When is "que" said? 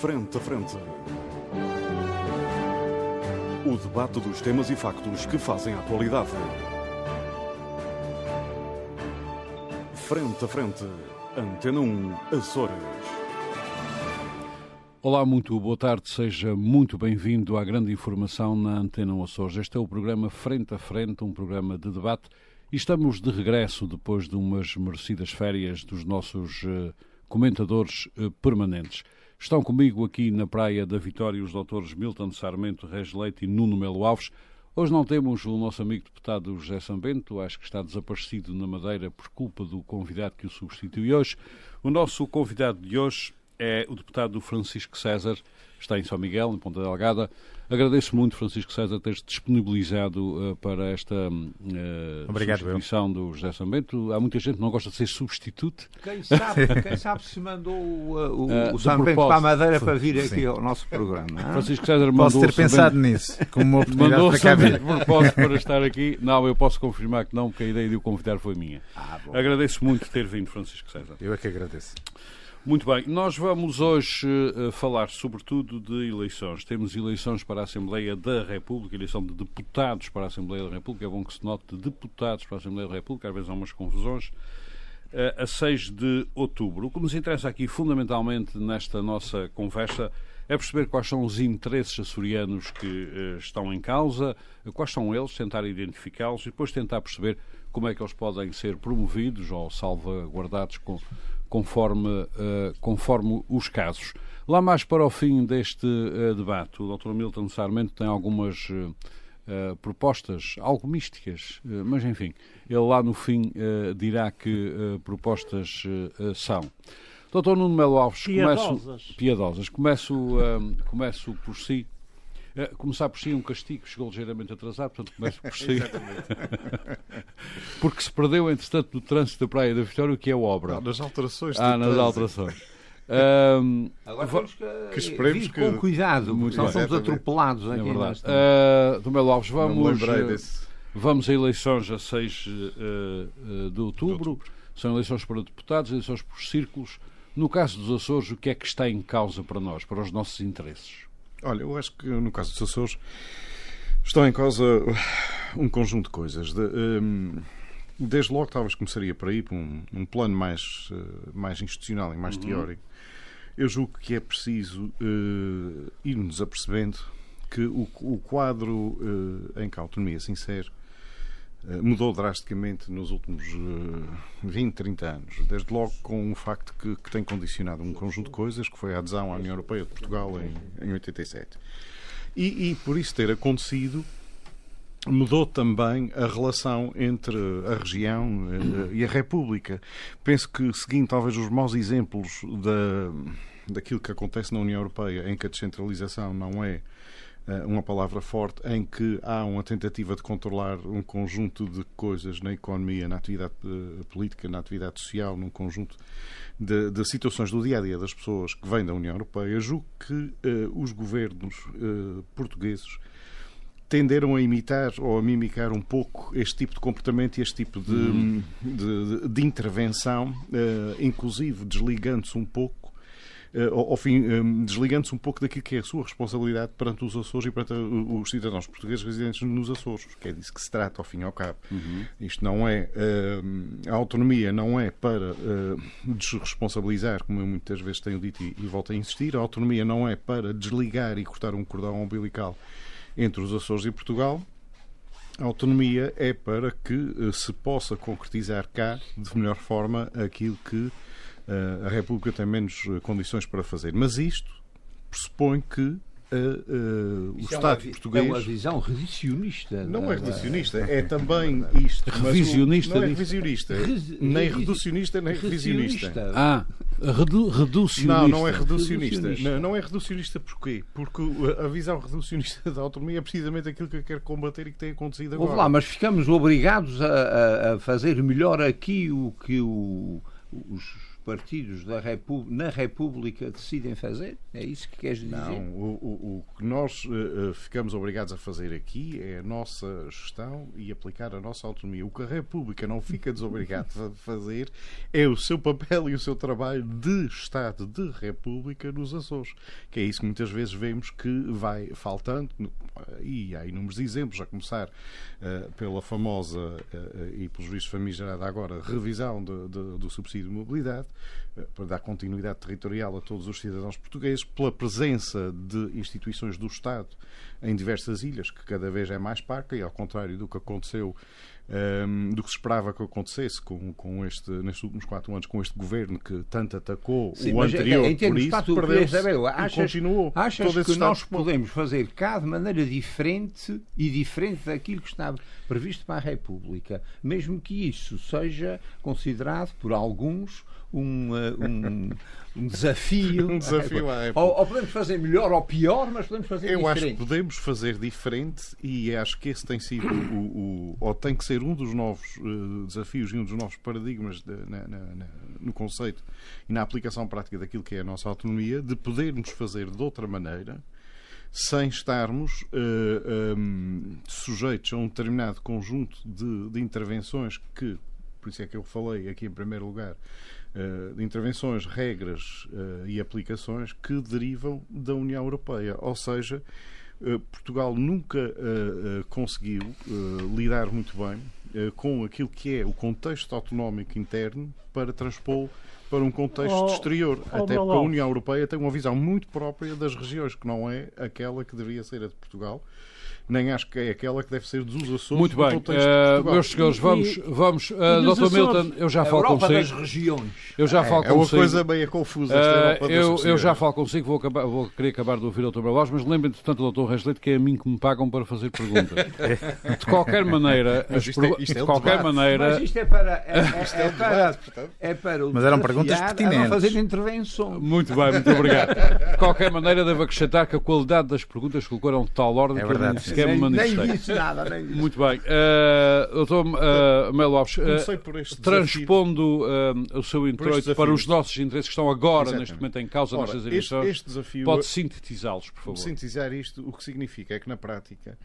5.26-5.36, 37.58-37.64, 40.36-40.46, 54.56-54.60, 67.24-67.36, 71.36-71.46, 81.24-81.32, 86.90-87.00, 92.72-92.86, 97.94-98.02, 114.30-114.72, 130.18-130.30, 134.54-134.64, 134.92-134.98, 135.48-135.60, 148.36-148.48, 148.54-148.64, 151.92-152.06, 163.98-164.14, 167.50-167.62, 169.68-169.78, 176.78-176.96, 176.96-177.10, 178.68-178.78, 190.48-190.72, 194.00-194.12, 195.36-195.46, 198.84-199.18, 208.54-208.68, 209.98-210.14, 225.62-225.76, 230.20-230.28, 230.54-230.60, 246.70-247.32, 250.68-250.92, 255.60-255.98, 273.88-274.00, 274.72-274.78, 279.44-279.60, 284.88-284.96, 286.56-286.64, 292.10-292.22, 299.88-300.00, 300.20-300.26, 301.10-301.44, 318.50-318.64, 320.48-320.56, 322.42-322.48, 322.92-323.02, 326.18-326.42, 330.86-330.96, 335.00-335.08, 337.60-337.88, 347.06-347.16, 349.38-349.48, 351.34-351.44, 357.82-357.94, 367.74-367.98, 368.66-368.76, 373.92-374.20, 382.48-382.80, 390.54-390.66, 391.64-391.74, 393.88-393.98, 394.42-394.50, 407.40-407.50, 407.76-407.88, 420.66-420.76, 422.86-423.39, 431.88-431.92, 436.92-437.02, 437.60-437.68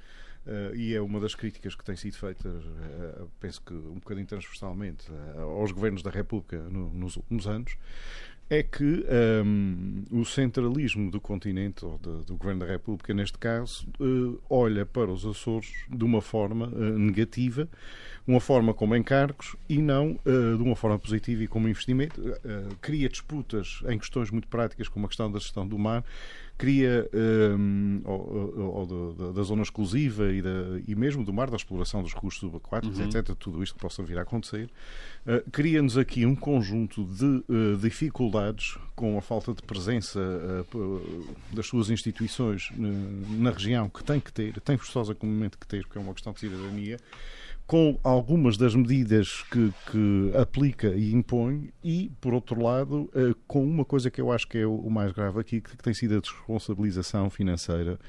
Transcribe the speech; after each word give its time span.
Uh, 0.46 0.76
e 0.76 0.94
é 0.94 1.02
uma 1.02 1.20
das 1.20 1.34
críticas 1.34 1.74
que 1.74 1.84
tem 1.84 1.96
sido 1.96 2.18
feita, 2.18 2.48
uh, 2.48 3.28
penso 3.40 3.60
que 3.64 3.74
um 3.74 3.96
bocadinho 3.96 4.28
transversalmente, 4.28 5.12
uh, 5.12 5.40
aos 5.40 5.72
governos 5.72 6.04
da 6.04 6.12
República 6.12 6.60
no, 6.70 6.94
nos 6.94 7.18
últimos 7.18 7.48
anos, 7.48 7.76
é 8.50 8.62
que 8.62 9.06
um, 9.44 10.04
o 10.12 10.24
centralismo 10.24 11.10
do 11.10 11.20
continente, 11.20 11.84
ou 11.84 11.98
de, 11.98 12.26
do 12.26 12.36
Governo 12.36 12.66
da 12.66 12.72
República, 12.72 13.14
neste 13.14 13.38
caso, 13.38 13.88
uh, 14.00 14.40
olha 14.50 14.86
para 14.86 15.12
os 15.12 15.26
Açores 15.26 15.74
de 15.90 16.04
uma 16.04 16.22
forma 16.22 16.68
uh, 16.68 16.98
negativa, 16.98 17.68
uma 18.28 18.40
forma 18.40 18.74
como 18.74 18.96
encargos 18.96 19.56
e 19.68 19.80
não 19.80 20.20
uh, 20.26 20.58
de 20.58 20.64
uma 20.64 20.76
forma 20.76 21.00
positiva 21.00 21.44
e 21.44 21.48
como 21.48 21.68
investimento. 21.68 22.22
cria 22.82 23.10
disputas 23.10 23.82
em 23.88 23.98
questões 23.98 24.30
muito 24.30 24.48
práticas, 24.48 24.88
como 24.88 25.06
a 25.06 25.10
questão 25.10 25.32
da 25.32 25.40
gestão 25.40 25.68
do 25.68 25.78
mar, 25.78 26.04
cria 26.58 27.10
um, 27.14 28.02
ou, 28.06 28.60
ou 28.60 29.14
da, 29.14 29.32
da, 29.34 29.44
zona 29.44 29.62
exclusiva 29.62 30.32
e, 30.32 30.42
da, 30.42 30.50
e 30.88 30.96
mesmo 30.96 31.24
do 31.24 31.34
mar, 31.34 31.50
da 31.50 31.58
exploração 31.58 32.02
dos 32.02 32.14
recursos 32.14 32.40
subaquáticos, 32.40 32.98
uhum. 32.98 33.06
etc., 33.06 33.36
tudo 33.38 33.62
isto 33.62 33.76
que 33.76 33.82
possa 33.82 34.02
vir 34.04 34.18
a 34.18 34.22
acontecer, 34.22 34.70
uh, 35.26 35.52
cria-nos 35.52 35.98
aqui 35.98 36.26
um 36.26 36.36
conjunto 36.36 37.04
de 37.06 37.26
uh, 37.26 37.78
dificuldades 37.82 38.78
com 38.96 39.18
a 39.18 39.22
falta 39.22 39.54
de 39.54 39.62
presença 39.64 40.20
uh, 40.20 41.36
das 41.52 41.68
suas 41.68 41.90
instituições 41.90 42.70
na 42.78 43.52
região 43.52 43.90
que 43.90 44.04
tem 44.04 44.20
que 44.20 44.32
ter, 44.32 44.60
tem 44.62 44.78
forçosamente 44.78 45.58
que 45.58 45.68
ter, 45.68 45.84
porque 45.84 45.98
é 45.98 46.02
uma 46.02 46.14
questão 46.14 46.32
de 46.32 46.40
cidadania, 46.40 46.98
com 47.68 48.00
algumas 48.04 48.58
das 48.58 48.76
medidas 48.76 49.44
que, 49.52 49.74
que, 49.92 50.32
aplica 50.40 50.90
e 50.90 51.14
impõe 51.14 51.72
e, 51.84 52.12
por 52.22 52.34
outro 52.34 52.62
lado, 52.62 53.10
eh, 53.16 53.34
com 53.48 53.64
uma 53.64 53.84
coisa 53.84 54.12
que 54.12 54.22
eu 54.22 54.32
acho 54.32 54.48
que 54.48 54.60
é 54.60 54.68
o 54.68 54.90
mais 54.90 55.12
grave 55.12 55.40
aqui, 55.40 55.62
que 55.62 55.76
tem 55.78 55.94
sido 55.94 56.18
a 56.18 56.20
desresponsabilização 56.20 57.30
financeira 57.30 58.00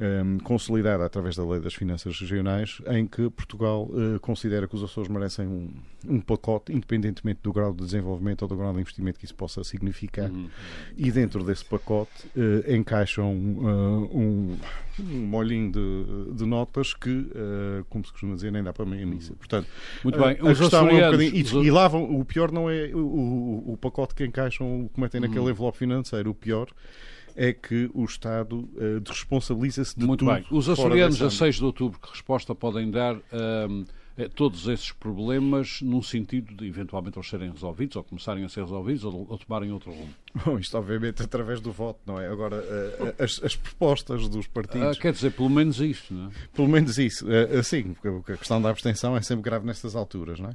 um, 0.00 0.04
ehm, 0.04 0.38
consolidada 0.38 1.04
através 1.04 1.36
da 1.36 1.44
Lei 1.44 1.60
das 1.60 1.74
Finanças 1.74 2.18
Regionais, 2.18 2.80
em 2.88 3.06
que 3.06 3.30
Portugal 3.30 3.84
uh, 3.84 4.18
considera 4.20 4.66
que 4.66 4.74
os 4.74 4.82
Açores 4.82 5.08
merecem 5.08 5.46
um, 5.46 5.68
um, 6.08 6.20
pacote, 6.20 6.72
independentemente 6.72 7.40
do 7.42 7.52
grau 7.52 7.72
de 7.72 7.84
desenvolvimento 7.84 8.42
ou 8.42 8.48
do 8.48 8.56
grau 8.56 8.72
de 8.72 8.80
investimento 8.80 9.18
que 9.18 9.24
isso 9.24 9.34
possa 9.34 9.62
significar, 9.64 10.30
uhum. 10.30 10.48
e 10.96 11.10
dentro 11.10 11.44
desse 11.44 11.64
pacote 11.64 12.26
uh, 12.36 12.74
encaixam 12.74 13.32
uh, 13.32 14.18
um, 14.18 14.56
um 14.98 15.26
molhinho 15.26 15.72
de, 15.72 16.34
de 16.34 16.44
notas 16.44 16.94
que, 16.94 17.30
como 17.88 18.04
se 18.04 18.12
costuma 18.12 18.34
dizer, 18.36 18.52
nem 18.52 18.62
dá 18.62 18.72
para 18.72 18.84
meia 18.84 19.04
missa. 19.04 19.34
Portanto, 19.34 19.68
Muito 20.04 20.18
bem. 20.18 20.32
a 20.32 20.54
questão 20.54 20.88
é 20.88 20.92
um 20.92 21.10
bocadinho. 21.10 21.34
E, 21.34 21.66
e 21.66 21.70
lá 21.70 21.88
vão, 21.88 22.18
o 22.18 22.24
pior 22.24 22.52
não 22.52 22.70
é 22.70 22.90
o, 22.94 22.98
o, 22.98 23.72
o 23.72 23.76
pacote 23.76 24.14
que 24.14 24.24
encaixam, 24.24 24.84
o 24.84 24.88
que 24.88 25.00
metem 25.00 25.20
naquele 25.20 25.40
uhum. 25.40 25.50
envelope 25.50 25.78
financeiro, 25.78 26.30
o 26.30 26.34
pior 26.34 26.68
é 27.36 27.52
que 27.52 27.90
o 27.92 28.04
Estado 28.04 28.68
uh, 28.76 29.00
desresponsabiliza-se 29.00 29.98
de 29.98 30.04
Muito 30.06 30.20
tudo. 30.20 30.30
Muito 30.30 30.48
bem. 30.48 30.58
Os 30.58 30.68
açorianos, 30.68 31.20
a 31.20 31.30
6 31.30 31.56
de 31.56 31.64
outubro, 31.64 31.98
que 31.98 32.10
resposta 32.10 32.54
podem 32.54 32.90
dar? 32.90 33.16
Uh, 33.16 33.84
eh, 34.16 34.28
todos 34.28 34.68
esses 34.68 34.92
problemas 34.92 35.80
num 35.82 36.02
sentido 36.02 36.54
de 36.54 36.66
eventualmente 36.66 37.18
eles 37.18 37.28
serem 37.28 37.50
resolvidos 37.50 37.96
ou 37.96 38.04
começarem 38.04 38.44
a 38.44 38.48
ser 38.48 38.60
resolvidos 38.60 39.04
ou, 39.04 39.26
ou 39.28 39.38
tomarem 39.38 39.72
outro 39.72 39.90
rumo? 39.90 40.14
Bom, 40.44 40.58
isto 40.58 40.76
obviamente 40.76 41.22
através 41.22 41.60
do 41.60 41.70
voto, 41.70 42.00
não 42.04 42.20
é? 42.20 42.26
Agora, 42.26 42.56
uh, 42.56 43.22
as, 43.22 43.40
as, 43.42 43.54
propostas 43.54 44.28
dos 44.28 44.48
partidos... 44.48 44.96
Uh, 44.96 45.00
quer 45.00 45.12
dizer, 45.12 45.30
pelo 45.30 45.48
menos 45.48 45.80
isso, 45.80 46.12
não 46.12 46.26
é? 46.26 46.30
Pelo 46.52 46.68
menos 46.68 46.98
isso, 46.98 47.24
uh, 47.26 47.62
sim, 47.62 47.94
porque 48.02 48.32
a 48.32 48.36
questão 48.36 48.60
da 48.60 48.68
abstenção 48.68 49.16
é 49.16 49.22
sempre 49.22 49.44
grave 49.44 49.64
nestas 49.64 49.94
alturas, 49.94 50.40
não 50.40 50.50
é? 50.50 50.54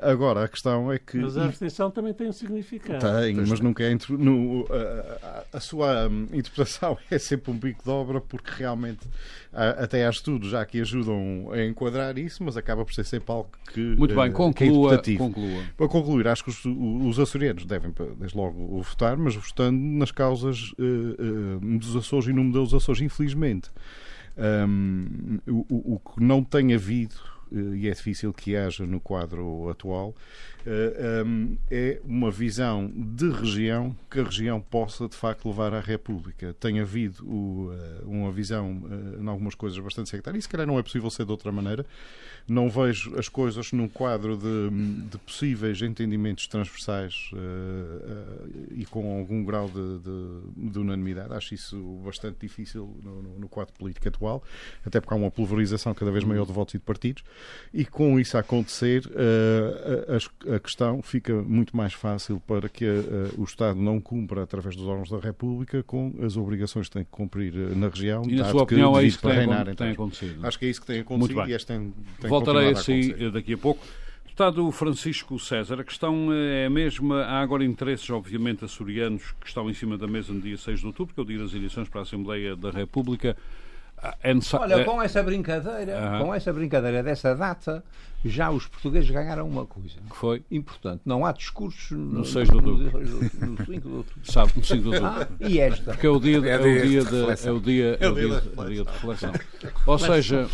agora, 0.00 0.44
a 0.44 0.48
questão 0.48 0.90
é 0.90 0.98
que... 0.98 1.18
Mas 1.18 1.36
a 1.36 1.44
abstenção 1.44 1.90
também 1.90 2.14
tem 2.14 2.28
um 2.28 2.32
significado. 2.32 3.00
Tem, 3.00 3.34
mas 3.34 3.60
nunca 3.60 3.84
é... 3.84 3.96
No, 4.08 4.66
a, 4.70 5.44
a, 5.56 5.60
sua 5.60 6.08
um, 6.08 6.28
interpretação 6.32 6.96
é 7.10 7.18
sempre 7.18 7.50
um 7.50 7.58
bico 7.58 7.84
de 7.84 7.90
obra 7.90 8.20
porque 8.20 8.50
realmente 8.56 9.06
até 9.52 10.06
há 10.06 10.10
estudos 10.10 10.50
já 10.50 10.64
que 10.64 10.80
ajudam 10.80 11.50
a 11.52 11.62
enquadrar 11.62 12.16
isso, 12.16 12.42
mas 12.42 12.56
acaba 12.56 12.84
por 12.84 12.94
ser 12.94 13.04
sempre 13.04 13.30
algo 13.30 13.50
que. 13.72 13.80
Muito 13.80 14.14
bem, 14.14 14.32
conclua. 14.32 14.98
Que 14.98 15.14
é 15.14 15.18
conclua. 15.18 15.62
Para 15.76 15.88
concluir, 15.88 16.26
acho 16.26 16.42
que 16.42 16.50
os, 16.50 16.64
os 16.64 17.20
açorianos 17.20 17.66
devem, 17.66 17.92
desde 18.18 18.36
logo, 18.36 18.80
votar, 18.80 19.01
mas 19.16 19.34
votando 19.34 19.78
nas 19.78 20.10
causas 20.10 20.72
uh, 20.72 21.58
uh, 21.62 21.78
dos 21.78 21.96
Açores 21.96 22.28
e 22.28 22.32
no 22.32 22.44
modelo 22.44 22.64
dos 22.64 22.74
Açores, 22.74 23.00
infelizmente. 23.02 23.70
Um, 24.36 25.38
o, 25.46 25.94
o, 25.94 25.98
que 25.98 26.22
não 26.22 26.42
tem 26.42 26.72
havido 26.72 27.16
e 27.74 27.88
é 27.88 27.92
difícil 27.92 28.32
que 28.32 28.56
haja 28.56 28.86
no 28.86 28.98
quadro 28.98 29.68
atual, 29.68 30.14
um, 31.26 31.56
é 31.70 32.00
uma 32.04 32.30
visão 32.30 32.90
de 32.94 33.28
região 33.30 33.94
que 34.10 34.20
a 34.20 34.24
região 34.24 34.60
possa 34.60 35.08
de 35.08 35.16
facto 35.16 35.48
levar 35.48 35.74
à 35.74 35.80
República. 35.80 36.54
Tem 36.58 36.80
havido 36.80 37.24
uh, 37.24 37.72
uma 38.04 38.32
visão 38.32 38.82
uh, 38.84 39.22
em 39.22 39.28
algumas 39.28 39.54
coisas 39.54 39.78
bastante 39.78 40.08
sectária 40.08 40.38
e 40.38 40.42
se 40.42 40.48
calhar 40.48 40.66
não 40.66 40.78
é 40.78 40.82
possível 40.82 41.10
ser 41.10 41.26
de 41.26 41.30
outra 41.30 41.52
maneira. 41.52 41.84
Não 42.48 42.68
vejo 42.68 43.16
as 43.18 43.28
coisas 43.28 43.72
num 43.72 43.88
quadro 43.88 44.36
de, 44.36 44.70
de 45.08 45.18
possíveis 45.18 45.80
entendimentos 45.82 46.46
transversais 46.46 47.30
uh, 47.32 48.72
e 48.74 48.84
com 48.86 49.18
algum 49.18 49.44
grau 49.44 49.68
de, 49.68 49.98
de, 49.98 50.70
de, 50.70 50.78
unanimidade. 50.78 51.32
Acho 51.32 51.54
isso 51.54 52.00
bastante 52.04 52.38
difícil 52.40 52.94
no, 53.02 53.22
no, 53.22 53.38
no, 53.40 53.48
quadro 53.48 53.72
político 53.74 54.08
atual, 54.08 54.42
até 54.84 55.00
porque 55.00 55.14
há 55.14 55.16
uma 55.16 55.30
pulverização 55.30 55.94
cada 55.94 56.10
vez 56.10 56.24
maior 56.24 56.46
de 56.46 56.52
votos 56.52 56.74
e 56.74 56.78
de 56.78 56.84
partidos. 56.84 57.22
E 57.72 57.84
com 57.84 58.18
isso 58.18 58.36
a 58.36 58.40
acontecer, 58.40 59.02
as 60.08 60.28
a 60.50 60.58
questão 60.58 61.02
fica 61.02 61.34
muito 61.42 61.76
mais 61.76 61.92
fácil 61.92 62.40
para 62.46 62.68
que 62.68 62.84
uh, 62.84 63.32
o 63.38 63.44
Estado 63.44 63.78
não 63.78 64.00
cumpra, 64.00 64.42
através 64.42 64.74
dos 64.76 64.86
órgãos 64.86 65.10
da 65.10 65.18
República, 65.18 65.82
com 65.82 66.14
as 66.22 66.36
obrigações 66.36 66.88
que 66.88 66.94
tem 66.94 67.04
que 67.04 67.10
cumprir 67.10 67.54
uh, 67.54 67.76
na 67.76 67.88
região. 67.88 68.22
E 68.26 68.36
na 68.36 68.50
sua 68.50 68.62
opinião 68.62 68.98
é 68.98 69.04
isso 69.04 69.18
que 69.18 69.26
tem, 69.26 69.32
reinar, 69.32 69.64
tem, 69.66 69.74
tem 69.74 69.90
acontecido? 69.90 70.46
Acho 70.46 70.58
que 70.58 70.66
é 70.66 70.68
isso 70.68 70.80
que 70.80 70.86
tem 70.86 71.00
acontecido 71.00 71.48
e 71.48 71.52
este 71.52 71.66
tem, 71.66 71.94
tem 72.20 72.30
Voltarei 72.32 72.70
a 72.70 72.76
si 72.76 73.14
daqui 73.30 73.54
a 73.54 73.58
pouco. 73.58 73.84
Deputado 74.24 74.72
Francisco 74.72 75.38
César, 75.38 75.78
a 75.80 75.84
questão 75.84 76.32
é 76.32 76.64
a 76.64 76.70
mesma. 76.70 77.22
Há 77.22 77.40
agora 77.42 77.62
interesses, 77.64 78.08
obviamente, 78.08 78.64
açorianos 78.64 79.34
que 79.38 79.46
estão 79.46 79.68
em 79.68 79.74
cima 79.74 79.98
da 79.98 80.06
mesa 80.06 80.32
no 80.32 80.40
dia 80.40 80.56
6 80.56 80.80
de 80.80 80.86
outubro, 80.86 81.12
que 81.14 81.20
é 81.20 81.22
o 81.22 81.26
dia 81.26 81.38
das 81.38 81.52
eleições 81.52 81.88
para 81.88 82.00
a 82.00 82.02
Assembleia 82.02 82.56
da 82.56 82.70
República. 82.70 83.36
É 84.22 84.32
Olha, 84.56 84.74
é- 84.76 84.84
com 84.84 85.00
essa 85.00 85.22
brincadeira, 85.22 85.92
uh 85.92 86.00
-huh. 86.00 86.24
com 86.24 86.34
essa 86.34 86.52
brincadeira 86.52 87.04
dessa 87.04 87.36
data, 87.36 87.84
já 88.24 88.50
os 88.50 88.66
portugueses 88.66 89.08
ganharam 89.10 89.46
uma 89.46 89.64
coisa. 89.64 89.96
Que 90.10 90.16
foi? 90.16 90.42
Importante. 90.50 91.02
Não 91.04 91.24
há 91.24 91.30
discursos 91.30 91.90
no, 91.92 92.20
no 92.20 92.24
6 92.24 92.48
de 92.48 92.56
outubro. 92.56 93.00
No 93.00 93.64
5 93.64 93.66
de 93.66 93.94
outubro. 93.94 94.20
Sabe, 94.24 94.52
no 94.56 94.64
5 94.64 94.82
de 94.82 94.88
outubro. 94.88 95.06
Ah, 95.06 95.28
e 95.40 95.60
esta? 95.60 95.92
Porque 95.92 96.06
é 96.06 96.10
o 96.10 96.18
dia 96.18 96.40
de, 96.40 96.48
é 96.48 96.56
o 96.58 96.62
dia 96.62 97.04
de, 97.04 97.46
é 97.46 97.52
o 97.52 97.60
dia, 97.60 97.98
é 98.00 98.08
o 98.08 98.14
dia, 98.14 98.42
dia 98.66 98.84
de 98.84 98.90
reflexão. 98.90 99.32
Ou 99.86 99.98
seja, 99.98 100.48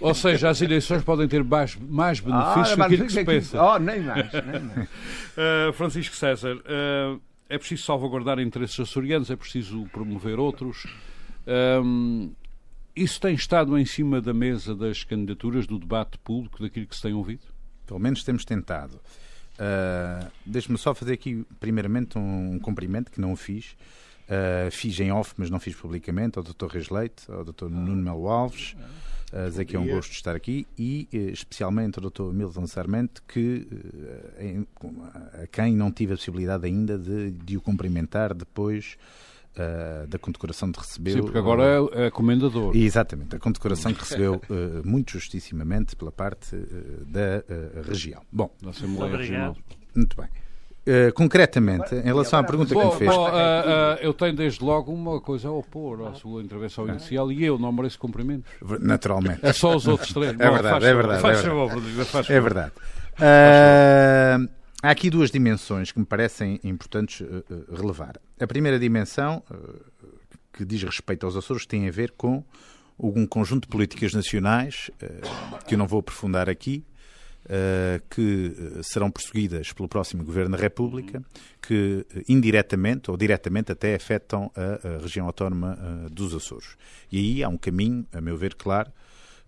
ou 0.00 0.14
seja, 0.14 0.50
as 0.50 0.60
eleições 0.60 1.02
podem 1.02 1.26
ter 1.28 1.42
mais, 1.42 1.76
mais 1.76 2.20
benefícios 2.20 2.78
ah, 2.78 2.88
do 2.88 2.96
que, 2.96 3.04
que 3.04 3.12
se 3.12 3.24
pensa. 3.24 3.62
Oh, 3.62 3.78
nem 3.78 4.00
mais. 4.00 4.32
Nem 4.32 4.60
mais. 4.60 4.88
Uh, 4.88 5.72
Francisco 5.74 6.14
César, 6.14 6.56
uh, 6.56 7.20
é 7.48 7.58
preciso 7.58 7.84
salvaguardar 7.84 8.38
interesses 8.38 8.78
açorianos, 8.80 9.30
é 9.30 9.36
preciso 9.36 9.84
promover 9.92 10.38
outros. 10.38 10.86
Um, 11.46 12.32
isso 12.96 13.20
tem 13.20 13.34
estado 13.34 13.76
em 13.76 13.84
cima 13.84 14.20
da 14.20 14.32
mesa 14.32 14.74
das 14.74 15.02
candidaturas, 15.02 15.66
do 15.66 15.78
debate 15.78 16.16
público, 16.18 16.62
daquilo 16.62 16.86
que 16.86 16.94
se 16.94 17.02
tem 17.02 17.12
ouvido? 17.12 17.42
Pelo 17.86 18.00
menos 18.00 18.22
temos 18.22 18.44
tentado. 18.44 19.00
Uh, 19.54 20.30
Deixe-me 20.46 20.78
só 20.78 20.94
fazer 20.94 21.14
aqui, 21.14 21.44
primeiramente, 21.60 22.18
um 22.18 22.58
cumprimento 22.60 23.10
que 23.10 23.20
não 23.20 23.32
o 23.32 23.36
fiz. 23.36 23.76
Uh, 24.24 24.70
fiz 24.70 24.98
em 25.00 25.12
off, 25.12 25.34
mas 25.36 25.50
não 25.50 25.60
fiz 25.60 25.74
publicamente, 25.74 26.38
ao 26.38 26.44
Dr. 26.44 26.66
Reis 26.66 26.88
Leite, 26.88 27.30
ao 27.30 27.44
Dr. 27.44 27.66
Nuno 27.66 28.02
Melo 28.02 28.28
Alves. 28.28 28.74
Uh, 29.34 29.48
dizer 29.48 29.64
que 29.64 29.74
é 29.74 29.80
um 29.80 29.86
gosto 29.88 30.10
de 30.10 30.16
estar 30.16 30.36
aqui 30.36 30.64
e 30.78 31.08
uh, 31.12 31.16
especialmente 31.32 31.98
ao 31.98 32.08
Dr. 32.08 32.32
Milton 32.32 32.68
Sarmente, 32.68 33.20
que 33.26 33.66
uh, 33.68 35.42
a 35.42 35.46
quem 35.48 35.74
não 35.74 35.90
tive 35.90 36.12
a 36.12 36.16
possibilidade 36.16 36.64
ainda 36.66 36.96
de, 36.96 37.32
de 37.32 37.56
o 37.56 37.60
cumprimentar 37.60 38.32
depois 38.32 38.96
uh, 39.54 40.06
da 40.06 40.18
condecoração 40.18 40.70
de 40.70 40.78
recebeu. 40.78 41.14
Sim, 41.14 41.22
porque 41.22 41.38
agora 41.38 41.64
é, 41.94 42.06
é 42.06 42.10
comendador. 42.10 42.76
Exatamente, 42.76 43.36
a 43.36 43.38
condecoração 43.38 43.92
que 43.92 44.00
recebeu 44.06 44.34
uh, 44.36 44.86
muito 44.86 45.12
justissimamente 45.12 45.96
pela 45.96 46.12
parte 46.12 46.54
uh, 46.54 47.04
da 47.06 47.42
região. 47.82 48.22
Bom, 48.30 48.50
da 48.62 48.70
Assembleia 48.70 49.16
Regional. 49.16 49.56
Muito 49.94 50.16
bem. 50.16 50.28
Uh, 50.86 51.12
concretamente, 51.14 51.94
em 51.94 52.02
relação 52.02 52.38
à 52.38 52.44
pergunta 52.44 52.74
bom, 52.74 52.80
que 52.80 52.86
me 52.86 52.98
fez. 52.98 53.10
Bom, 53.10 53.26
uh, 53.26 53.30
uh, 53.30 53.98
eu 54.02 54.12
tenho 54.12 54.34
desde 54.34 54.62
logo 54.62 54.92
uma 54.92 55.18
coisa 55.18 55.48
a 55.48 55.50
opor 55.50 56.06
à 56.08 56.14
sua 56.14 56.42
intervenção 56.42 56.86
inicial 56.86 57.32
e 57.32 57.42
eu 57.42 57.58
não 57.58 57.72
mereço 57.72 57.98
cumprimentos. 57.98 58.50
Naturalmente. 58.80 59.40
É 59.42 59.52
só 59.52 59.74
os 59.74 59.88
outros 59.88 60.12
três. 60.12 60.38
É 60.38 60.50
verdade, 60.50 60.84
é 60.84 60.94
verdade. 60.94 61.22
Faz 61.22 61.40
favor, 61.40 61.70
é 61.72 61.80
verdade. 61.80 62.32
É 62.32 62.40
verdade. 62.40 62.72
Há 64.84 64.90
aqui 64.90 65.08
duas 65.08 65.30
dimensões 65.30 65.90
que 65.90 65.98
me 65.98 66.04
parecem 66.04 66.60
importantes 66.62 67.22
uh, 67.22 67.42
relevar. 67.74 68.20
A 68.38 68.46
primeira 68.46 68.78
dimensão, 68.78 69.42
uh, 69.50 69.80
que 70.52 70.62
diz 70.62 70.82
respeito 70.82 71.24
aos 71.24 71.34
Açores, 71.34 71.64
tem 71.64 71.88
a 71.88 71.90
ver 71.90 72.12
com 72.18 72.44
um 72.98 73.26
conjunto 73.26 73.62
de 73.62 73.68
políticas 73.68 74.12
nacionais, 74.12 74.90
uh, 75.02 75.64
que 75.66 75.74
eu 75.74 75.78
não 75.78 75.86
vou 75.86 76.00
aprofundar 76.00 76.50
aqui, 76.50 76.84
que 78.10 78.52
serão 78.82 79.10
perseguidas 79.10 79.72
pelo 79.72 79.88
próximo 79.88 80.24
Governo 80.24 80.56
da 80.56 80.62
República, 80.62 81.22
que 81.60 82.06
indiretamente 82.28 83.10
ou 83.10 83.16
diretamente 83.16 83.72
até 83.72 83.94
afetam 83.94 84.50
a, 84.54 84.96
a 84.96 84.98
região 84.98 85.26
autónoma 85.26 85.78
dos 86.10 86.34
Açores. 86.34 86.76
E 87.12 87.18
aí 87.18 87.44
há 87.44 87.48
um 87.48 87.58
caminho, 87.58 88.06
a 88.12 88.20
meu 88.20 88.36
ver, 88.36 88.54
claro, 88.54 88.90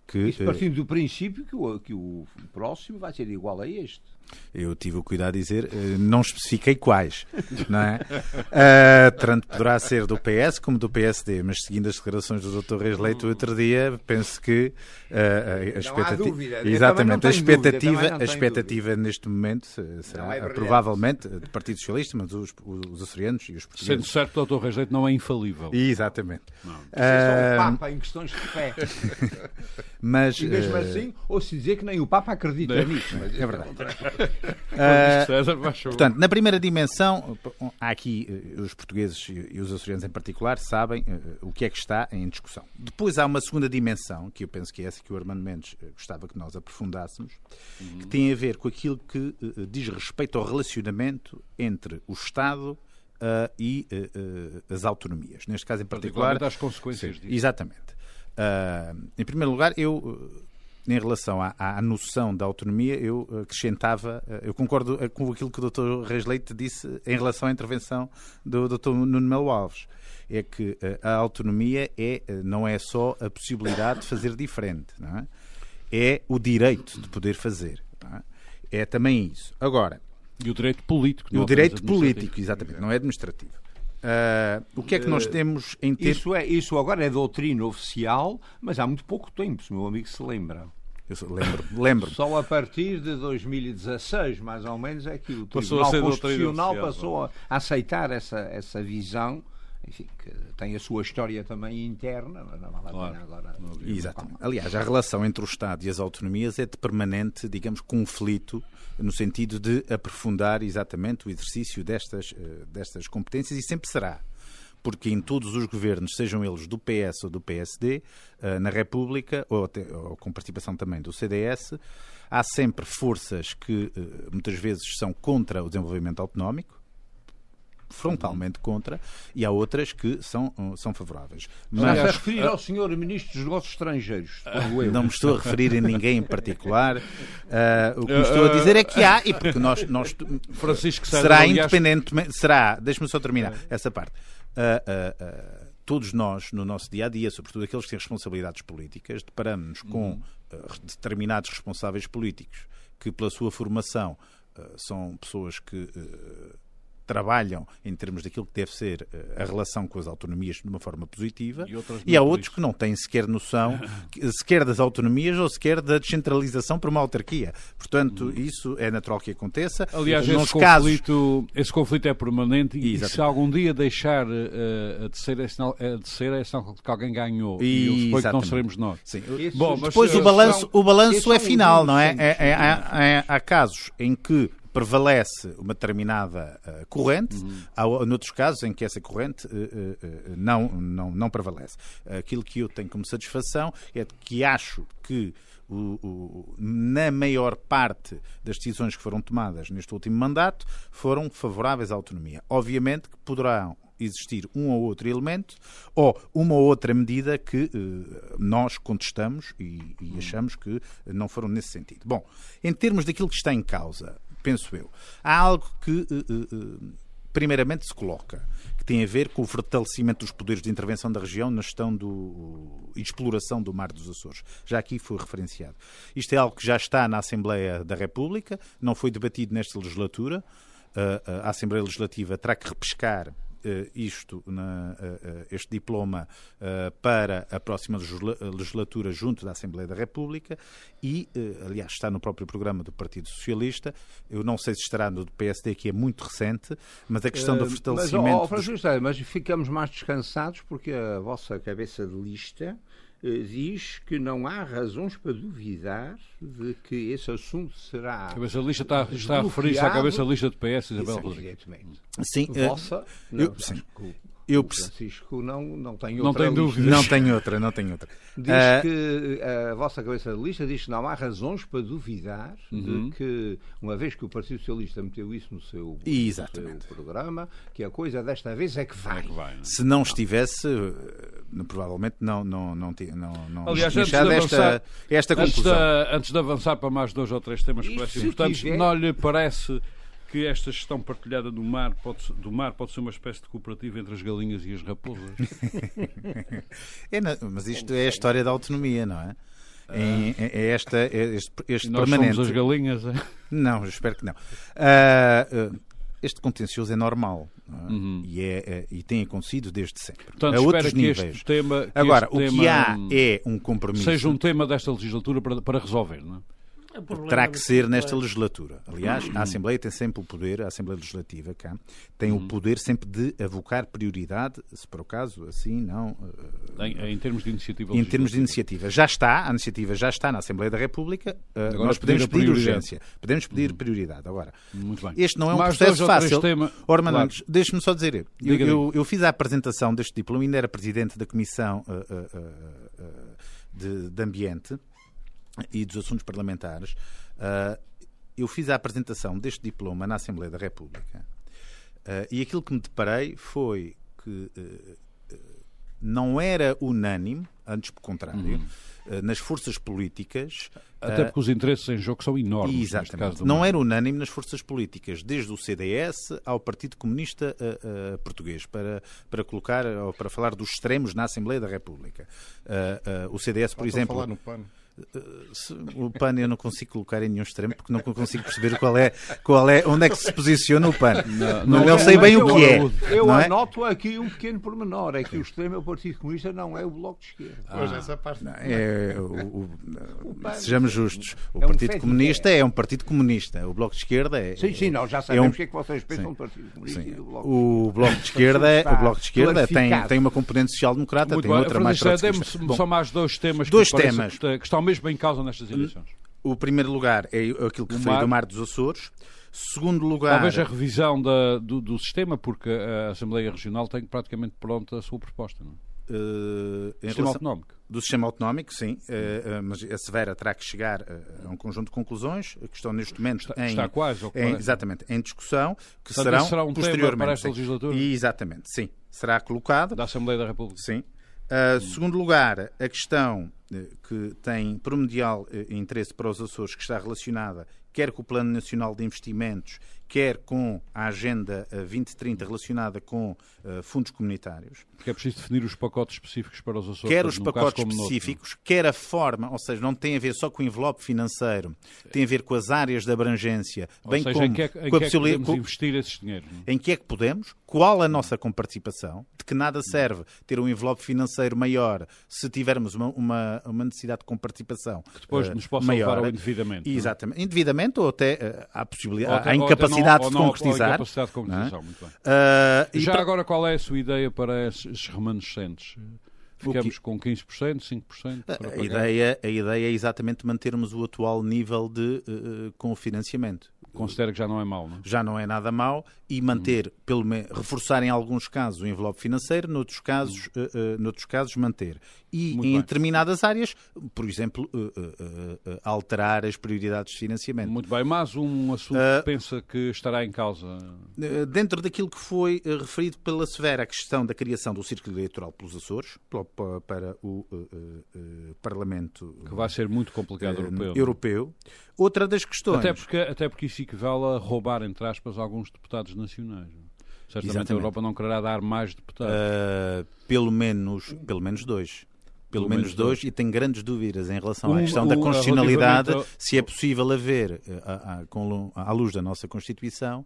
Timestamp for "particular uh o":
136.23-138.05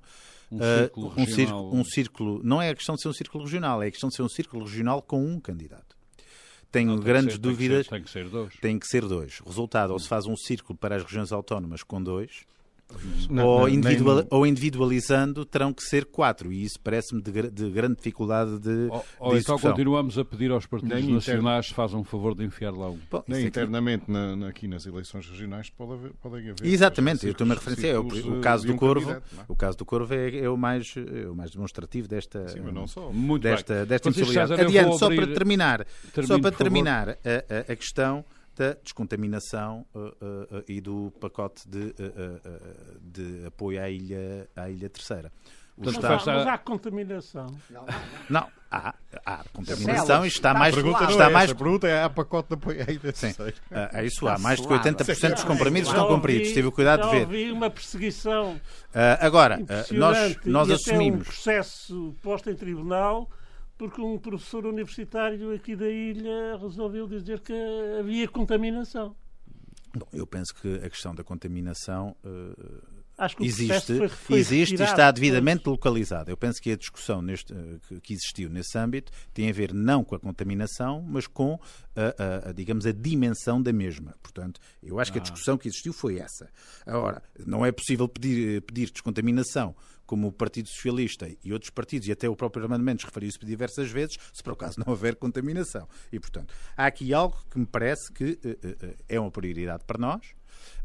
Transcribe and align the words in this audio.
Um 0.51 0.57
uh, 0.57 0.59
círculo 0.61 1.13
um, 1.17 1.25
círculo, 1.25 1.75
um 1.75 1.83
círculo. 1.83 2.41
Não 2.43 2.61
é 2.61 2.69
a 2.69 2.75
questão 2.75 2.93
de 2.93 3.01
ser 3.01 3.09
um 3.09 3.13
círculo 3.13 3.43
regional, 3.43 3.81
é 3.81 3.87
a 3.87 3.91
questão 3.91 4.07
de 4.07 4.15
ser 4.15 4.21
um 4.21 4.29
círculo 4.29 4.65
regional 4.65 5.01
com 5.01 5.25
um 5.25 5.39
candidato. 5.39 5.97
Tenho 6.71 6.91
Não, 6.95 6.99
grandes 6.99 7.33
ser- 7.33 7.39
tem 7.39 7.51
que 7.51 7.57
dúvidas. 7.57 7.85
ser- 7.85 7.89
Tem 7.91 8.03
que 8.03 8.09
ser 8.09 8.29
dois. 8.29 8.53
Tem 8.61 8.79
que 8.79 8.87
ser 8.87 9.05
dois. 9.05 9.39
Resultado, 9.45 9.91
ou 9.91 9.99
se 9.99 10.07
faz 10.07 10.25
um 10.25 10.37
círculo 10.37 10.77
para 10.77 10.95
as 10.95 11.03
regiões 11.03 11.31
autónomas 11.31 11.83
com 11.83 12.01
dois, 12.01 12.45
Não, 13.29 13.45
ou, 13.45 13.59
não, 13.59 13.65
nem 13.67 13.75
individual- 13.77 14.15
no- 14.17 14.27
ou 14.29 14.45
individualizando, 14.45 15.45
terão 15.45 15.73
que 15.73 15.83
ser 15.83 16.05
quatro. 16.05 16.51
E 16.51 16.63
isso 16.63 16.79
parece-me 16.79 17.21
de, 17.21 17.49
de 17.49 17.69
grande 17.69 17.95
dificuldade 17.95 18.59
de, 18.59 18.69
Ou, 18.69 18.75
de 18.75 18.87
ou 18.89 18.97
então 18.99 19.31
execução. 19.35 19.71
continuamos 19.71 20.17
a 20.17 20.25
pedir 20.25 20.51
aos 20.51 20.65
partidos 20.65 20.95
Nem 21.03 21.13
nacionais 21.13 21.67
que 21.67 21.73
façam 21.73 21.99
um 21.99 22.03
favor 22.03 22.35
de 22.35 22.43
enfiar 22.43 22.71
lá 22.73 22.89
um. 22.89 22.99
Bom, 23.09 23.23
Nem 23.27 23.39
isso 23.39 23.47
aqui- 23.47 23.59
internamente 23.59 24.03
na- 24.09 24.35
na- 24.35 24.47
aqui 24.49 24.67
nas 24.67 24.85
eleições 24.85 25.27
regionais 25.29 25.69
pode 25.69 25.93
haver, 25.93 26.11
podem 26.21 26.49
haver. 26.49 26.65
Exatamente, 26.65 27.25
eu 27.25 27.31
estou-me 27.31 27.53
a 27.53 27.55
referenciar. 27.55 27.95
É 27.95 27.99
o, 27.99 28.07
o 28.07 28.41
caso 28.41 28.63
de 28.63 28.67
do 28.69 28.73
um 28.73 28.77
Corvo. 28.77 29.11
é? 29.11 29.21
O 29.47 29.55
caso 29.55 29.77
do 29.77 29.85
Corvo 29.85 30.13
é, 30.13 30.37
é 30.37 30.49
o, 30.49 30.57
mais, 30.57 30.93
é 30.97 31.27
o 31.27 31.35
mais 31.35 31.51
demonstrativo 31.51 32.07
desta, 32.07 32.47
Sim, 32.49 32.61
mas 32.63 32.73
não 32.73 32.87
só. 32.87 33.11
Muito 33.11 33.43
desta, 33.43 33.73
bem. 33.75 33.85
desta 33.85 34.09
impossibilidade. 34.09 34.53
Adiante, 34.61 34.97
só 34.97 35.07
para 35.13 35.27
terminar, 35.27 35.85
Termino, 36.13 36.27
só 36.35 36.39
para 36.41 36.51
terminar 36.55 37.09
a, 37.09 37.13
a- 37.69 37.71
a 37.73 37.75
questão 37.75 38.23
da 38.61 38.73
descontaminação 38.83 39.85
uh, 39.95 39.99
uh, 39.99 40.09
uh, 40.59 40.63
e 40.67 40.79
do 40.79 41.11
pacote 41.19 41.67
de, 41.67 41.77
uh, 41.79 41.83
uh, 41.83 41.85
uh, 41.87 42.99
de 43.01 43.45
apoio 43.47 43.81
à 43.81 43.89
ilha, 43.89 44.47
à 44.55 44.69
ilha 44.69 44.89
Terceira. 44.89 45.31
O 45.77 45.83
Portanto, 45.83 46.01
Mas, 46.03 46.11
há, 46.11 46.15
Está- 46.17 46.33
mas 46.35 46.47
há 46.47 46.57
contaminação. 46.59 47.47
Não, 48.29 48.47
há, 48.69 48.93
há 49.25 49.43
contaminação 49.51 50.25
e 50.25 50.27
está 50.27 50.49
Está 50.49 50.53
mais, 50.53 50.73
A 50.73 50.75
pergunta 50.77 51.03
não 51.03 51.09
está 51.11 51.25
é 51.25 51.29
mais 51.29 51.45
essa. 51.45 51.53
A 51.53 51.57
pergunta 51.57 51.87
é 51.87 52.03
há 52.03 52.09
pacote 52.09 52.49
de 52.49 52.53
apoio 52.55 52.81
à 52.87 52.91
ilha 52.91 53.11
Sim. 53.13 53.33
terceira. 53.33 53.53
Ah, 53.71 53.89
é 53.93 54.05
isso 54.05 54.27
há. 54.27 54.37
Mais 54.37 54.59
de 54.59 54.67
suave. 54.67 54.89
80% 54.89 55.33
dos 55.33 55.43
comprimidos 55.45 55.89
Já 55.89 55.97
estão 55.97 56.13
cumpridos. 56.15 56.49
Tive 56.51 56.67
o 56.67 56.71
cuidado 56.71 57.03
de 57.05 57.09
ver. 57.09 57.21
ouvi 57.21 57.51
uma 57.51 57.69
perseguição 57.69 58.59
Ah, 58.93 59.25
agora, 59.25 59.59
ah, 59.67 59.85
nós, 59.93 60.37
nós 60.45 60.67
e 60.69 60.73
até 60.73 60.91
um 60.91 60.95
assumimos. 60.95 61.27
processo 61.27 62.15
posto 62.21 62.49
em 62.51 62.55
tribunal 62.55 63.27
porque 63.81 63.99
um 63.99 64.19
professor 64.19 64.67
universitário 64.67 65.51
aqui 65.55 65.75
da 65.75 65.89
ilha 65.89 66.55
resolveu 66.55 67.07
dizer 67.07 67.39
que 67.39 67.51
havia 67.99 68.27
contaminação. 68.27 69.15
Bom, 69.97 70.05
eu 70.13 70.27
penso 70.27 70.53
que 70.53 70.75
a 70.75 70.87
questão 70.87 71.15
da 71.15 71.23
contaminação 71.23 72.15
ah, 72.23 73.00
Acho 73.23 73.37
que 73.37 73.43
o 73.43 73.45
existe, 73.45 73.97
foi, 73.97 74.07
foi 74.09 74.39
existe 74.39 74.79
e 74.79 74.83
está 74.83 75.11
devidamente 75.11 75.67
localizado. 75.69 76.29
Eu 76.31 76.35
penso 76.37 76.61
que 76.61 76.71
a 76.71 76.75
discussão 76.75 77.21
neste, 77.21 77.53
eh, 77.53 77.77
que- 77.87 77.99
que 78.01 78.13
existiu 78.13 78.49
nesse 78.49 78.77
âmbito 78.77 79.11
tem 79.33 79.49
a 79.49 79.53
ver 79.53 79.73
não 79.73 80.03
com 80.03 80.15
a 80.15 80.19
contaminação, 80.19 81.01
mas 81.07 81.27
com 81.27 81.59
a, 81.95 82.01
a- 82.01 82.49
a, 82.49 82.51
digamos, 82.51 82.85
a 82.85 82.91
dimensão 82.91 83.61
da 83.61 83.71
mesma. 83.71 84.15
Portanto, 84.21 84.59
eu 84.81 84.99
acho 84.99 85.11
que 85.11 85.19
Ah. 85.19 85.21
a 85.21 85.23
discussão 85.23 85.57
que 85.57 85.67
existiu 85.67 85.93
foi 85.93 86.17
essa. 86.17 86.49
Agora, 86.85 87.21
não 87.45 87.65
é 87.65 87.71
possível 87.71 88.07
pedir, 88.07 88.57
eh, 88.57 88.59
pedir 88.61 88.89
descontaminação 88.91 89.75
como 90.05 90.27
o 90.27 90.31
Partido 90.31 90.67
Socialista 90.67 91.29
e 91.41 91.53
outros 91.53 91.69
partidos, 91.69 92.07
e 92.07 92.11
até 92.11 92.27
o 92.27 92.35
próprio 92.35 92.63
Armando 92.63 92.83
Mendes 92.83 93.05
referiu-se 93.05 93.39
diversas 93.45 93.89
vezes, 93.89 94.17
se 94.33 94.43
por 94.43 94.53
acaso 94.53 94.77
não 94.79 94.91
houver 94.91 95.15
contaminação. 95.15 95.87
E, 96.11 96.19
portanto, 96.19 96.53
há 96.75 96.85
aqui 96.85 97.13
algo 97.13 97.37
que 97.49 97.57
me 97.57 97.65
parece 97.65 98.11
que 98.11 98.37
eh, 98.43 98.57
eh, 98.61 98.95
é 99.07 99.19
uma 99.19 99.31
prioridade 99.31 99.85
para 99.85 99.97
nós, 99.97 100.19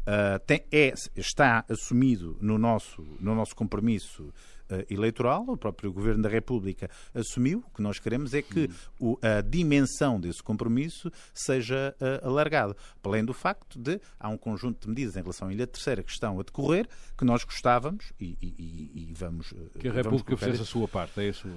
Uh, 0.07 0.39
tem- 0.45 0.63
é- 0.71 0.93
está 1.17 1.65
assumido 1.69 2.37
no 2.39 2.57
nosso, 2.57 3.01
no 3.19 3.35
nosso 3.35 3.53
compromisso 3.53 4.23
uh, 4.23 4.85
eleitoral, 4.89 5.43
o 5.49 5.57
próprio 5.57 5.91
Governo 5.91 6.23
da 6.23 6.29
República 6.29 6.89
assumiu. 7.13 7.61
O 7.67 7.75
que 7.75 7.81
nós 7.81 7.99
queremos 7.99 8.33
é 8.33 8.41
que 8.41 8.69
o- 9.01 9.19
a 9.21 9.41
dimensão 9.41 10.17
desse 10.17 10.41
compromisso 10.41 11.11
seja 11.33 11.93
uh, 11.99 12.25
alargado. 12.25 12.73
Para 13.01 13.11
além 13.11 13.25
do 13.25 13.33
facto 13.33 13.77
de 13.77 13.99
há 14.17 14.29
um 14.29 14.37
conjunto 14.37 14.79
de 14.83 14.87
medidas 14.87 15.17
em 15.17 15.21
relação 15.21 15.49
à 15.49 15.53
Ilha 15.53 15.67
Terceira 15.67 16.01
que 16.01 16.11
estão 16.11 16.39
a 16.39 16.43
decorrer 16.43 16.87
que 17.17 17.25
nós 17.25 17.43
gostávamos 17.43 18.13
e, 18.17 18.37
e- 18.41 18.91
e- 19.09 19.13
vamos. 19.13 19.53
Que 19.77 19.89
a 19.89 19.91
República 19.91 20.23
colocar 20.23 20.45
fizesse 20.45 20.61
a 20.63 20.65
sua 20.65 20.87
parte. 20.87 21.19
É 21.19 21.27
isso, 21.27 21.47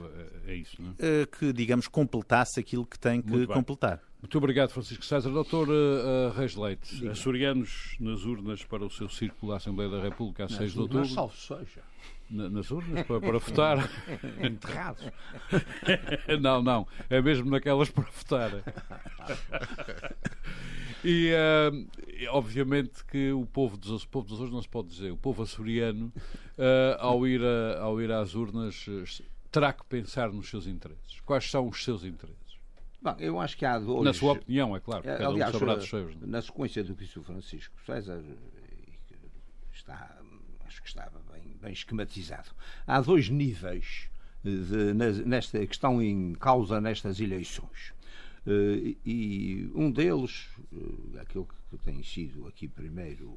é 0.46 0.54
isso 0.56 0.82
não 0.82 0.90
é? 0.98 1.22
uh, 1.22 1.26
que, 1.28 1.52
digamos, 1.52 1.86
completasse 1.86 2.58
aquilo 2.58 2.84
que 2.84 2.98
tem 2.98 3.22
que 3.22 3.46
completar. 3.46 4.00
Muito 4.22 4.37
obrigado, 4.38 4.70
Francisco 4.70 5.04
César. 5.04 5.30
Doutor 5.30 5.68
uh, 5.68 5.72
uh, 5.72 6.37
Reis 6.37 6.54
Leite, 6.54 7.09
açorianos 7.09 7.96
nas 7.98 8.24
urnas 8.24 8.62
para 8.64 8.85
o 8.85 8.90
seu 8.90 9.09
círculo 9.09 9.52
à 9.52 9.56
Assembleia 9.56 9.90
da 9.90 10.00
República 10.00 10.44
a 10.44 10.48
6 10.48 10.72
de 10.72 10.78
outubro. 10.80 11.09
salvo 11.09 11.35
seja. 11.37 11.80
Na- 12.30 12.48
nas 12.50 12.70
urnas 12.70 13.04
para, 13.06 13.18
para 13.20 13.38
votar. 13.40 13.90
Enterrados. 14.42 15.04
não, 16.40 16.62
não. 16.62 16.87
É 17.09 17.20
mesmo 17.20 17.50
naquelas 17.50 17.88
para 17.90 18.04
votar. 18.04 18.50
E 21.02 21.30
eh, 21.33 22.28
obviamente 22.28 23.02
que 23.06 23.33
o 23.33 23.46
povo 23.46 23.76
dos, 23.76 23.88
Açores- 23.88 24.04
povo 24.04 24.26
dos 24.28 24.35
Açores 24.37 24.52
não 24.52 24.61
se 24.62 24.68
pode 24.68 24.88
dizer. 24.88 25.11
O 25.11 25.16
povo 25.16 25.42
açoriano, 25.42 26.12
ao, 26.98 27.26
ir 27.26 27.40
a- 27.42 27.80
ao 27.80 28.00
ir 28.00 28.12
às 28.12 28.35
urnas, 28.35 28.87
terá 29.50 29.72
que 29.72 29.85
pensar 29.87 30.30
nos 30.30 30.48
seus 30.50 30.66
interesses. 30.66 31.20
Quais 31.24 31.50
são 31.50 31.66
os 31.68 31.83
seus 31.83 32.04
interesses? 32.04 32.49
Bom, 33.02 33.16
eu 33.18 33.40
acho 33.40 33.56
que 33.56 33.64
há 33.64 33.78
dois. 33.78 34.04
Na 34.04 34.12
sua 34.12 34.32
opinião, 34.34 34.76
é 34.76 34.80
claro. 34.80 35.08
Eh, 35.08 35.16
Cada 35.16 35.28
Aliás, 35.28 35.54
um 35.54 35.58
saberá 35.58 35.72
eh, 35.72 35.76
dos 35.80 35.88
seus. 35.88 36.14
não 36.16 36.22
é? 36.22 36.26
na 36.26 36.42
sequência 36.42 36.84
do 36.84 36.94
que 36.94 37.04
disse 37.04 37.18
o 37.18 37.22
Francisco 37.22 37.74
César, 37.86 38.22
e 38.22 38.92
que 39.08 39.16
está, 39.76 40.18
acho 40.66 40.82
que 40.82 40.88
estava 40.88 41.18
bem, 41.32 41.56
bem 41.62 41.72
esquematizado, 41.72 42.50
há 42.86 43.00
dois 43.00 43.28
níveis 43.30 44.10
eh, 44.44 44.50
de- 44.50 45.24
nesta, 45.24 45.64
que 45.66 45.72
estão 45.74 46.02
em 46.02 46.34
causa 46.34 46.80
nestas 46.80 47.18
eleições. 47.20 47.94
Eh, 48.46 48.96
E 49.06 49.70
um 49.74 49.90
deles, 49.90 50.48
eh, 50.72 51.20
aquele 51.20 51.46
que 51.70 51.78
tem 51.78 52.02
sido 52.02 52.46
aqui 52.48 52.68
primeiro 52.68 53.34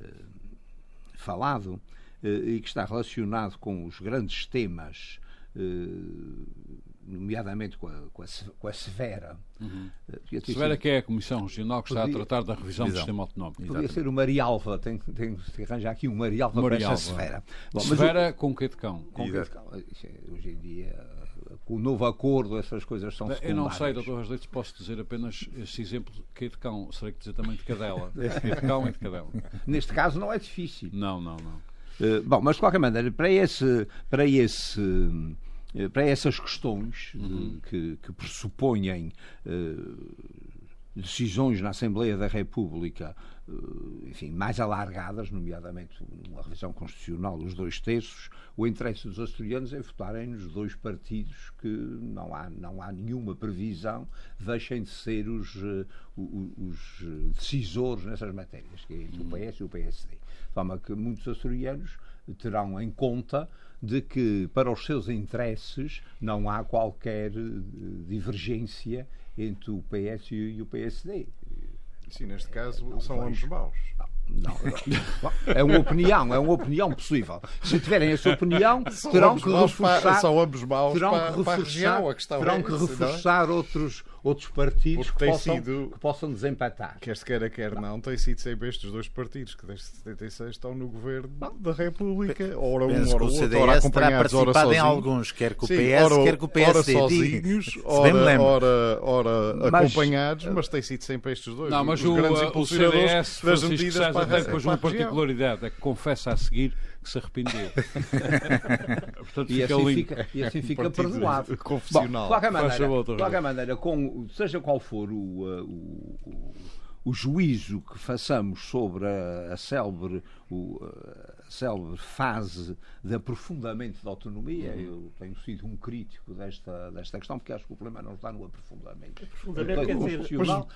eh, 0.00 0.10
falado, 1.14 1.80
eh, 2.22 2.28
e 2.28 2.60
que 2.60 2.66
está 2.68 2.84
relacionado 2.84 3.58
com 3.58 3.84
os 3.86 4.00
grandes 4.00 4.44
temas 4.46 5.20
eh, 5.54 5.60
nomeadamente 7.08 7.78
com 7.78 7.88
a, 7.88 8.02
com 8.12 8.22
a, 8.22 8.26
com 8.58 8.68
a 8.68 8.72
Severa. 8.72 9.36
Uhum. 9.60 9.90
Uh, 10.08 10.40
Severa 10.44 10.76
que 10.76 10.88
é 10.88 10.98
a 10.98 11.02
Comissão 11.02 11.42
Regional 11.42 11.82
que 11.82 11.90
está 11.90 12.02
Podia... 12.02 12.16
a 12.16 12.26
tratar 12.26 12.42
da 12.44 12.54
revisão, 12.54 12.86
do 12.86 12.94
sistema 12.94 13.22
autonómico. 13.22 13.62
Podia 13.62 13.72
Exatamente. 13.72 13.94
ser 13.94 14.08
o 14.08 14.12
Marialva, 14.12 14.78
tem, 14.78 14.98
tem 14.98 15.36
que 15.36 15.62
arranjar 15.62 15.90
aqui 15.90 16.06
um 16.06 16.14
Marialva, 16.14 16.60
Marialva. 16.60 16.86
para 16.86 16.94
essa 16.94 17.10
Severa. 17.10 17.44
Bom, 17.72 17.80
Severa 17.80 18.30
o... 18.30 18.34
com 18.34 18.54
que 18.54 18.68
de 18.68 18.76
cão? 18.76 19.02
Com 19.12 19.24
que 19.24 19.42
de 19.42 19.50
cão. 19.50 19.64
É, 19.72 20.32
hoje 20.32 20.50
em 20.50 20.56
dia 20.56 21.18
com 21.64 21.74
o 21.74 21.78
novo 21.78 22.04
acordo, 22.06 22.58
essas 22.58 22.84
coisas 22.84 23.14
são 23.14 23.26
secundárias. 23.28 23.50
Eu 23.50 23.56
não 23.56 23.70
sei, 23.70 23.92
doutor 23.92 24.18
Rasleites, 24.18 24.46
posso 24.46 24.76
dizer 24.76 25.00
apenas 25.00 25.48
esse 25.56 25.80
exemplo 25.82 26.12
que 26.34 26.46
é 26.46 26.48
de 26.48 26.58
cão. 26.58 26.90
Serei 26.92 27.12
que 27.12 27.18
dizer 27.18 27.34
também 27.34 27.56
de 27.56 27.62
cadela. 27.62 28.10
De 28.16 28.60
cão 28.66 28.86
e 28.88 28.92
de 28.92 28.98
cadela. 28.98 29.28
Neste 29.66 29.92
caso 29.92 30.18
não 30.18 30.32
é 30.32 30.38
difícil. 30.38 30.90
Não, 30.92 31.20
não, 31.20 31.36
não. 31.36 31.60
Uh, 32.00 32.22
bom, 32.24 32.40
mas 32.40 32.56
de 32.56 32.60
qualquer 32.60 32.78
maneira, 32.78 33.10
para 33.10 33.30
esse, 33.30 33.86
para 34.08 34.24
esse 34.24 34.80
para 35.92 36.02
essas 36.02 36.40
questões 36.40 37.12
uhum. 37.14 37.60
que, 37.68 37.98
que 38.02 38.12
pressupõem 38.12 39.12
uh, 39.46 40.16
decisões 40.96 41.60
na 41.60 41.70
Assembleia 41.70 42.16
da 42.16 42.26
República 42.26 43.14
eh, 43.48 44.08
enfim, 44.08 44.30
mais 44.30 44.60
alargadas, 44.60 45.30
nomeadamente 45.30 46.04
uma 46.28 46.42
revisão 46.42 46.72
constitucional 46.72 47.38
dos 47.38 47.54
dois 47.54 47.80
terços, 47.80 48.28
o 48.56 48.66
interesse 48.66 49.06
dos 49.06 49.18
asturianos 49.18 49.72
é 49.72 49.80
votarem 49.80 50.26
nos 50.26 50.52
dois 50.52 50.74
partidos 50.74 51.50
que 51.58 51.68
não 51.68 52.34
há, 52.34 52.50
não 52.50 52.82
há 52.82 52.92
nenhuma 52.92 53.34
previsão 53.34 54.06
deixem 54.38 54.82
de 54.82 54.90
ser 54.90 55.28
os, 55.28 55.56
eh, 55.56 55.86
os, 56.16 57.04
decisores 57.34 58.04
nessas 58.04 58.34
matérias, 58.34 58.84
que 58.84 58.94
é 58.94 59.02
entre 59.02 59.20
o 59.20 59.24
hum. 59.24 59.30
PS 59.30 59.60
e 59.60 59.64
o 59.64 59.68
PSD. 59.68 60.14
De 60.14 60.54
forma 60.54 60.78
que 60.78 60.94
muitos 60.94 61.26
asturianos 61.26 61.96
terão 62.38 62.80
em 62.80 62.90
conta 62.90 63.48
de 63.82 64.00
que, 64.00 64.48
para 64.52 64.70
os 64.70 64.84
seus 64.84 65.08
interesses, 65.08 66.02
não 66.20 66.50
há 66.50 66.64
qualquer 66.64 67.30
eh, 67.30 67.50
divergência 68.08 69.06
entre 69.36 69.70
o 69.70 69.82
PS 69.88 70.32
e 70.32 70.60
o 70.60 70.66
PSD. 70.66 71.26
Sim, 72.10 72.26
neste 72.26 72.48
caso 72.48 72.84
não 72.86 73.00
são 73.00 73.20
ambos 73.20 73.42
maus. 73.44 73.76
Não, 74.28 74.54
não, 74.86 75.32
é 75.46 75.64
uma 75.64 75.78
opinião, 75.78 76.34
é 76.34 76.38
uma 76.38 76.52
opinião 76.52 76.92
possível. 76.92 77.40
Se 77.62 77.80
tiverem 77.80 78.10
essa 78.10 78.30
opinião, 78.30 78.82
terão 79.10 79.36
que 79.36 79.50
reforçar. 79.50 80.20
São 80.20 80.38
ambos 80.38 80.62
maus 80.64 80.94
terão 80.94 81.10
para, 81.10 81.32
que 81.32 81.38
reforçar, 81.38 81.44
para 81.44 81.62
a 81.62 81.64
região. 81.64 82.08
A 82.08 82.14
questão 82.14 82.38
terão 82.38 82.54
é 82.54 82.62
que 82.62 82.70
reforçar 82.72 83.50
outros, 83.50 84.04
outros 84.22 84.48
partidos 84.48 85.10
que 85.10 85.26
possam, 85.26 85.54
sido, 85.56 85.90
que 85.92 85.98
possam 85.98 86.32
desempatar. 86.32 86.98
Quer 87.00 87.16
se 87.16 87.24
queira, 87.24 87.48
quer 87.48 87.74
não, 87.74 87.82
não, 87.82 88.00
tem 88.00 88.16
sido 88.16 88.40
sempre 88.40 88.68
estes 88.68 88.90
dois 88.90 89.08
partidos 89.08 89.54
que 89.54 89.66
desde 89.66 89.84
76 89.84 90.50
estão 90.50 90.74
no 90.74 90.88
governo 90.88 91.28
da 91.58 91.72
República. 91.72 92.44
Ora 92.58 92.86
um, 92.86 92.88
Penso 92.88 93.14
ora 93.14 93.24
o 93.24 93.32
outro, 93.32 93.58
ora 93.60 93.78
acompanhados, 93.78 94.34
ora 94.34 94.52
sozinhos. 94.52 94.76
em 94.76 94.78
alguns, 94.78 95.32
quer 95.32 95.54
com 95.54 95.66
o 95.66 95.68
PS, 95.68 95.76
Sim, 95.76 95.94
ora, 95.94 96.24
quer 96.24 96.36
com 96.36 96.46
o 96.46 96.48
PSD. 96.48 96.94
Ora 96.94 97.02
sozinhos, 97.02 97.78
ora, 97.84 98.38
ora, 98.38 99.00
ora 99.02 99.70
mas, 99.70 99.84
acompanhados, 99.86 100.44
mas 100.46 100.68
tem 100.68 100.82
sido 100.82 101.04
sempre 101.04 101.32
estes 101.32 101.54
dois. 101.54 101.70
Não, 101.70 101.84
mas 101.84 102.00
os 102.00 102.06
o, 102.06 102.14
grandes 102.14 102.42
o 102.54 102.66
CDS, 102.66 103.40
das 103.42 103.62
medidas 103.62 104.12
para, 104.12 104.26
para 104.26 104.40
depois 104.40 104.64
uma 104.64 104.78
particularidade, 104.78 105.64
é 105.66 105.70
que 105.70 105.80
confessa 105.80 106.32
a 106.32 106.36
seguir 106.36 106.74
que 107.08 107.12
se 107.12 107.18
arrependeu. 107.18 107.70
Portanto, 109.16 109.50
e, 109.50 109.62
assim 109.62 109.94
fica, 109.94 110.28
e 110.34 110.44
assim 110.44 110.62
fica 110.62 110.90
perdoado. 110.90 111.56
Confessional. 111.58 112.08
Bom, 112.08 112.22
de 112.22 112.28
qualquer 112.28 112.52
maneira, 112.52 112.88
de 112.88 113.16
qualquer 113.16 113.40
maneira 113.40 113.76
com, 113.76 114.28
seja 114.28 114.60
qual 114.60 114.78
for 114.78 115.10
o, 115.10 115.14
uh, 115.14 115.64
o, 115.64 116.18
o, 116.26 116.54
o 117.04 117.12
juízo 117.12 117.80
que 117.80 117.98
façamos 117.98 118.60
sobre 118.64 119.06
a, 119.06 119.54
a 119.54 119.56
célebre, 119.56 120.22
o, 120.50 120.78
a 121.46 121.50
célebre 121.50 121.96
fase 121.96 122.76
de 123.02 123.14
aprofundamento 123.14 124.04
da 124.04 124.10
autonomia, 124.10 124.72
uhum. 124.72 124.80
eu 124.80 125.12
tenho 125.18 125.34
sido 125.40 125.66
um 125.66 125.76
crítico 125.76 126.34
desta, 126.34 126.90
desta 126.90 127.18
questão, 127.18 127.38
porque 127.38 127.52
acho 127.52 127.66
que 127.66 127.72
o 127.72 127.76
problema 127.76 128.02
não 128.02 128.14
está 128.14 128.30
no 128.30 128.44
aprofundamento. 128.44 129.24
Aprofundamento 129.24 129.86
quer 129.86 129.96
dizer, 129.96 130.20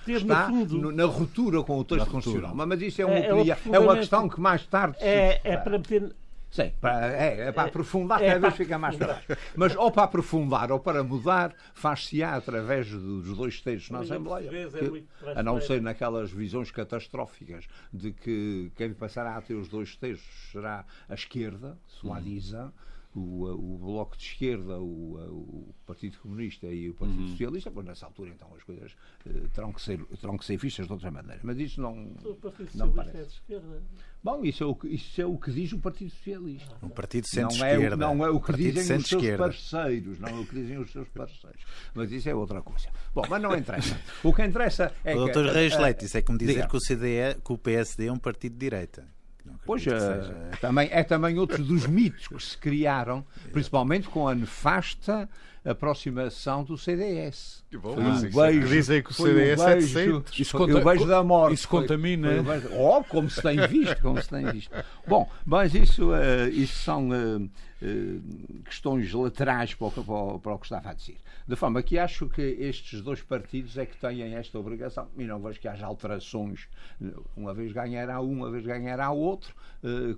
está 0.07 0.49
no, 0.49 0.91
na 0.91 1.05
ruptura 1.05 1.61
com 1.61 1.77
o 1.77 1.83
texto 1.83 2.09
constitucional. 2.09 2.55
Mas 2.55 2.81
isso 2.81 3.01
é 3.01 3.05
uma, 3.05 3.15
é, 3.15 3.49
é, 3.49 3.57
é 3.73 3.79
uma 3.79 3.95
questão 3.95 4.27
que 4.27 4.41
mais 4.41 4.65
tarde. 4.65 4.97
É, 5.01 5.39
é 5.43 5.57
para 5.57 5.77
meter 5.77 6.15
Sim, 6.53 6.71
para, 6.79 7.07
é, 7.07 7.47
é 7.47 7.51
para 7.51 7.67
aprofundar, 7.67 8.21
é, 8.21 8.27
cada 8.27 8.39
vez 8.41 8.55
fica 8.55 8.77
mais 8.77 8.95
fácil. 8.95 9.35
Mas 9.57 9.75
ou 9.75 9.91
para 9.91 10.03
aprofundar 10.03 10.71
ou 10.71 10.79
para 10.79 11.03
mudar, 11.03 11.55
faz-se-á 11.73 12.35
através 12.35 12.87
dos 12.91 13.35
dois 13.35 13.59
textos 13.59 13.89
na 13.89 14.01
Assembleia. 14.01 14.51
Que, 14.51 15.03
a 15.35 15.41
não 15.41 15.59
ser 15.59 15.81
naquelas 15.81 16.31
visões 16.31 16.69
catastróficas 16.69 17.65
de 17.91 18.11
que 18.11 18.71
quem 18.75 18.93
passará 18.93 19.35
a 19.35 19.41
ter 19.41 19.55
os 19.55 19.67
dois 19.67 19.95
textos 19.95 20.51
será 20.51 20.85
a 21.09 21.15
esquerda, 21.15 21.75
suadiza. 21.87 22.65
Hum 22.65 22.92
o, 23.15 23.75
o 23.75 23.77
Bloco 23.77 24.17
de 24.17 24.23
Esquerda, 24.23 24.79
o, 24.79 25.15
o, 25.15 25.75
Partido 25.85 26.17
Comunista 26.19 26.67
e 26.67 26.89
o 26.89 26.93
Partido 26.93 27.21
uhum. 27.21 27.27
Socialista, 27.29 27.71
pois 27.71 27.85
nessa 27.85 28.05
altura 28.05 28.31
então 28.31 28.53
as 28.55 28.63
coisas 28.63 28.93
uh, 29.25 29.49
terão, 29.49 29.71
que 29.71 29.81
ser, 29.81 30.03
terão 30.19 30.37
que 30.37 30.45
ser 30.45 30.57
vistas 30.57 30.87
de 30.87 30.93
outra 30.93 31.11
maneira. 31.11 31.39
Mas 31.43 31.59
isso 31.59 31.81
não, 31.81 32.13
o 32.23 32.35
Partido 32.35 32.69
não 32.75 32.91
parece. 32.91 33.17
É 33.17 33.21
de 33.23 33.33
esquerda. 33.33 33.83
Bom, 34.23 34.45
isso 34.45 34.63
é, 34.63 34.67
o 34.67 34.75
que, 34.75 34.87
isso 34.87 35.21
é 35.21 35.25
o 35.25 35.37
que 35.37 35.51
diz 35.51 35.73
o 35.73 35.79
Partido 35.79 36.09
Socialista. 36.09 36.77
Um 36.81 36.89
partido 36.89 37.27
centro-esquerda. 37.27 37.97
Não, 37.97 38.13
é, 38.13 38.15
não 38.15 38.25
é 38.25 38.29
o 38.29 38.39
que 38.39 38.53
dizem 38.53 38.97
os 38.97 39.07
seus 39.07 39.37
parceiros, 39.37 40.19
não 40.19 40.29
é 40.29 40.39
o 40.39 40.45
que 40.45 40.55
dizem 40.55 40.77
os 40.77 40.91
seus 40.91 41.09
parceiros. 41.09 41.61
Mas 41.93 42.09
isso 42.11 42.29
é 42.29 42.33
outra 42.33 42.61
coisa. 42.61 42.87
Bom, 43.13 43.23
mas 43.29 43.41
não 43.41 43.53
interessa. 43.55 43.99
O 44.23 44.33
que 44.33 44.43
interessa 44.43 44.93
é 45.03 45.13
o 45.19 45.25
que... 45.25 45.31
Dr. 45.33 45.51
Reis 45.51 45.77
Leite, 45.77 46.05
isso 46.05 46.17
é 46.17 46.21
como 46.21 46.37
dizer 46.37 46.67
que 46.67 46.77
o, 46.77 46.79
CDE, 46.79 47.41
que 47.43 47.51
o 47.51 47.57
PSD 47.57 48.07
é 48.07 48.13
um 48.13 48.17
partido 48.17 48.53
de 48.53 48.59
direita. 48.59 49.12
Pois, 49.65 49.85
é, 49.87 50.51
também, 50.59 50.89
é 50.91 51.03
também 51.03 51.39
outro 51.39 51.63
dos 51.63 51.85
mitos 51.87 52.27
que 52.27 52.43
se 52.43 52.57
criaram, 52.57 53.25
principalmente 53.51 54.07
com 54.07 54.27
a 54.27 54.35
nefasta 54.35 55.29
aproximação 55.65 56.63
do 56.63 56.77
CDS. 56.77 57.63
Bom, 57.71 57.93
foi 57.93 58.03
um 58.03 58.29
beijo, 58.29 58.67
dizem 58.67 59.01
que 59.01 59.11
o 59.11 59.13
CDS 59.13 59.61
um 59.61 59.65
beijo, 59.65 59.77
é 59.77 59.81
700. 59.81 60.39
Isso, 60.39 60.57
conta, 60.57 60.77
o 60.77 60.83
beijo 60.83 61.05
da 61.05 61.23
morte. 61.23 61.53
Isso 61.53 61.69
contamina. 61.69 62.43
Foi, 62.43 62.59
foi 62.59 62.77
oh, 62.77 63.03
como 63.03 63.29
se 63.29 63.41
tem 63.41 63.65
visto, 63.67 64.01
como 64.01 64.21
se 64.21 64.29
tem 64.29 64.45
visto. 64.51 64.71
Bom, 65.07 65.29
mas 65.45 65.73
isso, 65.73 66.11
uh, 66.11 66.49
isso 66.51 66.83
são 66.83 67.09
uh, 67.09 67.43
uh, 67.81 68.63
questões 68.65 69.11
laterais 69.13 69.73
para 69.73 69.87
o, 69.87 69.91
para, 69.91 70.39
para 70.39 70.53
o 70.53 70.59
que 70.59 70.65
estava 70.65 70.89
a 70.89 70.93
dizer. 70.93 71.17
De 71.47 71.55
forma 71.55 71.81
que 71.81 71.97
acho 71.97 72.27
que 72.27 72.41
estes 72.41 73.01
dois 73.01 73.21
partidos 73.21 73.77
é 73.77 73.85
que 73.85 73.95
têm 73.97 74.35
esta 74.35 74.59
obrigação. 74.59 75.07
E 75.17 75.23
não 75.23 75.39
vejo 75.39 75.59
que 75.59 75.67
haja 75.67 75.85
alterações. 75.85 76.67
Uma 77.35 77.53
vez 77.53 77.71
ganhará 77.71 78.21
um, 78.21 78.33
uma 78.33 78.51
vez 78.51 78.65
ganhará 78.65 79.11
outro, 79.11 79.53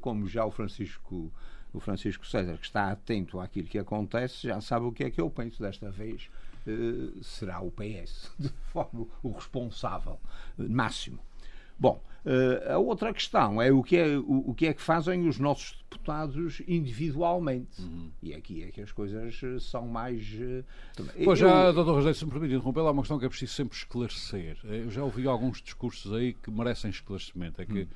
como 0.02 0.28
já 0.28 0.46
o 0.46 0.52
Francisco 0.52 1.32
o 1.76 1.80
Francisco 1.80 2.26
César, 2.26 2.58
que 2.58 2.66
está 2.66 2.92
atento 2.92 3.40
àquilo 3.40 3.68
que 3.68 3.78
acontece, 3.78 4.48
já 4.48 4.62
sabe 4.62 4.86
o 4.86 4.92
que 4.92 5.04
é 5.04 5.12
que 5.12 5.20
eu 5.20 5.30
penso 5.30 5.62
desta 5.62 5.92
vez. 5.92 6.30
Uh, 6.66 7.24
será 7.24 7.62
o 7.62 7.70
PS, 7.70 8.32
de 8.40 8.50
forma 8.72 9.06
o 9.22 9.32
responsável 9.32 10.20
uh, 10.58 10.70
máximo. 10.70 11.20
Bom, 11.78 12.02
uh, 12.26 12.72
a 12.72 12.78
outra 12.80 13.14
questão 13.14 13.62
é 13.62 13.72
o 13.72 13.84
que 13.84 13.98
é, 13.98 14.18
o, 14.18 14.50
o, 14.50 14.56
que 14.56 14.66
é 14.66 14.74
que 14.74 14.82
fazem 14.82 15.28
os 15.28 15.38
nossos 15.38 15.78
deputados 15.84 16.64
individualmente. 16.68 17.82
Uhum. 17.82 18.10
E 18.24 18.34
aqui 18.34 18.64
é 18.64 18.72
que 18.72 18.82
as 18.82 18.92
coisas 18.92 19.40
são 19.64 19.88
mais. 19.88 20.26
Pois 21.24 21.40
eu... 21.40 21.48
já, 21.48 21.72
Dr. 21.72 21.82
Rogério, 21.82 22.16
se 22.16 22.26
me 22.26 22.32
permite 22.32 22.56
interromper, 22.56 22.80
há 22.80 22.92
uma 22.92 23.04
questão 23.04 23.20
que 23.20 23.26
é 23.26 23.30
preciso 23.30 23.54
sempre 23.54 23.78
esclarecer. 23.78 24.58
Eu 24.64 24.90
já 24.90 25.04
ouvi 25.04 25.28
alguns 25.28 25.62
discursos 25.62 26.12
aí 26.14 26.34
que 26.34 26.50
merecem 26.50 26.90
esclarecimento. 26.90 27.62
É 27.62 27.66
que. 27.66 27.82
Uhum 27.82 27.88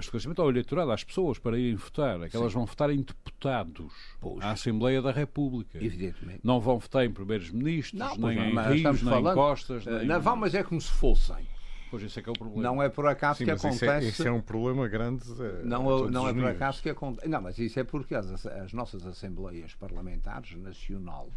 esclarecimento 0.00 0.42
ao 0.42 0.50
eleitorado, 0.50 0.90
às 0.90 1.04
pessoas, 1.04 1.38
para 1.38 1.58
irem 1.58 1.76
votar. 1.76 2.20
É 2.22 2.28
que 2.28 2.36
elas 2.36 2.52
vão 2.52 2.66
votar 2.66 2.90
em 2.90 3.02
deputados 3.02 3.92
pois. 4.20 4.42
à 4.42 4.52
Assembleia 4.52 5.02
da 5.02 5.10
República. 5.10 5.78
Evidentemente. 5.82 6.40
Não 6.42 6.60
vão 6.60 6.78
votar 6.78 7.04
em 7.04 7.10
primeiros-ministros, 7.10 8.00
nem 8.00 8.18
não, 8.18 8.32
em 8.32 8.74
Rios, 8.74 9.02
nem 9.02 9.12
falando, 9.12 9.32
em 9.32 9.34
Costas. 9.34 9.86
Nem... 9.86 10.06
Não 10.06 10.20
vão, 10.20 10.36
mas 10.36 10.54
é 10.54 10.62
como 10.62 10.80
se 10.80 10.90
fossem. 10.90 11.46
Pois 11.92 12.02
esse 12.04 12.20
é 12.20 12.22
que 12.22 12.30
é 12.30 12.32
o 12.32 12.34
problema. 12.34 12.62
Não 12.62 12.82
é 12.82 12.88
por 12.88 13.06
acaso 13.06 13.40
Sim, 13.40 13.44
que 13.44 13.50
acontece. 13.50 13.84
Isso 13.84 13.90
é, 13.90 14.04
isso 14.04 14.28
é, 14.28 14.32
um 14.32 14.40
problema 14.40 14.88
grande. 14.88 15.24
É, 15.30 15.62
não, 15.62 16.08
não 16.08 16.26
é 16.26 16.32
por 16.32 16.46
acaso 16.46 16.82
que 16.82 16.88
acontece. 16.88 17.28
Não, 17.28 17.42
mas 17.42 17.58
isso 17.58 17.78
é 17.78 17.84
porque 17.84 18.14
as, 18.14 18.46
as 18.46 18.72
nossas 18.72 19.06
assembleias 19.06 19.74
parlamentares, 19.74 20.56
nacional 20.56 21.28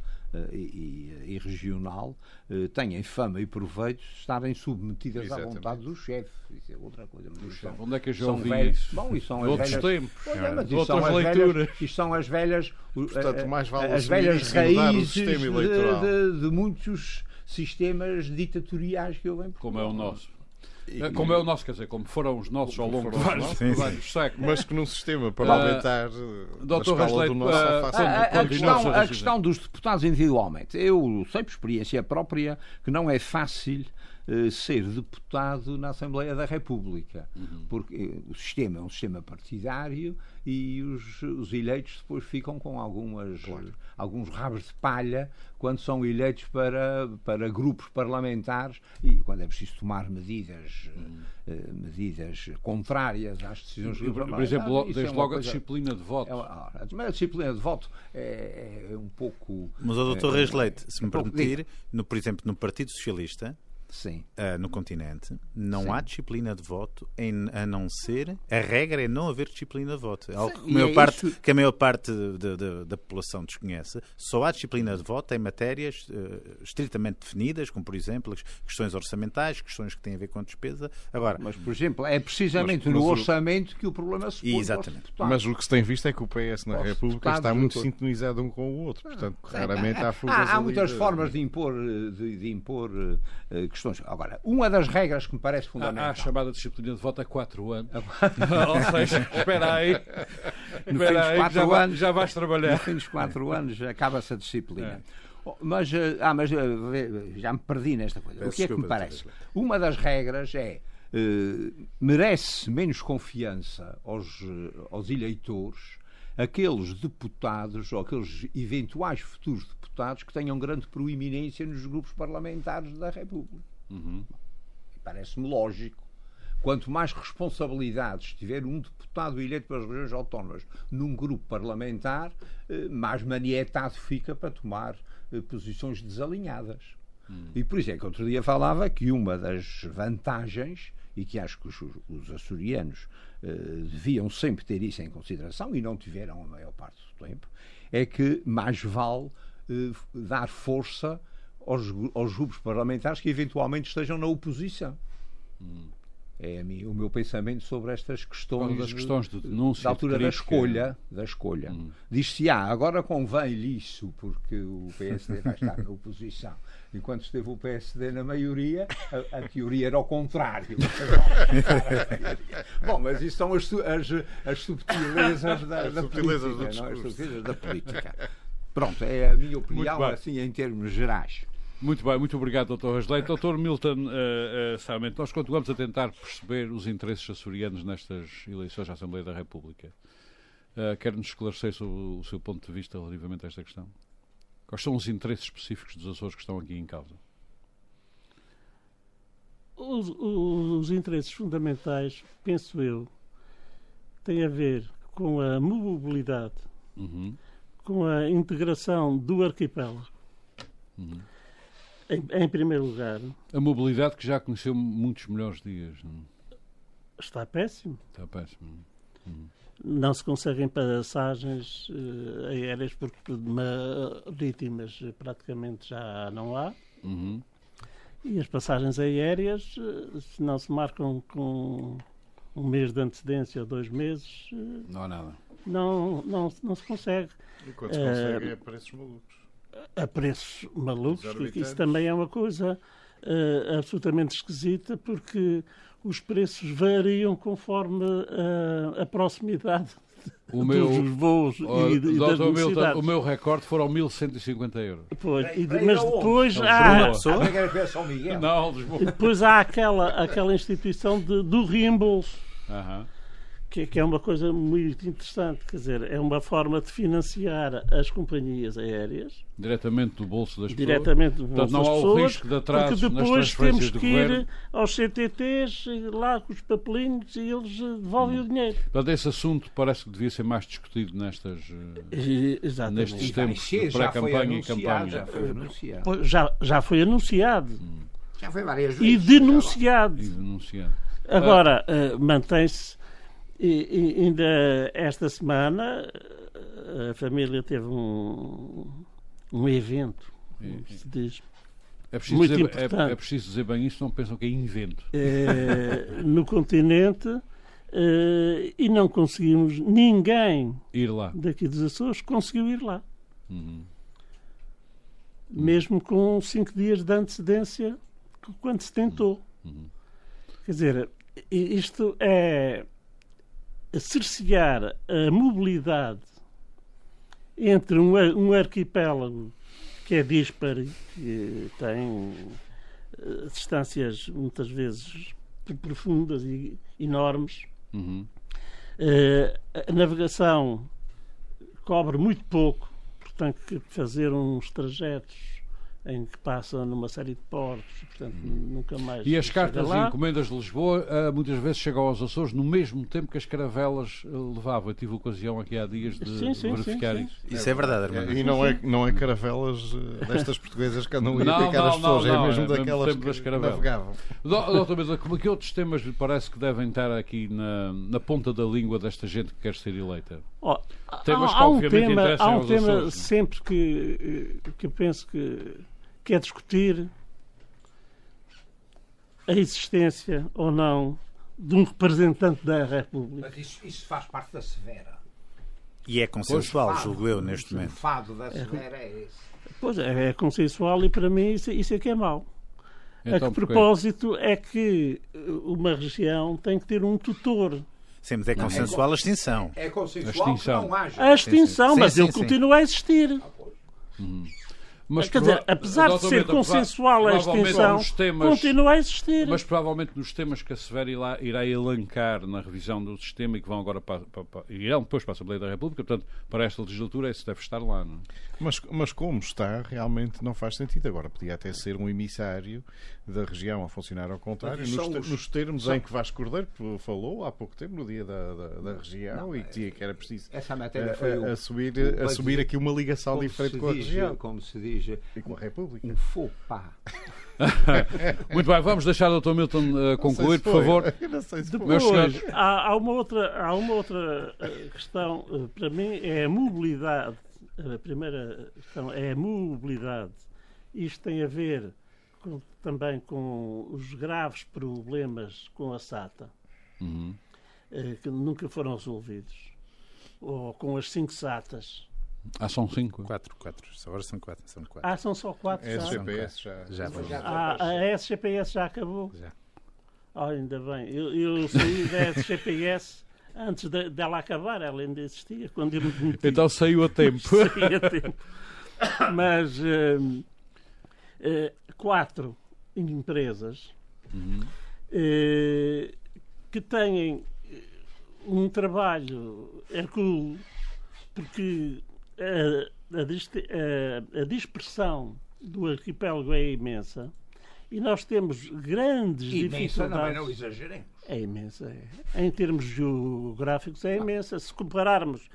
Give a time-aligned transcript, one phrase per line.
[0.52, 2.16] e, e, regional,
[2.50, 5.52] uh, têm fama e proveito de estarem submetidas Exatamente.
[5.52, 6.30] à vontade do chefe.
[6.52, 7.30] Isso é outra coisa.
[7.30, 7.76] Do chefe.
[7.80, 8.96] Onde é que eu já ouvi velhos, isso?
[8.96, 10.12] Bom, isso são as Outros velhas, tempos.
[10.24, 11.54] Pois é, mas isso são as leituras.
[11.54, 12.74] Velhas, isto são as velhas.
[12.94, 19.54] Portanto, mais vale as velhas raízes de, de, de muitos sistemas ditatoriais que eu venho
[19.60, 20.35] Como é o nosso.
[20.88, 23.46] E, como é o nosso, quer dizer, como foram os nossos ao longo de vários,
[23.58, 24.46] sim, vários séculos.
[24.46, 28.92] Mas que num sistema parlamentar uh, Doutor Rasleito, do nosso, uh, a, a, a, questão,
[28.92, 30.78] a questão dos deputados individualmente.
[30.78, 33.86] Eu sei por experiência própria que não é fácil
[34.28, 37.30] eh, ser deputado na Assembleia da República.
[37.36, 37.66] Uhum.
[37.70, 42.80] Porque eh, o sistema é um sistema partidário e os, os eleitos depois ficam com
[42.80, 43.42] algumas,
[43.98, 49.74] alguns rabos de palha quando são eleitos para, para grupos parlamentares e quando é preciso
[49.80, 50.90] tomar medidas,
[51.48, 54.14] eh, eh, medidas contrárias às decisões Uhum.
[54.28, 56.32] Por exemplo, é desde uma logo a coisa- disciplina de voto.
[56.32, 56.72] é uma- ah,
[57.06, 59.72] a disciplina de voto é, é um pouco.
[59.80, 62.92] Mas o doutor é, Reis Leite, se me pouco- permitir, no, por exemplo, no Partido
[62.92, 63.58] Socialista,
[63.90, 64.24] Sim.
[64.38, 65.90] ah, no continente, não Sim.
[65.92, 68.38] há disciplina de voto em- a não ser.
[68.50, 70.32] A regra é não haver disciplina de voto.
[70.32, 73.44] É algo que a maior é parte, que a maior parte da- da- da população
[73.46, 74.02] desconhece.
[74.18, 78.94] Só há disciplina de voto em matérias eh, estritamente definidas, como, por exemplo, as questões
[78.94, 80.90] orçamentais, questões que têm a ver com a despesa.
[81.14, 84.42] Agora, Mas, por exemplo, é precisamente Mas- mas no o- orçamento que o problema se
[84.42, 84.60] põe.
[84.60, 85.14] Exatamente.
[85.18, 88.42] Mas o que se tem visto é que o PS na República está muito sintonizado
[88.42, 89.04] um com o outro.
[89.04, 92.50] Portanto, raramente há fugas Há, há ali muitas de- formas de impor, eh, de, de
[92.52, 92.92] impor
[93.52, 94.02] eh, questões.
[94.06, 96.10] Agora, uma das regras que me parece Há, há fundamental.
[96.10, 97.92] a chamada disciplina de voto há 4 anos.
[97.94, 99.94] Ou seja, espera aí.
[99.94, 102.78] dos Espera aí, quatro já, anos- já vais No trabalhar.
[102.80, 104.88] fim dos quatro anos acaba-se a disciplina.
[104.88, 105.26] É.
[105.48, 106.58] Oh, Mas, eh, ah, mas eh,
[107.38, 108.40] já me perdi nesta coisa.
[108.40, 109.26] Peço o que é que me parece?
[109.54, 110.82] Uma das regras é
[111.14, 114.40] eh, merece menos confiança aos,
[114.90, 116.00] aos eleitores
[116.38, 119.85] aqueles deputados ou aqueles eventuais futuros deputados
[120.26, 123.64] que tenham grande proeminência nos grupos parlamentares da República.
[125.04, 126.04] Parece-me lógico.
[126.62, 132.32] Quanto mais responsabilidades tiver um deputado eleito pelas regiões autónomas num grupo parlamentar,
[132.68, 134.96] eh, mais manietado fica para tomar
[135.32, 136.82] eh, posições desalinhadas.
[137.56, 141.60] E por isso é que outro dia falava que uma das vantagens, e que acho
[141.60, 143.08] que os, os açorianos
[143.44, 143.54] eh,
[143.92, 147.48] deviam sempre ter isso em consideração, e não tiveram a maior parte do tempo,
[147.92, 149.30] é que mais vale
[150.14, 151.20] dar força
[151.66, 154.98] aos, aos grupos parlamentares que eventualmente estejam na oposição.
[156.38, 160.18] É a mim, o meu pensamento sobre estas questões, das questões de denúncia, da altura
[160.18, 161.74] de da escolha, da escolha.
[162.12, 166.54] Diz-se, ah, agora convém-lhe isso, porque o PSD vai estar na oposição.
[166.94, 168.86] Enquanto esteve o PSD na maioria,
[169.32, 170.78] a, a teoria era ao contrário.
[172.86, 176.92] Bom, mas isso são as, as, as subtilezas da, da subtilezas do política, não é?
[176.92, 178.30] As subtilezas da política.
[178.76, 181.46] Pronto, é a minha opinião, assim, em termos gerais.
[181.82, 182.88] Muito bem, muito obrigado, Dr.
[182.88, 183.34] Rasleito.
[183.34, 183.58] Dr.
[183.58, 188.94] Milton uh, uh, Sarmento, nós continuamos a tentar perceber os interesses açorianos nestas eleições à
[188.94, 189.94] Assembleia da República.
[190.76, 193.88] Uh, Quer-nos esclarecer sobre o seu ponto de vista relativamente a esta questão?
[194.68, 197.16] Quais são os interesses específicos dos Açores que estão aqui em causa?
[199.78, 203.08] Os, os interesses fundamentais, penso eu,
[204.26, 206.56] têm a ver com a mobilidade,
[206.98, 207.36] Uhum.
[207.86, 210.08] Com a integração do arquipélago.
[210.98, 211.22] Uhum.
[212.10, 213.20] Em, em primeiro lugar,
[213.54, 216.04] A mobilidade que já conheceu muitos melhores dias.
[216.04, 216.36] Não?
[217.20, 217.98] está péssimo.
[218.12, 218.70] Está péssimo.
[219.84, 226.74] Não se conseguem passagens eh, aéreas porque marítimas praticamente já não há.
[227.04, 227.42] Uhum.
[228.24, 231.98] E as passagens aéreas, eh, se não se marcam com
[232.56, 234.56] um mês de antecedência ou dois meses, eh,
[234.90, 235.32] Não há nada.
[235.66, 237.30] não, não, não se consegue.
[237.68, 239.36] Enquanto se Eh, consegue é preços malucos.
[239.96, 241.68] A preços malucos, que Exorbitantes.
[241.68, 242.80] isso também é uma coisa
[243.24, 245.64] eh, absolutamente esquisita, porque
[246.04, 249.90] os preços variam conforme eh, a proximidade
[250.54, 252.40] O dos meu, voos oh, e, e das.
[252.40, 255.06] Milton, o meu recorde foram 1150 euros.
[255.20, 258.40] Pois, e mas depois Uma há.
[258.40, 262.45] Não, e depois há aquela, aquela instituição de- do reembolso.
[262.70, 263.06] Aham.
[263.70, 268.10] que, que é uma coisa muito interessante, quer dizer, é uma forma de financiar as
[268.10, 270.88] companhias aéreas Diretamente do bolso das pessoas.
[270.88, 273.92] diretamente Portanto, bolso não das há o pessoas, risco de atrasos porque nas depois temos
[273.92, 274.48] do que ir governo.
[274.72, 278.76] aos CTTs e lá com os papelinhos e eles eh, devolvem o dinheiro.
[278.92, 283.12] Portanto, esse assunto parece que devia ser mais discutido nestas, eh, E- Exatamente.
[283.14, 284.02] Nestes E tempos de já foi
[284.32, 285.10] pré-campanha e anunciado, campanha.
[285.12, 286.24] Já foi anunciado.
[286.24, 287.80] Já, já foi anunciado
[288.40, 289.26] Já foi várias e vezes.
[289.26, 290.22] denunciado.
[290.24, 290.94] e denunciado.
[291.30, 292.98] Agora, eh, mantém-se.
[293.60, 296.08] E, e ainda esta semana
[296.54, 298.86] eh, a família teve um,
[299.54, 301.42] um evento, como se diz,
[302.12, 303.10] É preciso, Muito dizer, importante.
[303.10, 305.06] é, é preciso dizer bem isso, não pensam que é invento.
[305.14, 307.30] eh, no continente
[307.94, 311.32] eh, e não conseguimos, ninguém Ir lá.
[311.34, 313.02] daqui dos Açores conseguiu ir lá.
[313.50, 313.84] Uhum.
[315.50, 317.98] Mesmo com cinco dias de antecedência
[318.60, 319.42] quando se tentou.
[319.64, 319.86] Uhum.
[320.66, 321.10] Quer dizer,
[321.52, 322.86] isto é
[324.00, 326.22] cercear a mobilidade
[327.56, 329.54] entre um, um arquipélago
[330.06, 332.34] que é disparo, que tem
[333.20, 335.36] eh, distâncias muitas vezes
[335.82, 337.66] profundas e enormes.
[337.94, 338.26] Uhum.
[338.98, 340.90] Eh, a navegação
[341.84, 345.55] cobre muito pouco, portanto, fazer uns trajetos
[346.06, 349.26] em que passa numa série de portos, portanto, nunca mais.
[349.26, 350.08] E as cartas e lá.
[350.08, 354.22] encomendas de Lisboa ah, muitas vezes chegam aos Açores no mesmo tempo que as caravelas
[354.26, 354.90] ah, levavam.
[354.92, 357.34] Eu tive ocasião aqui há dias de Sim, sim, verificar sim, sim.
[357.48, 357.56] isso.
[357.56, 358.38] Isso é verdade, Armando.
[358.38, 361.90] E não é, não é caravelas eh, destas portuguesas que andam a Não, picar não,
[361.90, 363.76] as pessoas, não, não, é é mesmo mesmo daquelas das que caravelas.
[363.76, 364.14] navegavam.
[364.44, 368.54] Doutor Mesa, como que outros temas lhe parece que devem estar aqui na, na ponta
[368.54, 370.40] da língua desta gente que quer ser eleita?
[370.62, 370.80] Ó,
[371.24, 373.18] Temas há, que há um obviamente tema, interessam há um aos tema Açores, é?
[373.18, 375.76] sempre que, eh, que eu penso que,
[376.26, 377.08] que é discutir
[379.48, 381.18] a existência ou não
[381.58, 383.48] de um representante da República.
[383.50, 385.16] Mas isso, isso faz parte da Severa.
[386.08, 387.92] E é consensual, Fado, julgo eu, neste o momento.
[387.94, 389.46] fado da Severa é esse.
[389.80, 392.46] Pois é, é consensual e para mim isso, isso é que é mau.
[393.24, 393.74] a Então, que porquê?
[393.74, 395.22] propósito é que
[395.64, 397.82] uma região tem que ter um tutor.
[398.22, 399.72] Sempre é consensual a extinção.
[399.76, 400.82] É consensual que extinção.
[400.88, 401.24] não haja.
[401.24, 402.40] A extinção, Sim, mas sim, ele sim.
[402.40, 403.42] continua a existir.
[405.08, 407.34] Mas Quer dizer, apesar de ser consensual a
[407.94, 409.48] nos temas- continua a existir.
[409.48, 413.62] Mas provavelmente nos temas que a Severa irá, irá elencar na revisão do sistema e
[413.62, 416.64] que vão agora para, para, para, irão depois para a Assembleia da República, portanto, para
[416.66, 418.04] esta legislatura, isso deve estar lá.
[418.04, 418.16] Não?
[418.16, 418.18] é?
[418.60, 421.08] Mas, mas como está, realmente não faz sentido.
[421.08, 422.84] Agora, podia até ser um emissário
[423.28, 426.38] da região a funcionar ao contrário, nos, te- os- nos termos são- em que Vasco
[426.38, 426.68] Cordeiro
[427.00, 429.92] falou há pouco tempo, no dia da, da, da região, Não, e é- que dizia
[429.92, 433.78] que era preciso Essa matéria foi o- a- assumir, o- assumir aqui uma ligação diferente
[433.78, 434.95] com a diz, região Como se diz,
[435.36, 436.08] e com a República.
[436.08, 436.84] um faux pas.
[438.54, 439.54] Muito bem, vamos deixar o Dr.
[439.54, 439.84] Milton
[440.14, 441.04] eh, concluir, por favor.
[441.72, 442.44] Depois, senhores.
[442.52, 447.38] há, há uma outra, há uma outra eh, questão, eh, para mim, é a mobilidade.
[447.78, 450.32] A primeira questão é a mobilidade.
[450.94, 451.92] Isto tem a ver
[452.42, 456.50] com- também com os graves problemas com a SATA,
[457.02, 457.34] Uhum.
[457.92, 459.74] eh, que nunca foram resolvidos.
[460.42, 462.08] Ou com as cinco SATAs.
[462.60, 463.24] Ah, são cinco.
[463.24, 463.88] Quatro, quatro.
[464.08, 464.64] Agora são quatro.
[464.68, 465.10] São quatro.
[465.10, 466.06] Ah, são só quatro É já.
[466.06, 466.86] GPS já.
[466.90, 467.32] Já vamos.
[467.32, 469.32] Ah, a SGPS já acabou?
[469.40, 469.52] Já.
[470.34, 471.10] Ah, ainda bem.
[471.10, 473.24] Eu, eu saí da SGPS
[473.56, 476.38] antes de- dela acabar, ela ainda existia, quando eu me.
[476.44, 477.40] Então saiu a tempo.
[477.48, 478.34] Saí a tempo.
[479.34, 480.44] Mas hum,
[481.40, 482.56] eh, quatro
[482.96, 483.94] empresas
[485.12, 486.14] eh,
[486.72, 487.82] que têm eh,
[488.46, 490.60] um trabalho hercúleo,
[491.34, 492.02] porque
[492.40, 497.32] a, a a- dispersão do arquipélago é imensa
[497.92, 500.36] e nós temos grandes Imensa, dificuldades.
[500.36, 501.06] não exageremos.
[501.28, 501.96] É imensa.
[502.36, 502.46] É.
[502.46, 504.60] Em termos geográficos é imensa.
[504.60, 505.48] Se compararmos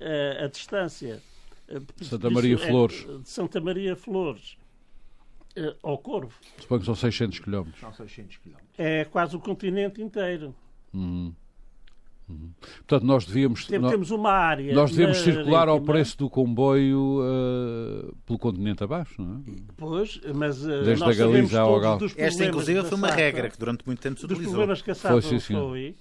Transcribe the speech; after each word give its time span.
eh, 0.00 0.40
a 0.44 0.46
distância 0.48 1.20
eh, 1.68 1.80
Santa 2.02 2.30
Maria 2.30 2.54
é, 2.54 2.58
Flores. 2.58 3.06
de 3.22 3.28
Santa 3.28 3.60
Maria 3.60 3.94
Flores 3.96 4.56
eh, 5.54 5.76
ao 5.82 5.98
Corvo, 5.98 6.34
Suponho 6.58 6.80
que 6.80 6.86
são 6.86 6.94
600 6.94 7.38
km. 7.40 7.64
São 7.80 7.92
600 7.92 8.36
km. 8.38 8.54
é 8.78 9.04
quase 9.04 9.36
o 9.36 9.40
continente 9.40 10.00
inteiro. 10.02 10.54
Uhum. 10.94 11.32
Uhum. 12.28 12.50
Portanto, 12.78 13.04
nós 13.04 13.26
devíamos, 13.26 13.66
Tem- 13.66 13.78
nó- 13.78 13.90
Temos 13.90 14.10
uma 14.10 14.30
área. 14.30 14.72
nós 14.74 14.90
devíamos 14.90 15.18
circular 15.18 15.68
ao 15.68 15.80
preço 15.80 16.16
do 16.18 16.30
comboio 16.30 17.20
eh, 17.22 18.12
pelo 18.24 18.38
continente 18.38 18.82
abaixo, 18.84 19.20
não 19.20 19.38
é? 19.38 19.52
Pois, 19.76 20.20
mas 20.34 20.62
eh, 20.66 20.82
Desde 20.82 21.04
nós 21.04 21.16
a 21.20 21.24
Galiza 21.24 21.48
sabemos 21.48 21.54
ao 21.84 21.98
dos 21.98 22.14
Esta, 22.16 22.44
inclusive, 22.44 22.84
foi 22.84 22.96
uma 22.98 23.10
regra 23.10 23.50
que 23.50 23.58
durante 23.58 23.84
muito 23.84 24.00
tempo 24.00 24.16
se 24.18 24.22
Dos 24.26 24.32
utilizou. 24.36 24.52
problemas 24.54 24.80
que 24.82 24.90
a 24.90 24.94
Foi, 24.94 25.20
SATA 25.20 25.40
sim, 25.40 25.54
foi. 25.54 25.94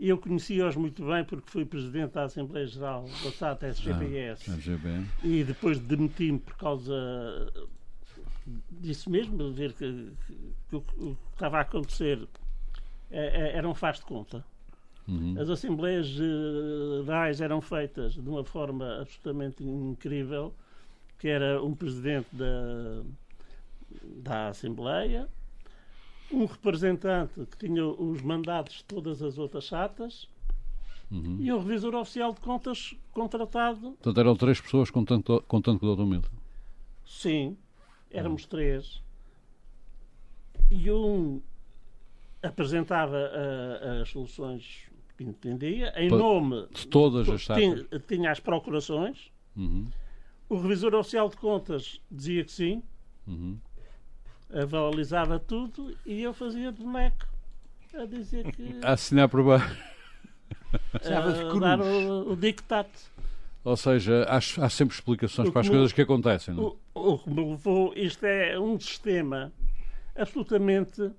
E 0.00 0.08
eu 0.10 0.18
conheci-os 0.18 0.76
muito 0.76 1.04
bem 1.06 1.24
porque 1.24 1.50
fui 1.50 1.64
presidente 1.64 2.12
da 2.14 2.24
Assembleia 2.24 2.66
Geral 2.66 3.04
da 3.24 3.30
SATA 3.32 3.66
SGPS. 3.68 4.48
Ah, 4.50 5.02
e 5.24 5.42
depois 5.42 5.78
demiti-me 5.80 6.38
por 6.38 6.56
causa 6.56 6.94
disso 8.70 9.10
mesmo, 9.10 9.36
de 9.38 9.50
ver 9.52 9.72
que, 9.72 10.12
que 10.70 10.76
o 10.76 10.80
que 10.80 11.16
estava 11.32 11.58
a 11.58 11.60
acontecer 11.62 12.28
é- 13.10 13.50
é- 13.52 13.56
era 13.56 13.68
um 13.68 13.74
faz 13.74 13.98
de 13.98 14.04
conta. 14.04 14.44
Uhum. 15.08 15.40
As 15.40 15.48
Assembleias 15.48 16.06
Gerais 16.06 17.40
eram 17.40 17.60
feitas 17.62 18.12
de 18.12 18.28
uma 18.28 18.44
forma 18.44 19.00
absolutamente 19.00 19.64
incrível, 19.64 20.52
que 21.18 21.28
era 21.28 21.62
um 21.62 21.74
presidente 21.74 22.28
da, 22.32 23.02
da 24.22 24.48
Assembleia, 24.48 25.26
um 26.30 26.44
representante 26.44 27.46
que 27.46 27.66
tinha 27.66 27.86
os 27.86 28.20
mandatos 28.20 28.76
de 28.76 28.84
todas 28.84 29.22
as 29.22 29.38
outras 29.38 29.64
chatas 29.64 30.28
Uhum. 31.10 31.38
e 31.40 31.50
um 31.50 31.58
revisor 31.58 31.94
oficial 31.94 32.34
de 32.34 32.40
contas 32.40 32.94
contratado 33.14 33.92
Portanto, 33.92 34.20
eram 34.20 34.36
três 34.36 34.60
pessoas 34.60 34.90
contando, 34.90 35.42
contando 35.48 35.80
com 35.80 35.86
o 35.86 35.96
Dr. 35.96 36.04
Milton. 36.04 36.36
Sim, 37.06 37.56
éramos 38.10 38.44
três. 38.44 39.02
E 40.70 40.90
um 40.90 41.40
apresentava 42.42 43.16
ah, 43.16 44.02
as 44.02 44.10
soluções 44.10 44.87
que 45.18 45.24
entendia, 45.24 45.92
em 45.96 46.08
Pa- 46.08 46.16
nome. 46.16 46.66
De 46.72 46.86
todas 46.86 47.28
as 47.28 47.42
tinha, 47.44 47.84
tinha 48.06 48.30
as 48.30 48.38
procurações. 48.38 49.30
Uhum. 49.56 49.86
O 50.48 50.56
revisor 50.60 50.94
oficial 50.94 51.28
de 51.28 51.36
contas 51.36 52.00
dizia 52.10 52.44
que 52.44 52.52
sim, 52.52 52.82
Uhum. 53.26 53.58
avalizava 54.50 55.38
tudo 55.38 55.94
e 56.06 56.22
eu 56.22 56.32
fazia 56.32 56.70
de 56.72 56.82
boneco 56.82 57.26
a 57.94 58.04
dizer 58.06 58.50
que. 58.52 58.76
A 58.82 58.92
assinar 58.92 59.28
por 59.28 59.42
baixo. 59.42 59.76
Estava 60.94 61.32
de 61.32 61.40
a 61.40 61.48
cruz. 61.48 61.60
dar 61.60 61.80
o, 61.80 62.32
o. 62.32 62.38
Ou 63.64 63.76
seja, 63.76 64.24
há, 64.28 64.36
há 64.36 64.68
sempre 64.70 64.94
explicações 64.94 65.48
O 65.48 65.52
para 65.52 65.60
as 65.62 65.66
me- 65.68 65.72
coisas 65.74 65.92
que 65.92 66.00
acontecem. 66.00 66.54
Não? 66.54 66.62
é? 66.68 66.98
O, 66.98 67.14
o 67.14 67.18
que 67.18 67.28
me 67.30 67.44
levou, 67.50 67.92
isto 67.96 68.24
é 68.24 68.58
um 68.58 68.78
sistema 68.78 69.52
absolutamente 70.16 71.10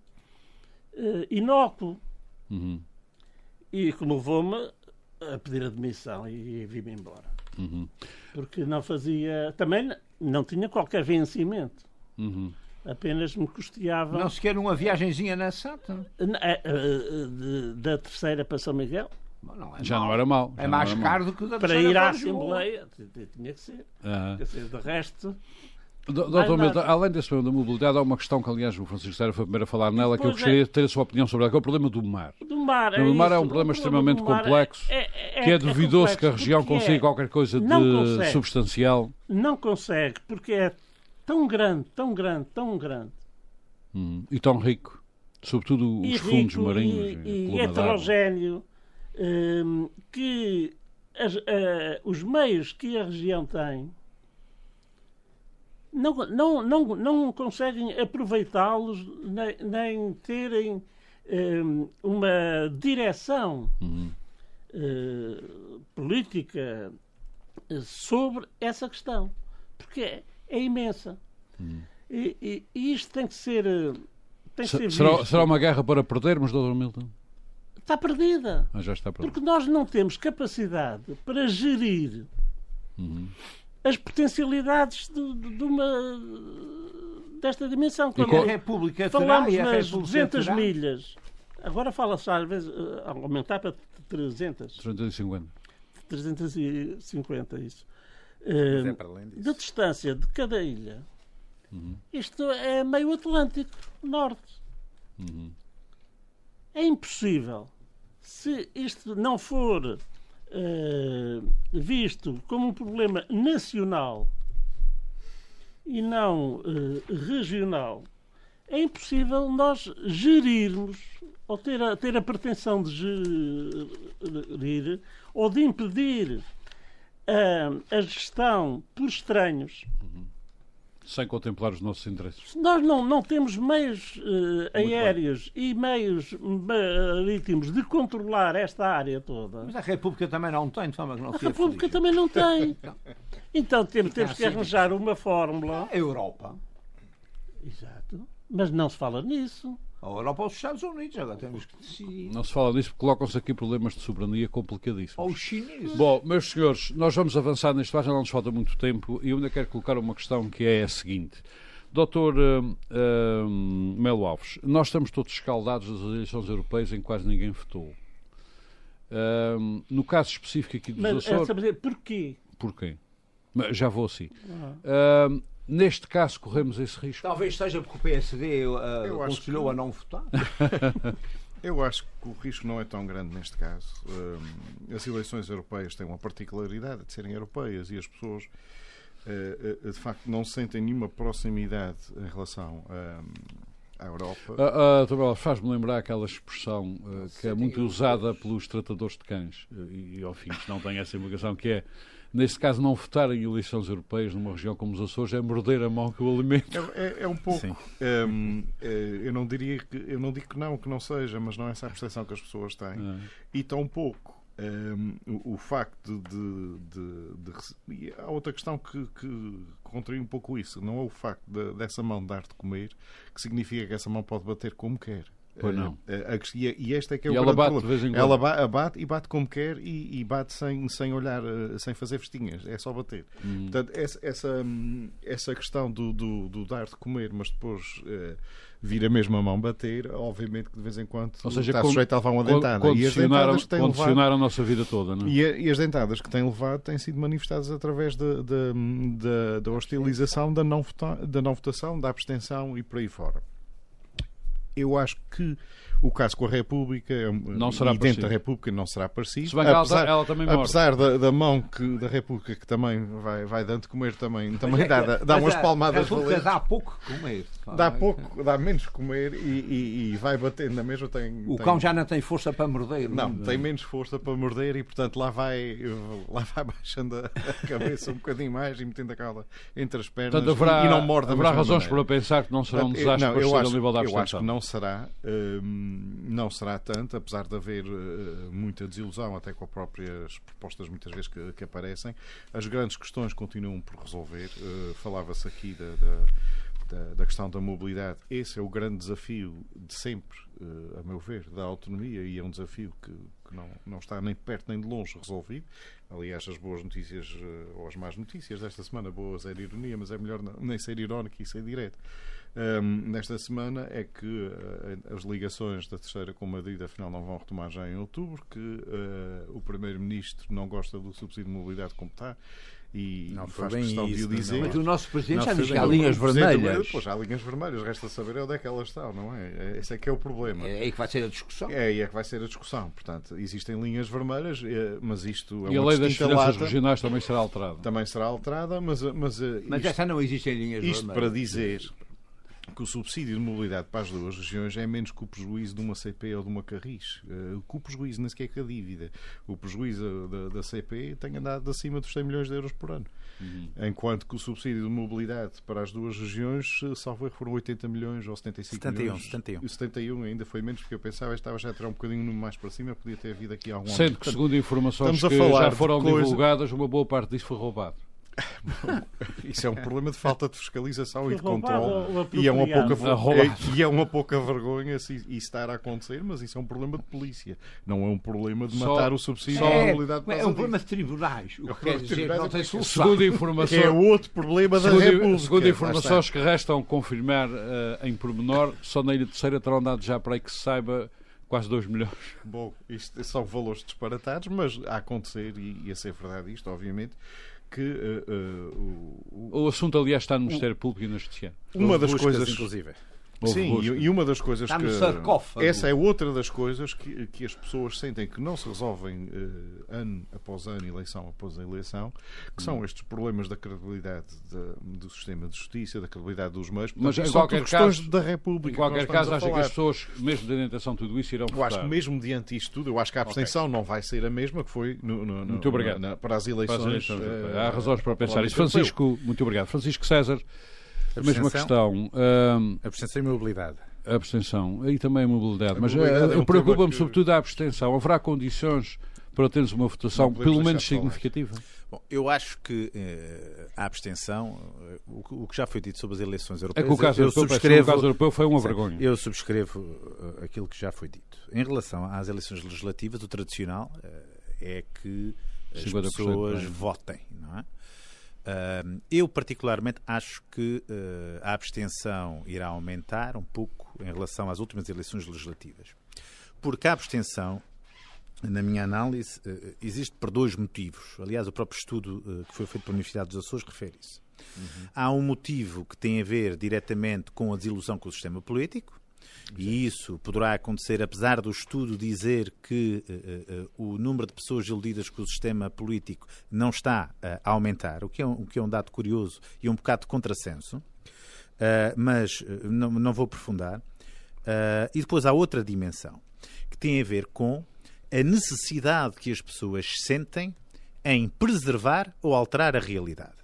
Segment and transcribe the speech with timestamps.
[0.95, 1.99] eh, inócuo
[2.49, 2.81] Uhum.
[3.71, 4.71] E que me levou-me
[5.33, 7.25] a pedir admissão e, vim-me embora.
[7.57, 7.87] Uhum.
[8.33, 9.53] Porque não fazia.
[9.57, 11.83] Também não tinha qualquer vencimento.
[12.17, 12.51] Uhum.
[12.85, 16.05] Apenas me custeava Não se quer uma viagenzinha na SATA?
[16.19, 19.09] n- eh, eh, da terceira para São Miguel
[19.43, 20.07] não é Já mau.
[20.07, 22.09] não era já É mais caro do que o da para ir à.
[22.09, 22.87] Assembleia.
[23.35, 23.85] Tinha que ser.
[24.03, 24.37] Aham.
[24.37, 25.35] Quer dizer, de resto,
[26.11, 29.33] Doutor Milton, além desse problema da mobilidade, há uma questão que, aliás, o Francisco Serra
[29.33, 30.63] foi primeiro a falar nela, que eu gostaria é...
[30.63, 32.33] de ter a sua opinião sobre ela, que é o problema do mar.
[32.47, 35.57] Do mar, é, o mar é um problema extremamente complexo, é, é, que é, é
[35.57, 38.31] duvidoso que a região consiga qualquer coisa de consegue.
[38.31, 39.11] substancial.
[39.27, 40.73] Não consegue, porque é
[41.25, 43.11] tão grande, tão grande, tão grande.
[43.93, 45.03] Hum, e tão rico.
[45.41, 47.25] Sobretudo os e fundos rico, marinhos.
[47.25, 48.63] E, e heterogéneo,
[49.17, 50.73] hum, que
[51.17, 51.41] as, uh,
[52.03, 53.91] os meios que a região tem
[55.91, 60.83] não, não, não, não conseguem aproveitá-los nem, nem, terem
[61.29, 64.11] um, uma direção uhum.
[64.73, 66.91] uh, política
[67.81, 69.31] sobre essa questão.
[69.77, 71.17] Porque é, é imensa.
[71.59, 71.81] Uhum.
[72.09, 73.63] E, e, e, isto tem que ser.
[74.55, 76.73] Tem que ser será, será, uma guerra para perdermos, Dr.
[76.75, 77.07] Milton?
[77.77, 78.69] Está perdida.
[78.73, 79.31] Ah, já está perdida.
[79.31, 82.25] Porque nós não temos capacidade para gerir
[82.97, 83.29] uhum
[83.83, 86.19] as potencialidades de, de, de uma
[87.41, 88.11] desta dimensão.
[88.11, 90.55] Quando a República falamos terá, nas 200 terá?
[90.55, 91.15] milhas,
[91.63, 93.73] agora fala-se às vezes uh, aumentar para
[94.07, 94.77] 300.
[94.77, 95.47] 350.
[96.07, 97.85] 350, isso.
[98.41, 101.01] Uh, é da distância de cada ilha.
[101.71, 101.95] Uhum.
[102.11, 103.71] Isto é meio Atlântico
[104.01, 104.61] Norte.
[105.19, 105.51] Uhum.
[106.73, 107.67] É impossível.
[108.21, 109.99] Se isto não for
[110.51, 114.27] uh, visto como um problema nacional
[115.85, 118.03] e não uh, regional,
[118.67, 120.97] é impossível nós gerirmos
[121.47, 124.99] ou ter a, ter a pretensão de gerir
[125.33, 129.85] ou de impedir uh, a gestão por estranhos
[131.09, 132.55] sem contemplar os nossos interesses.
[132.55, 139.63] Nós não, não temos meios uh, aéreos e meios marítimos de controlar esta área toda.
[139.65, 141.91] Mas a República também não tem, de forma que não A República feliz.
[141.91, 142.77] também não tem.
[143.51, 145.89] então temos, temos que arranjar uma fórmula.
[145.91, 146.55] A Europa.
[147.65, 148.27] Exato.
[148.47, 149.77] Mas não se fala nisso.
[150.01, 152.31] A Europa ou os Estados Unidos, agora temos que decidir.
[152.31, 155.17] Não se fala disso porque colocam-se aqui problemas de soberania complicadíssimos.
[155.17, 155.95] Ou os chineses.
[155.97, 159.37] Bom, meus senhores, nós vamos avançar neste debate, não nos falta muito tempo e eu
[159.37, 161.43] ainda quero colocar uma questão que é a seguinte.
[161.91, 167.27] Doutor uh, uh, Melo Alves, nós estamos todos escaldados das eleições europeias em que quase
[167.27, 167.93] ninguém votou.
[169.11, 171.49] Uh, no caso específico aqui dos Mas, Açores...
[171.49, 172.35] Mas, porquê?
[172.57, 172.95] Porquê?
[173.71, 174.29] Já vou assim.
[174.85, 177.21] Uh, Neste caso, corremos esse risco.
[177.21, 179.69] Talvez seja porque o PSD uh, aconselhou que...
[179.69, 180.23] a não votar.
[181.61, 183.87] Eu acho que o risco não é tão grande neste caso.
[184.07, 188.45] Um, as eleições europeias têm uma particularidade de serem europeias e as pessoas,
[189.27, 192.83] uh, uh, de facto, não sentem nenhuma proximidade em relação
[193.99, 194.53] à Europa.
[194.53, 199.67] Uh, uh, Faz-me lembrar aquela expressão uh, que é muito usada pelos tratadores de cães
[199.91, 201.83] e, ao fim, não tem essa implicação, que é
[202.33, 205.89] neste caso, não votar em eleições europeias numa região como os Açores é morder a
[205.89, 206.77] mão que o alimento.
[206.95, 207.67] É, é, é um pouco.
[208.01, 211.57] Um, é, eu não diria que eu não digo que não, que não seja, mas
[211.57, 212.89] não é essa a percepção que as pessoas têm.
[212.89, 213.19] É.
[213.53, 214.37] E tão pouco.
[214.61, 217.53] Um, o, o, facto de, de,
[217.87, 221.73] de, há outra questão que, que contraria um pouco isso não é o facto de,
[221.75, 222.89] dessa mão dar de comer
[223.33, 225.23] que significa que essa mão pode bater como quer
[225.59, 225.91] Pois não.
[225.91, 225.97] Uh,
[226.55, 227.81] e este é que é e o ela bate problema.
[227.81, 228.47] de vez em quando.
[228.49, 232.19] Ela bate e bate como quer e, e bate sem, sem olhar, uh, sem fazer
[232.19, 232.65] festinhas.
[232.65, 233.25] É só bater.
[233.43, 233.63] Hum.
[233.63, 234.65] Portanto, essa, essa,
[235.23, 238.37] essa questão do, do, do, dar de comer, mas depois uh,
[238.81, 242.13] vir a mesma mão bater, obviamente que de vez em quando Ou seja, está sujeito
[242.13, 242.87] a levar uma dentada.
[242.91, 245.15] E as dentadas que têm levado, a nossa vida toda.
[245.15, 245.29] Não é?
[245.29, 249.71] e, a, e, as dentadas que têm levado têm sido manifestadas através da, da, da
[249.71, 253.41] hostilização, da não, vota, da não votação, da abstenção e por aí fora
[254.75, 255.57] eu acho que
[256.01, 259.59] o caso com a República não será e dentro da República não será parecido.
[259.59, 263.81] apesar, ela também apesar da, da, mão que, da República que também vai, vai dando
[263.81, 267.45] de comer também, também dá, dá, dá umas palmadas a República dá pouco comer.
[267.75, 271.07] Dá pouco, dá menos comer e, e, e vai batendo na mesma.
[271.07, 271.65] Tem, o tem...
[271.65, 273.09] cão já não tem força para morder.
[273.09, 275.77] Não, não, tem menos força para morder e portanto lá vai,
[276.27, 279.45] lá vai baixando a cabeça um bocadinho mais e metendo a cauda
[279.75, 282.05] entre as pernas portanto, haverá, e não morde Haverá razões maneira.
[282.05, 284.19] para pensar que não será um desastre não, eu acho, a nível da abstenção.
[284.19, 285.09] Eu acho que não será.
[285.23, 290.89] Hum, não será tanto, apesar de haver uh, muita desilusão até com as próprias propostas
[290.89, 292.15] muitas vezes que, que aparecem.
[292.53, 294.49] As grandes questões continuam por resolver.
[294.57, 296.25] Uh, Falava-se aqui da, da,
[296.89, 298.19] da, da, questão da mobilidade.
[298.29, 302.43] Esse é o grande desafio de sempre, uh, a meu ver, da autonomia e é
[302.43, 305.65] um desafio que, que não, não está nem perto nem de longe resolvido.
[306.09, 307.37] Aliás, as boas notícias
[307.75, 310.99] ou as más notícias desta semana, boas é ironia, mas é melhor não, nem ser
[310.99, 311.97] irónico e ser direto
[312.55, 317.37] um, nesta semana é que uh, as ligações da terceira com Madrid afinal não vão
[317.37, 322.09] retomar já em outubro, que uh, o Primeiro-Ministro não gosta do subsídio de mobilidade como
[322.09, 322.35] está
[322.93, 324.59] e Não foi faz bem questão de isso, o não, dizer.
[324.61, 326.87] Mas o nosso presidente Não já diz que há linhas vermelhas.
[326.91, 329.47] Pois há linhas vermelhas, resta saber onde é que elas estão, não é?
[329.47, 330.67] É- Esse é que é o problema.
[330.67, 331.69] É aí que vai ser a discussão.
[331.69, 332.89] É aí é que vai ser a discussão.
[332.89, 336.57] Portanto, existem linhas vermelhas, eh, mas isto é E a lei das lata.
[336.59, 337.75] regionais também será alterada.
[337.75, 341.23] Também será alterada, mas, mas, eh, Mas isto, essa não existe em linhas isto vermelhas.
[341.29, 341.81] para dizer
[342.69, 345.81] que o subsídio de mobilidade para as duas regiões é menos que o prejuízo de
[345.81, 347.21] uma CP ou de uma Carris.
[347.29, 349.11] Eh, que o prejuízo nem sequer que a dívida.
[349.47, 353.05] O prejuízo da, da CP tem andado acima dos 100 milhões de euros por ano.
[353.77, 357.87] Enquanto que o subsídio de mobilidade para as duas regiões, eh, salvo erro, foram 80
[357.87, 359.23] milhões ou 75 71, milhões.
[359.25, 359.65] 71.
[359.65, 362.19] E 71 ainda foi menos, porque eu pensava que estava já a tirar um bocadinho
[362.19, 365.49] número mais para cima, podia ter havido aqui algum Sendo que, segundo informações estamos que
[365.63, 367.95] já foram coisa- divulgadas, uma boa parte disso foi roubado.
[369.43, 372.27] Isso é um problema de falta de fiscalização e de controle.
[372.33, 372.93] E é uma pouca,
[373.33, 376.65] é- e é uma pouca vergonha se isso estar a acontecer, mas isso é um
[376.65, 377.57] problema de polícia.
[377.85, 380.53] Não é um problema de Só- matar o subsídio só- à É, mobilidade é um
[380.53, 381.57] problema de tribunais.
[381.59, 383.03] O É que quer dizer não é tem que- solução.
[383.03, 385.39] Segundo Que é informações, outro problema da segundo, República.
[385.39, 390.19] segundo informações que restam confirmar eh, em pormenor, só na Ilha Terceira terão dado já
[390.19, 391.09] para aí que se saiba
[391.47, 392.11] quase 2 milhões.
[392.43, 397.13] Bom, isto são valores disparatados, mas a acontecer, e, e a ser verdade isto, obviamente,
[397.71, 401.53] que eh, eh, o- o- O assunto, aliás, está no Ministério Público e na Justiça.
[401.75, 402.49] uma das buscas, coisas.
[402.49, 402.91] inclusive.
[403.41, 403.95] Houve Sim, busca.
[403.95, 404.93] e, uma das coisas Está no que.
[404.99, 405.65] sarcófago.
[405.65, 409.95] Essa é outra das coisas que, que as pessoas sentem que não se resolvem eh,
[409.97, 412.65] ano após ano, eleição após eleição, que Hum.
[412.65, 416.91] são estes problemas da credibilidade da- do sistema de justiça, da credibilidade dos meios.
[416.95, 418.69] Mas, em qualquer caso- da República.
[418.69, 421.33] Em que qualquer caso, estamos a acho que as pessoas, mesmo de intenção tudo isso,
[421.33, 421.83] irão Eu acho votar.
[421.85, 424.65] que mesmo diante disto tudo, eu acho que a abstenção não vai ser a mesma
[424.65, 425.97] que foi no- no- no- Muito obrigado.
[425.99, 426.79] na- para as Para eleições.
[426.81, 427.55] as eleições europeias.
[427.55, 428.55] Há razões para pensar isso.
[428.55, 429.67] Francisco, muito obrigado.
[429.67, 430.39] Francisco César,
[431.19, 431.91] a mesma Abstenção?
[431.93, 432.11] questão.
[432.13, 433.77] ahm, Abstenção e mobilidade.
[434.05, 434.81] a abstenção.
[434.83, 435.77] Aí também a mobilidade.
[435.77, 437.95] A Mas mobilidade eh, é um preocupa-me que- sobretudo a abstenção.
[437.95, 438.97] Haverá condições
[439.35, 441.55] para termos uma votação pelo menos significativa?
[441.91, 444.59] Bom, eu acho que eh, a abstenção,
[444.91, 446.97] eh, o, que- o que já foi dito sobre as eleições É europeias, que o
[446.97, 448.97] caso, eu europeu, subscrevo, o caso europeu foi uma vergonha.
[448.99, 449.83] Eu subscrevo
[450.41, 451.37] eh, aquilo que já foi dito.
[451.51, 454.23] Em relação às eleições legislativas, o tradicional eh,
[454.61, 455.33] é que
[455.73, 456.67] as 50% pessoas bem.
[456.71, 457.65] votem, não é?
[459.11, 464.87] Eu, particularmente, acho que eh, a abstenção irá aumentar um pouco em relação às últimas
[464.87, 465.95] eleições legislativas.
[466.61, 467.61] Porque a abstenção,
[468.41, 471.15] na minha análise, eh, existe por dois motivos.
[471.19, 474.21] Aliás, o próprio estudo eh, que foi feito pela Universidade dos Açores refere isso.
[474.95, 478.98] Há um motivo que tem a ver diretamente com a desilusão com o sistema político,
[479.57, 484.67] e isso poderá acontecer, apesar do estudo dizer que eh, eh, o número de pessoas
[484.67, 488.45] iludidas com o sistema político não está eh, a aumentar, o que, é um, o
[488.45, 490.81] que é um dado curioso e um bocado de contrassenso,
[491.97, 493.81] mas não, não vou aprofundar.
[494.95, 496.21] E depois há outra dimensão,
[496.69, 497.65] que tem a ver com
[498.09, 500.55] a necessidade que as pessoas sentem
[501.03, 503.35] em preservar ou alterar a realidade.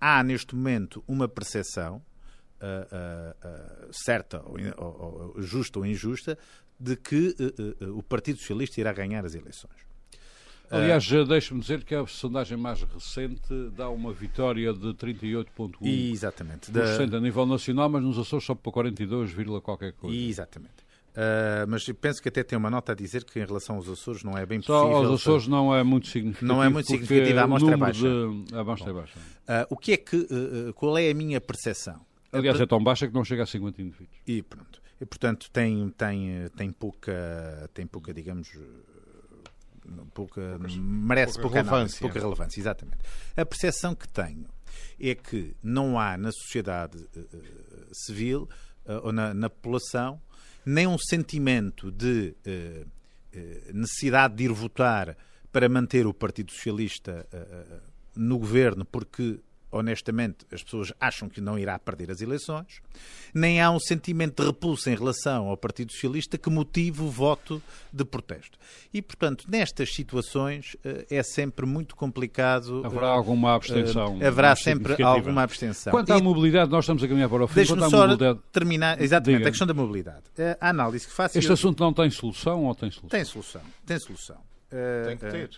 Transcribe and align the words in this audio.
Há 0.00 0.24
neste 0.24 0.56
momento 0.56 1.04
uma 1.06 1.28
percepção 1.28 2.02
ah, 2.62 3.88
certa, 3.92 4.42
ou, 4.46 4.56
ou- 4.76 5.32
ou 5.36 5.42
justa 5.42 5.78
ou 5.78 5.86
injusta, 5.86 6.38
de 6.78 6.96
que 6.96 7.34
ah, 7.40 7.84
ah, 7.84 7.90
o 7.92 8.02
Partido 8.02 8.38
Socialista 8.38 8.80
irá 8.80 8.92
ganhar 8.92 9.24
as 9.24 9.34
eleições. 9.34 9.88
Aliás, 10.72 11.02
já 11.02 11.24
deixe-me 11.24 11.60
dizer 11.60 11.82
que 11.82 11.92
a 11.96 12.06
sondagem 12.06 12.56
mais 12.56 12.80
recente 12.82 13.52
dá 13.76 13.88
uma 13.90 14.12
vitória 14.12 14.72
de 14.72 14.94
38,1% 14.94 15.78
E, 15.82 16.12
exatamente. 16.12 16.70
da- 16.70 17.16
a 17.16 17.20
nível 17.20 17.44
nacional, 17.44 17.88
mas 17.88 18.00
nos 18.02 18.16
Açores 18.16 18.44
só 18.46 18.54
para 18.54 18.70
42, 18.70 19.32
vírgula 19.32 19.60
qualquer 19.60 19.92
coisa. 19.94 20.16
Exatamente. 20.16 20.88
Ah, 21.16 21.66
mas 21.66 21.84
penso 22.00 22.22
que 22.22 22.28
até 22.28 22.44
tem 22.44 22.56
uma 22.56 22.70
nota 22.70 22.92
a 22.92 22.94
dizer 22.94 23.24
que 23.24 23.40
em 23.40 23.44
relação 23.44 23.74
aos 23.76 23.88
Açores 23.88 24.22
não 24.22 24.38
é 24.38 24.46
bem 24.46 24.62
Só 24.62 24.80
possível. 24.86 25.10
aos 25.10 25.20
Açores 25.20 25.48
não 25.48 25.74
é 25.74 25.82
muito 25.82 26.06
significativo. 26.06 26.52
Não 26.52 26.62
é 26.62 26.68
muito 26.68 26.86
significativo, 26.86 27.38
a 27.40 27.42
amostra 27.42 27.74
é 27.74 27.76
baixa. 27.76 28.00
de- 28.08 28.54
A 28.54 28.60
amostra 28.60 28.90
é 28.90 28.92
baixa. 28.92 29.18
Ah, 29.48 29.66
o 29.68 29.76
que 29.76 29.92
é 29.92 29.96
que, 29.96 30.28
ah, 30.30 30.72
qual 30.74 30.96
é 30.96 31.10
a 31.10 31.14
minha 31.14 31.40
percepção? 31.40 32.00
Aliás, 32.32 32.60
é 32.60 32.66
tão 32.66 32.82
baixa 32.82 33.08
que 33.08 33.14
não 33.14 33.24
chega 33.24 33.42
a 33.42 33.46
50 33.46 33.82
indivíduos. 33.82 34.18
E 34.26 34.42
pronto. 34.42 34.80
E, 35.00 35.06
portanto, 35.06 35.50
tem, 35.50 35.88
tem, 35.90 36.48
tem 36.56 36.70
pouca, 36.70 37.70
tem 37.72 37.86
pouca, 37.86 38.12
digamos, 38.12 38.50
pouca, 40.12 40.58
merece 40.78 41.34
pouca 41.34 41.42
pouca, 41.42 41.60
análise, 41.60 41.70
relevância. 41.70 42.00
pouca 42.00 42.20
relevância, 42.20 42.60
exatamente. 42.60 42.98
A 43.36 43.46
percepção 43.46 43.94
que 43.94 44.08
tenho 44.08 44.46
é 45.00 45.14
que 45.14 45.54
não 45.62 45.98
há 45.98 46.16
na 46.16 46.30
sociedade 46.32 47.08
eh, 47.16 47.22
civil 47.92 48.48
eh, 48.84 49.00
ou 49.02 49.12
na, 49.12 49.34
na 49.34 49.50
população 49.50 50.20
nem 50.64 50.86
um 50.86 50.98
sentimento 50.98 51.90
de 51.90 52.34
eh, 52.44 52.84
necessidade 53.72 54.34
de 54.34 54.44
ir 54.44 54.52
votar 54.52 55.16
para 55.50 55.68
manter 55.68 56.06
o 56.06 56.12
Partido 56.12 56.52
Socialista 56.52 57.26
no 58.14 58.38
governo, 58.38 58.84
porque 58.84 59.40
honestamente 59.72 60.44
as 60.52 60.62
pessoas 60.62 60.92
acham 61.00 61.28
que 61.28 61.40
não 61.40 61.58
irá 61.58 61.78
perder 61.78 62.10
as 62.10 62.20
eleições, 62.20 62.80
nem 63.32 63.60
há 63.60 63.70
um 63.70 63.78
sentimento 63.78 64.42
de 64.42 64.46
repulsa 64.48 64.90
em 64.90 64.94
relação 64.96 65.48
ao 65.48 65.56
Partido 65.56 65.92
Socialista 65.92 66.36
que 66.36 66.50
motive 66.50 67.02
o 67.02 67.08
voto 67.08 67.62
de 67.92 68.04
protesto. 68.04 68.58
E, 68.92 69.00
portanto, 69.00 69.44
nestas 69.48 69.94
situações 69.94 70.76
eh, 70.84 71.06
é 71.10 71.22
sempre 71.22 71.64
muito 71.66 71.94
complicado. 71.94 72.82
Haverá 72.84 73.06
eh, 73.06 73.10
alguma 73.10 73.54
abstenção. 73.54 74.18
eh, 74.20 74.26
haverá 74.26 74.56
sempre 74.56 75.00
alguma 75.02 75.42
abstenção. 75.42 75.90
Quanto 75.92 76.12
à 76.12 76.18
E- 76.18 76.22
mobilidade, 76.22 76.70
nós 76.70 76.84
estamos 76.84 77.02
a 77.02 77.08
caminhar 77.08 77.28
para 77.28 77.44
o 77.44 77.48
fim. 77.48 77.60
À 77.60 77.64
só 77.66 77.76
mobilidade, 77.76 78.38
terminar, 78.52 79.00
exatamente, 79.00 79.38
Diga. 79.38 79.48
a 79.48 79.52
questão 79.52 79.66
da 79.66 79.74
mobilidade. 79.74 80.22
Eh, 80.36 80.56
A 80.60 80.70
análise 80.70 81.06
que 81.06 81.12
faço... 81.12 81.38
este 81.38 81.48
eu- 81.48 81.54
assunto 81.54 81.80
não 81.82 81.92
tem 81.92 82.10
solução 82.10 82.64
ou 82.64 82.74
tem 82.74 82.90
solução? 82.90 83.08
Tem 83.10 83.24
solução, 83.24 83.62
tem 83.86 83.98
solução. 83.98 84.36
Eh, 84.72 85.02
Tem 85.06 85.16
que 85.16 85.26
eh, 85.26 85.30
ter. 85.30 85.50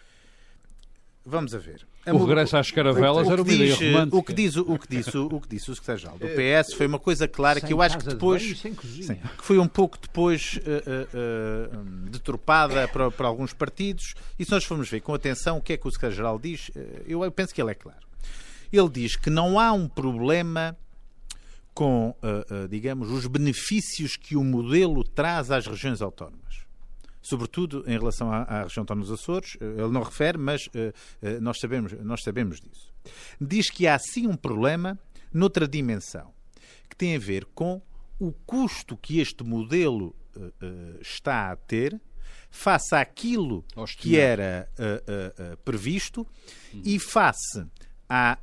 Vamos 1.25 1.55
a 1.55 1.59
ver. 1.59 1.87
A 2.05 2.12
O 2.12 2.18
mo- 2.18 2.25
regresso 2.25 2.57
às 2.57 2.70
caravelas 2.73 3.29
o 3.29 3.33
era 3.33 3.45
que 3.45 3.49
uma 3.51 3.55
ideia 3.55 3.73
diz, 3.73 3.81
eh, 3.83 3.93
romântica. 3.93 4.16
O 4.16 4.23
que 4.25 4.33
diz, 4.33 4.57
o 4.57 4.62
o 4.73 4.79
que 4.79 4.89
disse, 4.89 5.16
o 5.16 5.41
que 5.41 5.49
disse 5.49 5.70
o 5.70 5.75
secretário-geral 5.75 6.18
do 6.18 6.27
PS 6.27 6.75
foi 6.75 6.87
uma 6.89 6.99
coisa 6.99 7.29
clara 7.29 7.61
que 7.61 7.66
Sem 7.68 7.77
eu 7.77 7.81
acho 7.81 7.97
que 7.99 8.05
de 8.05 8.11
depois 8.11 8.43
banho 8.43 8.75
e. 8.75 9.03
Sim, 9.05 9.14
que 9.14 9.45
foi 9.45 9.59
um 9.59 9.68
pouco 9.68 9.97
depois 10.01 10.59
eh, 10.66 10.83
eh, 10.85 11.07
eh, 11.14 11.77
deturpada 12.11 12.89
para, 12.89 13.09
para 13.12 13.29
alguns 13.29 13.53
partidos. 13.53 14.14
E 14.37 14.45
se 14.45 14.51
nós 14.51 14.64
formos 14.64 14.89
ver 14.91 15.01
com 15.01 15.14
atenção 15.14 15.59
o 15.59 15.62
que 15.62 15.75
é 15.75 15.77
que 15.77 15.87
o 15.87 15.91
secretário-geral 15.93 16.39
diz, 16.41 16.73
eh, 16.75 17.03
eu, 17.07 17.23
eu 17.23 17.31
penso 17.31 17.55
que 17.55 17.62
ele 17.62 17.70
é 17.70 17.75
claro. 17.75 18.01
Ele 18.73 18.89
diz 18.89 19.14
que 19.14 19.31
não 19.31 19.61
há 19.61 19.70
um 19.73 19.87
problema 19.89 20.77
com, 21.73 22.14
eh, 22.20 22.47
eh, 22.51 22.68
digamos, 22.68 23.11
os 23.11 23.27
benefícios 23.29 24.16
que 24.16 24.35
o 24.37 24.43
modelo 24.43 25.05
traz 25.05 25.51
às 25.53 25.66
regiões 25.68 26.03
autónomas. 26.03 26.62
Sobretudo 27.23 27.85
em 27.87 27.99
relação 27.99 28.31
à, 28.33 28.43
à 28.43 28.62
região 28.64 28.83
autónoma 28.83 29.07
dos 29.07 29.20
Açores. 29.20 29.57
Eh, 29.61 29.64
ele 29.64 29.93
não 29.93 30.03
refere, 30.03 30.37
mas 30.37 30.66
uh, 30.66 30.70
uh, 31.23 31.41
nós, 31.41 31.59
sabemos, 31.59 31.93
nós 32.03 32.23
sabemos 32.23 32.61
disso. 32.61 32.93
Diz 33.41 33.70
que 33.70 33.87
há 33.87 33.99
sim 33.99 34.27
um 34.27 34.37
problema 34.37 34.99
noutra 35.33 35.66
dimensão, 35.66 36.33
que 36.91 36.97
tem 36.97 37.16
a 37.16 37.18
ver 37.18 37.47
com 37.55 37.81
o 38.18 38.33
custo 38.33 38.97
que 38.97 39.20
este 39.20 39.45
modelo 39.45 40.14
uh, 40.37 41.01
está 41.01 41.51
a 41.51 41.57
ter 41.57 41.99
face 42.51 42.95
àquilo 42.95 43.64
que 43.97 44.18
era 44.18 44.68
previsto 45.64 46.27
e 46.85 46.99
face 46.99 47.64
à, 48.07 48.39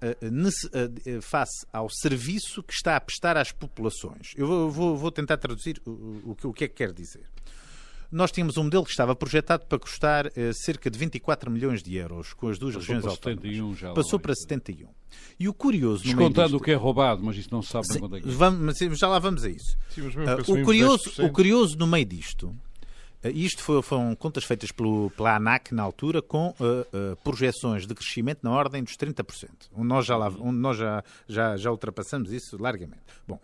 face 1.22 1.66
ao 1.72 1.88
serviço 1.92 2.64
que 2.64 2.74
está 2.74 2.96
a 2.96 3.02
prestar 3.02 3.38
às 3.38 3.52
populações. 3.52 4.34
Eu 4.36 4.72
vou, 4.72 4.98
vou 4.98 5.12
tentar 5.12 5.38
traduzir 5.38 5.80
o, 5.86 6.36
o, 6.44 6.54
que 6.54 6.64
é 6.64 6.68
que 6.68 6.74
quer 6.74 6.92
dizer. 6.92 7.30
Nós 8.12 8.32
tínhamos 8.32 8.57
um 8.57 8.64
modelo 8.64 8.84
que 8.84 8.91
estava 8.91 9.16
projetado 9.16 9.66
para 9.66 9.78
custar 9.78 10.28
uh, 10.28 10.32
cerca 10.53 10.89
de 10.89 10.97
24 10.97 11.51
milhões 11.51 11.84
de 11.84 11.95
euros 11.95 12.34
com 12.34 12.47
as 12.47 12.57
duas 12.57 12.76
Passou 12.76 12.95
regiões 12.95 13.05
autónomas. 13.05 13.43
71, 13.43 13.76
já 13.76 13.93
Passou 13.93 14.20
para 14.20 14.34
71. 14.34 14.88
E 15.39 15.47
o 15.47 15.53
curioso. 15.53 16.03
Descontando 16.03 16.57
o 16.57 16.60
que 16.60 16.72
é 16.72 16.76
roubado, 16.76 17.24
mas 17.24 17.38
isso 17.38 17.49
não 17.51 17.62
se 17.62 17.70
sabe 17.70 17.88
Sim, 17.88 17.99
quanto 17.99 18.16
é 18.16 18.22
que 18.22 18.28
é. 18.28 18.32
Vamos, 18.32 18.78
já 18.97 19.07
lá 19.07 19.20
vamos 19.20 19.43
a 19.43 19.49
isso. 19.49 19.78
Sim, 19.89 20.01
uh, 20.01 20.62
o, 20.62 20.64
curioso, 20.64 21.12
o 21.20 21.32
curioso 21.32 21.78
no 21.78 21.88
meio 21.88 22.05
disto 22.05 22.55
eh, 23.22 23.32
isto 23.32 23.62
foi, 23.62 23.82
foram 23.82 24.16
contas 24.16 24.43
feitas 24.43 24.72
pelo, 24.72 25.12
pela 25.12 25.36
ANAC 25.36 25.74
na 25.74 25.84
altura 25.84 26.22
com 26.22 26.49
uh, 26.49 26.53
uh, 26.53 27.16
projeções 27.24 27.86
de 27.86 27.93
crescimento 27.93 28.39
na 28.43 28.51
ordem 28.51 28.84
dos 28.84 28.93
30%. 28.93 29.49
Nós, 29.78 30.05
já, 30.05 30.16
lá, 30.16 30.30
nós 30.30 30.78
já, 30.78 31.03
já, 31.28 31.57
já 31.57 31.72
ultrapassamos 31.72 32.32
isso 32.32 32.57
largamente. 32.62 33.01
Bom, 33.28 33.39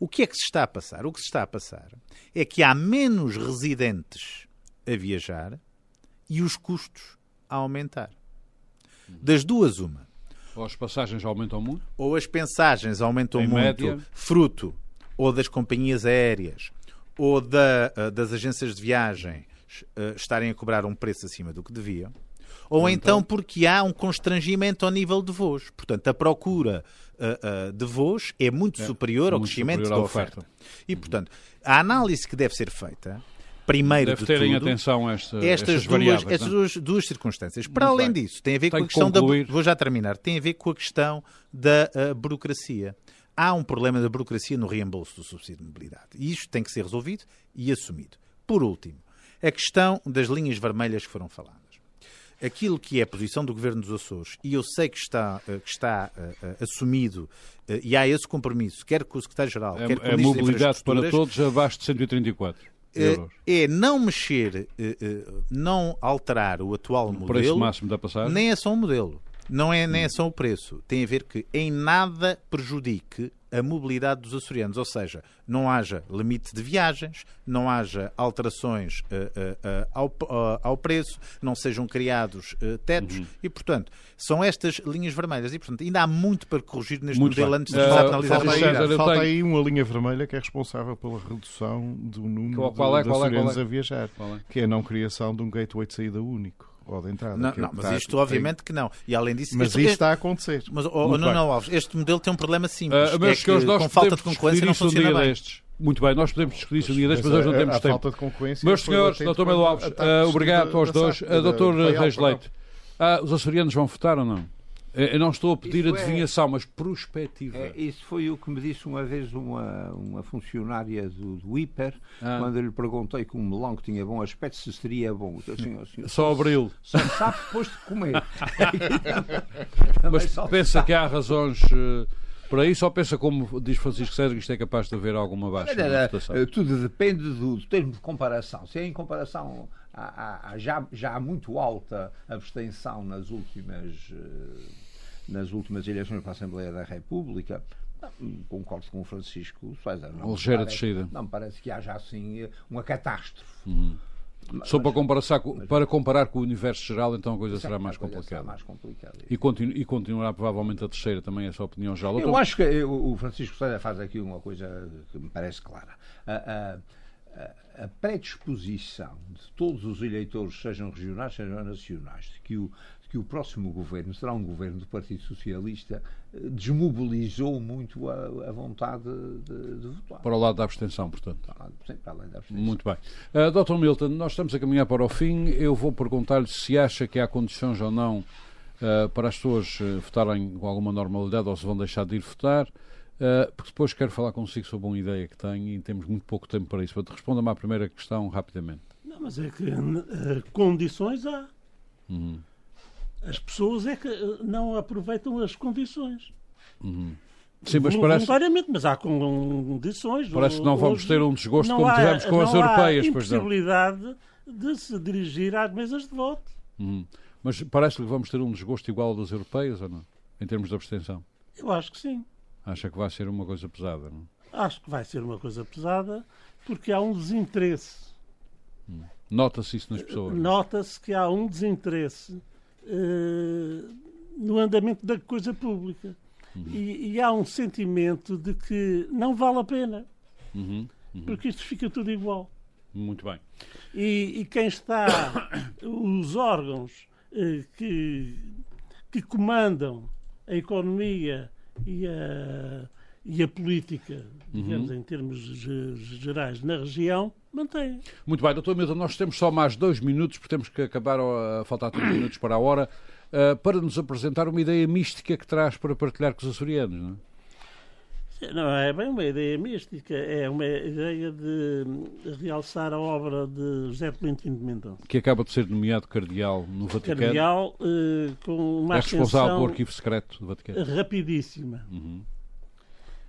o 0.00 0.08
que 0.08 0.22
é 0.22 0.26
que 0.26 0.36
se 0.36 0.44
está 0.44 0.62
a 0.62 0.66
passar? 0.66 1.06
O 1.06 1.12
que 1.12 1.20
se 1.20 1.26
está 1.26 1.42
a 1.42 1.46
passar 1.46 1.88
é 2.34 2.44
que 2.44 2.62
há 2.62 2.74
menos 2.74 3.36
residentes 3.36 4.46
a 4.86 4.96
viajar 4.96 5.58
e 6.28 6.42
os 6.42 6.56
custos 6.56 7.18
a 7.48 7.56
aumentar. 7.56 8.10
Das 9.08 9.44
duas, 9.44 9.78
uma. 9.78 10.06
Ou 10.54 10.64
as 10.64 10.76
passagens 10.76 11.24
aumentam 11.24 11.60
muito? 11.60 11.84
Ou 11.96 12.16
as 12.16 12.26
pensagens 12.26 13.00
aumentam 13.00 13.40
em 13.40 13.46
muito, 13.46 13.84
média. 13.84 13.98
fruto 14.12 14.74
ou 15.16 15.32
das 15.32 15.48
companhias 15.48 16.04
aéreas 16.04 16.70
ou 17.16 17.40
da, 17.40 17.92
eh, 17.96 18.10
das 18.10 18.32
agências 18.32 18.76
de 18.76 18.82
viagem 18.82 19.44
uh, 19.96 20.14
estarem 20.14 20.50
a 20.50 20.54
cobrar 20.54 20.84
um 20.84 20.94
preço 20.94 21.26
acima 21.26 21.52
do 21.52 21.62
que 21.62 21.72
deviam, 21.72 22.12
ou, 22.70 22.88
então, 22.88 23.18
então, 23.18 23.22
porque 23.22 23.66
há 23.66 23.82
um 23.82 23.92
constrangimento 23.92 24.84
ao 24.84 24.90
nível 24.90 25.22
de 25.22 25.32
voos. 25.32 25.70
Portanto, 25.76 26.08
a 26.08 26.14
procura 26.14 26.84
uh, 27.14 27.68
uh, 27.68 27.72
de 27.72 27.84
voos 27.84 28.32
é 28.38 28.50
muito 28.50 28.82
é, 28.82 28.86
superior 28.86 29.32
ao 29.32 29.40
crescimento 29.40 29.84
superior 29.84 29.98
da 29.98 30.04
oferta. 30.04 30.40
oferta. 30.40 30.50
E, 30.86 30.94
portanto, 30.94 31.30
a 31.64 31.80
análise 31.80 32.26
que 32.26 32.36
deve 32.36 32.54
ser 32.54 32.70
feita 32.70 33.22
primeiro 33.66 34.12
Deve 34.12 34.20
de 34.20 34.26
terem 34.26 34.54
tudo, 34.54 34.66
atenção 34.66 35.10
esta, 35.10 35.36
estas, 35.44 35.76
estas, 35.76 35.86
duas, 35.86 36.26
estas 36.26 36.48
duas, 36.48 36.76
duas, 36.76 37.06
circunstâncias. 37.06 37.66
Para 37.66 37.86
Muito 37.86 38.00
além 38.00 38.12
bem. 38.12 38.22
disso, 38.22 38.42
tem 38.42 38.56
a 38.56 38.58
ver 38.58 38.70
Tenho 38.70 38.80
com 38.80 38.84
a 38.84 38.88
questão 38.88 39.12
concluir. 39.12 39.46
da 39.46 39.52
vou 39.52 39.62
já 39.62 39.76
terminar, 39.76 40.16
tem 40.16 40.38
a 40.38 40.40
ver 40.40 40.54
com 40.54 40.70
a 40.70 40.74
questão 40.74 41.22
da 41.52 41.90
uh, 41.94 42.14
burocracia 42.14 42.96
há 43.38 43.54
um 43.54 43.62
problema 43.62 44.00
da 44.00 44.08
burocracia 44.08 44.58
no 44.58 44.66
reembolso 44.66 45.14
do 45.14 45.22
subsídio 45.22 45.58
de 45.58 45.64
mobilidade. 45.64 46.08
E 46.16 46.32
isto 46.32 46.48
tem 46.48 46.60
que 46.60 46.72
ser 46.72 46.82
resolvido 46.82 47.22
e 47.54 47.70
assumido. 47.70 48.16
Por 48.44 48.64
último, 48.64 48.98
a 49.40 49.50
questão 49.52 50.00
das 50.04 50.26
linhas 50.26 50.58
vermelhas 50.58 51.06
que 51.06 51.12
foram 51.12 51.28
faladas. 51.28 51.67
Aquilo 52.42 52.78
que 52.78 53.00
é 53.00 53.02
a 53.02 53.06
posição 53.06 53.44
do 53.44 53.52
Governo 53.52 53.82
dos 53.82 53.92
Açores, 53.92 54.36
e 54.44 54.54
eu 54.54 54.62
sei 54.62 54.88
que 54.88 54.98
está, 54.98 55.40
eh, 55.48 55.58
que 55.58 55.68
está 55.68 56.10
uh, 56.16 56.62
assumido, 56.62 57.28
uh, 57.68 57.80
e 57.82 57.96
há 57.96 58.06
esse 58.06 58.28
compromisso, 58.28 58.86
quer 58.86 59.04
com 59.04 59.18
o 59.18 59.22
Secretário-Geral, 59.22 59.78
é, 59.78 59.86
quer 59.88 59.98
com 59.98 60.06
o 60.06 60.08
é 60.08 60.16
Ministro 60.16 60.40
mobilidade 60.40 60.84
para 60.84 61.10
todos 61.10 61.40
abaixo 61.40 61.78
de 61.78 61.84
134 61.84 62.70
euros. 62.94 63.30
É 63.46 63.68
não 63.68 63.98
mexer, 63.98 64.68
não 65.50 65.96
alterar 66.00 66.62
o 66.62 66.74
atual 66.74 67.08
o 67.08 67.12
modelo. 67.12 67.26
preço 67.28 67.58
máximo 67.58 67.88
da 67.88 67.98
passagem? 67.98 68.32
Nem 68.32 68.50
é 68.50 68.56
só 68.56 68.72
um 68.72 68.76
modelo. 68.76 69.20
Não 69.48 69.72
é, 69.72 69.86
nem 69.86 70.04
é 70.04 70.08
só 70.08 70.26
o 70.26 70.32
preço. 70.32 70.82
Tem 70.86 71.02
a 71.02 71.06
ver 71.06 71.24
que 71.24 71.46
em 71.52 71.70
nada 71.70 72.38
prejudique 72.50 73.32
a 73.50 73.62
mobilidade 73.62 74.20
dos 74.20 74.34
açorianos, 74.34 74.76
ou 74.76 74.84
seja, 74.84 75.22
não 75.46 75.70
haja 75.70 76.04
limite 76.10 76.54
de 76.54 76.62
viagens, 76.62 77.24
não 77.46 77.68
haja 77.68 78.12
alterações 78.16 79.00
uh, 79.00 79.14
uh, 79.14 79.84
uh, 79.84 79.88
ao, 79.92 80.60
ao, 80.62 80.76
preço, 80.76 81.18
não 81.40 81.54
sejam 81.54 81.86
criados 81.86 82.54
tetos 82.84 83.18
uhum. 83.18 83.26
e, 83.42 83.48
portanto, 83.48 83.90
são 84.16 84.42
estas 84.42 84.80
linhas 84.86 85.14
vermelhas. 85.14 85.54
E, 85.54 85.58
portanto, 85.58 85.82
ainda 85.82 86.02
há 86.02 86.06
muito 86.06 86.46
para 86.46 86.60
corrigir 86.60 87.02
neste 87.02 87.20
muito 87.20 87.32
modelo 87.32 87.52
bem. 87.52 87.60
antes 87.60 87.74
de 87.74 87.80
uh, 87.80 88.08
analisar 88.08 88.40
falta, 88.40 88.52
aí, 88.52 88.96
falta 88.96 89.20
aí 89.20 89.42
uma 89.42 89.60
linha 89.60 89.84
vermelha 89.84 90.26
que 90.26 90.36
é 90.36 90.38
responsável 90.38 90.96
pela 90.96 91.18
redução 91.18 91.94
do 91.98 92.22
número 92.22 92.72
qual, 92.72 92.98
é, 92.98 93.02
de, 93.02 93.08
qual 93.08 93.24
é, 93.24 93.28
de 93.30 93.36
açorianos 93.36 93.56
é, 93.56 93.60
é? 93.60 93.62
a 93.62 93.66
viajar, 93.66 94.10
é? 94.18 94.40
que 94.50 94.60
é 94.60 94.64
a 94.64 94.66
não 94.66 94.82
criação 94.82 95.34
de 95.34 95.42
um 95.42 95.50
gateway 95.50 95.86
de 95.86 95.94
saída 95.94 96.20
único 96.20 96.67
ou 96.88 97.02
de 97.02 97.10
entrada. 97.10 97.36
Não, 97.36 97.50
é 97.50 97.54
não 97.56 97.70
mas 97.72 97.92
isto 97.92 98.16
obviamente 98.16 98.62
que 98.62 98.72
não. 98.72 98.90
E 99.06 99.14
além 99.14 99.36
disso, 99.36 99.56
mas 99.56 99.68
isto 99.68 99.80
está 99.80 100.08
a 100.08 100.12
acontecer. 100.12 100.64
Mas 100.72 100.86
oh, 100.86 101.16
não, 101.18 101.32
não, 101.32 101.52
Alves, 101.52 101.72
este 101.72 101.96
modelo 101.96 102.18
tem 102.18 102.32
um 102.32 102.36
problema 102.36 102.66
simples. 102.66 103.12
Uh, 103.12 103.18
mas 103.20 103.38
é 103.38 103.44
que, 103.44 103.66
com 103.66 103.88
falta 103.88 104.16
de 104.16 104.22
concorrência 104.22 104.66
não 104.66 104.74
funciona 104.74 105.10
um 105.10 105.14
bem. 105.14 105.28
Destes. 105.28 105.62
Muito 105.78 106.02
bem, 106.02 106.14
nós 106.14 106.32
podemos 106.32 106.56
discutir 106.56 106.78
isso 106.78 106.92
um 106.92 106.96
dia 106.96 107.06
destes, 107.06 107.24
mas 107.24 107.38
hoje 107.38 107.46
não 107.46 107.56
temos 107.56 107.76
a 107.76 107.80
tempo. 107.80 107.92
falta 107.92 108.10
de 108.10 108.16
concorrência. 108.16 108.66
Meus 108.66 108.82
senhores, 108.82 109.18
Dr. 109.18 109.46
Melo 109.46 109.64
Alves, 109.64 109.86
uh, 109.86 110.28
obrigado 110.28 110.76
aos 110.76 110.90
dois. 110.90 111.20
Dr. 111.20 111.98
Reis 112.00 112.16
Leite, 112.16 112.50
uh, 112.98 113.22
os 113.22 113.32
açorianos 113.32 113.72
vão 113.74 113.86
votar 113.86 114.18
ou 114.18 114.24
não? 114.24 114.44
Eu 114.94 115.18
não 115.18 115.30
estou 115.30 115.52
a 115.52 115.56
pedir 115.56 115.84
isso 115.84 115.96
é- 115.96 116.02
adivinhação, 116.02 116.46
é, 116.46 116.48
mas 116.48 116.64
prospectiva. 116.64 117.56
É, 117.56 117.72
isso 117.76 118.04
foi 118.04 118.30
o 118.30 118.36
que 118.36 118.50
me 118.50 118.60
disse 118.60 118.86
uma 118.86 119.04
vez 119.04 119.32
uma, 119.32 119.90
uma 119.92 120.22
funcionária 120.22 121.08
do, 121.08 121.36
do 121.36 121.58
IPER, 121.58 121.94
ah. 122.22 122.38
quando 122.40 122.56
eu 122.56 122.62
lhe 122.62 122.70
perguntei 122.70 123.24
que 123.24 123.36
um 123.36 123.42
melão 123.42 123.76
que 123.76 123.82
tinha 123.82 124.04
bom 124.04 124.22
aspecto 124.22 124.56
se 124.56 124.72
seria 124.72 125.12
bom. 125.14 125.38
Assim, 125.46 125.78
assim, 125.80 126.08
só 126.08 126.32
abril. 126.32 126.70
Só 126.82 126.98
sabe 126.98 127.36
depois 127.46 127.68
de 127.68 127.76
comer. 127.86 128.22
mas 130.10 130.36
pensa 130.50 130.82
que 130.82 130.92
há 130.92 131.06
razões. 131.06 131.62
Uh, 131.64 132.06
por 132.48 132.60
aí 132.60 132.74
só 132.74 132.88
pensa 132.88 133.18
como 133.18 133.60
diz 133.60 133.76
Francisco 133.76 134.14
César 134.14 134.34
que 134.34 134.40
isto 134.40 134.52
é 134.52 134.56
capaz 134.56 134.88
de 134.88 134.94
haver 134.94 135.14
alguma 135.14 135.50
baixa 135.50 135.74
na 135.74 136.46
Tudo 136.46 136.78
depende 136.78 137.22
do, 137.22 137.56
do 137.56 137.66
termo 137.66 137.92
de 137.92 137.98
comparação. 137.98 138.66
Se 138.66 138.78
é 138.78 138.86
em 138.86 138.92
comparação 138.92 139.68
há, 139.98 140.50
há, 140.50 140.58
já, 140.58 140.86
já 140.92 141.14
há 141.14 141.20
muito 141.20 141.58
alta 141.58 142.12
abstenção 142.28 143.04
nas 143.04 143.30
últimas 143.30 144.10
uh, 144.10 144.88
nas 145.28 145.52
últimas 145.52 145.86
eleições 145.86 146.20
para 146.20 146.30
a 146.30 146.32
Assembleia 146.32 146.72
da 146.72 146.82
República, 146.82 147.62
não, 148.00 148.10
concordo 148.48 148.86
com 148.90 149.00
o 149.00 149.04
Francisco 149.04 149.76
César. 149.82 150.10
Não 150.10 150.30
ligeira 150.32 150.64
descida. 150.64 151.08
Não 151.12 151.24
me 151.24 151.28
parece 151.28 151.60
que 151.60 151.70
haja 151.70 151.92
assim 151.92 152.48
uma 152.70 152.82
catástrofe. 152.82 153.68
Uhum. 153.68 153.96
Só 154.64 154.78
para, 154.78 154.92
comparar, 154.92 155.20
para 155.68 155.86
comparar 155.86 156.26
com 156.26 156.38
o 156.38 156.42
universo 156.42 156.82
geral, 156.82 157.14
então 157.14 157.34
a 157.34 157.38
coisa 157.38 157.60
será 157.60 157.78
mais 157.78 157.98
complicada. 157.98 158.44
Mais 158.44 158.62
complicada. 158.62 159.18
E, 159.28 159.36
continu, 159.36 159.72
e 159.72 159.84
continuará 159.84 160.32
provavelmente 160.32 160.82
a 160.82 160.88
terceira, 160.88 161.20
também 161.20 161.44
é 161.44 161.48
a 161.48 161.52
sua 161.52 161.66
opinião 161.66 161.94
geral. 161.94 162.18
Eu 162.18 162.34
acho 162.34 162.56
que 162.56 162.82
o 162.82 163.14
Francisco 163.16 163.54
César 163.56 163.78
faz 163.78 164.00
aqui 164.00 164.20
uma 164.20 164.40
coisa 164.40 164.88
que 165.12 165.18
me 165.18 165.28
parece 165.28 165.60
clara. 165.60 165.94
A, 166.26 166.32
a, 166.32 166.78
a 167.78 167.88
predisposição 168.00 169.16
de 169.30 169.52
todos 169.56 169.84
os 169.84 170.02
eleitores, 170.02 170.60
sejam 170.60 170.90
regionais, 170.90 171.34
sejam 171.34 171.62
nacionais, 171.62 172.24
de 172.24 172.40
que 172.40 172.56
o, 172.56 172.70
que 173.08 173.16
o 173.16 173.24
próximo 173.24 173.72
governo 173.72 174.12
será 174.12 174.32
um 174.32 174.42
governo 174.42 174.80
do 174.80 174.86
Partido 174.86 175.22
Socialista, 175.22 176.02
eh, 176.34 176.40
desmobilizou 176.50 177.58
muito 177.58 178.10
a, 178.10 178.48
a 178.48 178.52
vontade 178.52 179.04
de, 179.44 179.80
de, 179.80 179.88
votar. 179.88 180.20
Para 180.20 180.34
o 180.34 180.38
lado 180.38 180.56
da 180.56 180.64
abstenção, 180.64 181.08
portanto. 181.08 181.38
Para, 181.46 181.70
sim, 181.86 181.94
para 181.96 182.12
além 182.12 182.28
da 182.28 182.38
abstenção. 182.38 182.62
Muito 182.62 182.84
bem. 182.84 182.96
Uh, 183.32 183.64
Dr. 183.64 183.78
Milton, 183.78 184.08
nós 184.08 184.32
estamos 184.32 184.54
a 184.54 184.58
caminhar 184.58 184.84
para 184.84 185.02
o 185.02 185.08
fim. 185.08 185.48
Eu 185.48 185.74
vou 185.74 185.90
perguntar-lhe 185.90 186.48
se 186.48 186.76
acha 186.76 187.06
que 187.06 187.18
há 187.18 187.26
condições 187.26 187.80
ou 187.80 187.90
não 187.90 188.18
uh, 188.18 189.08
para 189.14 189.28
as 189.28 189.36
pessoas 189.36 189.78
votarem 190.02 190.50
com 190.58 190.66
alguma 190.66 190.92
normalidade 190.92 191.48
ou 191.48 191.56
se 191.56 191.64
vão 191.64 191.76
deixar 191.76 192.04
de 192.04 192.16
ir 192.16 192.20
votar. 192.20 192.68
Uh, 193.18 193.50
porque 193.56 193.70
depois 193.70 193.92
quero 193.92 194.12
falar 194.12 194.32
consigo 194.32 194.66
sobre 194.66 194.86
uma 194.86 194.96
ideia 194.96 195.26
que 195.26 195.36
tenho 195.36 195.68
e 195.68 195.80
temos 195.80 196.06
muito 196.06 196.24
pouco 196.24 196.46
tempo 196.46 196.66
para 196.66 196.84
isso. 196.84 197.02
Responda-me 197.10 197.48
à 197.48 197.54
primeira 197.54 197.88
questão 197.88 198.28
rapidamente. 198.28 198.82
Não, 199.04 199.20
mas 199.20 199.38
é 199.38 199.50
que 199.50 199.64
condições 200.52 201.26
há. 201.26 201.48
Uhum. 202.08 202.40
As 203.24 203.38
pessoas 203.38 203.86
é 203.86 203.96
que 203.96 204.06
eh, 204.06 204.38
não 204.44 204.76
aproveitam 204.76 205.38
as 205.40 205.56
condições. 205.56 206.32
Uhum. 206.80 207.16
Sim, 207.64 207.80
mas 207.80 207.96
parece... 207.96 208.26
Voluntariamente, 208.26 208.70
mas 208.70 208.84
há 208.84 208.96
condições. 208.96 210.28
Parece 210.28 210.58
que 210.58 210.64
não 210.64 210.76
vamos 210.76 211.04
ter 211.04 211.20
um 211.20 211.34
desgosto 211.34 211.74
como 211.74 211.88
há, 211.88 211.96
tivemos 211.96 212.24
com 212.24 212.40
as 212.40 212.54
europeias. 212.54 213.04
Não 213.04 213.10
há 213.10 213.14
possibilidade 213.14 214.16
de 214.46 214.76
se 214.76 214.96
dirigir 214.98 215.56
às 215.56 215.72
mesas 215.72 216.04
de 216.08 216.14
voto. 216.14 216.52
Uhum. 216.78 217.04
Mas 217.42 217.60
parece 217.64 217.96
que 217.96 218.02
vamos 218.02 218.30
ter 218.30 218.40
um 218.40 218.52
desgosto 218.52 218.88
igual 218.88 219.08
ao 219.08 219.16
das 219.16 219.32
europeias 219.32 219.82
ou 219.82 219.88
não? 219.88 220.06
Em 220.40 220.46
termos 220.46 220.68
de 220.68 220.74
abstenção? 220.76 221.24
Eu 221.56 221.72
acho 221.72 221.90
que 221.90 221.98
sim. 221.98 222.24
Acha 222.68 222.90
que 222.90 222.98
vai 222.98 223.08
ser 223.08 223.28
uma 223.28 223.46
coisa 223.46 223.66
pesada, 223.66 224.10
não? 224.10 224.28
Acho 224.52 224.82
que 224.82 224.90
vai 224.90 225.02
ser 225.02 225.22
uma 225.22 225.38
coisa 225.38 225.64
pesada 225.64 226.22
porque 226.66 226.92
há 226.92 227.00
um 227.00 227.14
desinteresse. 227.14 228.12
Hum. 228.86 229.02
Nota-se 229.30 229.78
isso 229.78 229.90
nas 229.90 230.02
pessoas. 230.02 230.36
Nota-se 230.36 231.00
que 231.00 231.14
há 231.14 231.30
um 231.30 231.46
desinteresse 231.46 232.42
uh, 232.82 233.96
no 234.36 234.58
andamento 234.58 235.04
da 235.04 235.18
coisa 235.18 235.54
pública. 235.54 236.14
Uhum. 236.54 236.66
E, 236.68 237.12
e, 237.12 237.20
há 237.20 237.32
um 237.32 237.44
sentimento 237.44 238.36
de 238.36 238.52
que 238.52 239.08
não 239.10 239.34
vale 239.34 239.60
a 239.60 239.64
pena. 239.64 240.06
Uhum. 240.54 240.86
Uhum. 241.14 241.22
Porque 241.22 241.48
isto 241.48 241.62
fica 241.62 241.88
tudo 241.88 242.10
igual. 242.10 242.50
Muito 242.92 243.24
bem. 243.24 243.40
E, 243.94 244.40
e 244.40 244.44
quem 244.44 244.66
está, 244.66 245.06
os 245.82 246.36
órgãos 246.36 247.06
eh, 247.32 247.64
que, 247.78 248.38
que 249.10 249.22
comandam 249.22 250.08
a 250.46 250.54
economia 250.54 251.50
e 251.86 252.06
a, 252.06 252.88
e 253.24 253.42
a 253.42 253.48
política, 253.48 254.24
digamos, 254.52 254.90
em 254.90 255.02
termos 255.02 255.38
ge- 255.38 255.94
gerais, 255.96 256.62
na 256.62 256.78
região, 256.78 257.32
mantêm. 257.52 258.00
Muito 258.26 258.42
bem, 258.44 258.54
doutor 258.54 258.76
Milton, 258.76 258.94
nós 258.94 259.16
temos 259.16 259.36
só 259.36 259.50
mais 259.50 259.76
dois 259.76 260.00
minutos, 260.00 260.38
porque 260.38 260.48
temos 260.48 260.68
que 260.68 260.82
acabar 260.82 261.18
a 261.20 261.64
faltar 261.64 261.90
três 261.90 262.10
minutos 262.12 262.38
para 262.38 262.54
a 262.54 262.58
hora, 262.58 262.88
ah, 263.32 263.56
para 263.56 263.80
nos 263.80 263.98
apresentar 263.98 264.48
uma 264.48 264.60
ideia 264.60 264.86
mística 264.86 265.36
que 265.36 265.46
traz 265.46 265.76
para 265.76 265.94
partilhar 265.94 266.34
com 266.34 266.44
os 266.46 266.50
açorianos, 266.50 267.00
não 267.00 267.10
é? 267.10 267.27
Não 268.54 268.70
é 268.70 268.92
bem 268.92 269.08
uma 269.08 269.24
ideia 269.24 269.58
mística, 269.58 270.14
é 270.14 270.48
uma 270.48 270.64
ideia 270.64 271.32
de 271.32 271.84
realçar 272.40 272.92
a 272.92 272.98
obra 272.98 273.48
de 273.48 273.88
José 273.88 274.12
Tolentino 274.12 274.56
de 274.56 274.64
Mendonça. 274.64 275.02
Que 275.08 275.18
acaba 275.18 275.42
de 275.42 275.50
ser 275.50 275.66
nomeado 275.66 276.06
cardeal 276.06 276.64
no 276.68 276.86
Vaticano. 276.86 277.20
Cardeal, 277.20 277.76
eh, 277.80 278.32
com 278.44 278.82
uma 278.82 278.96
é 278.96 279.00
responsável 279.00 279.56
pelo 279.56 279.66
arquivo 279.66 279.92
secreto 279.92 280.38
do 280.38 280.46
Vaticano. 280.46 280.84
rapidíssima. 280.94 281.84
Uhum. 281.90 282.22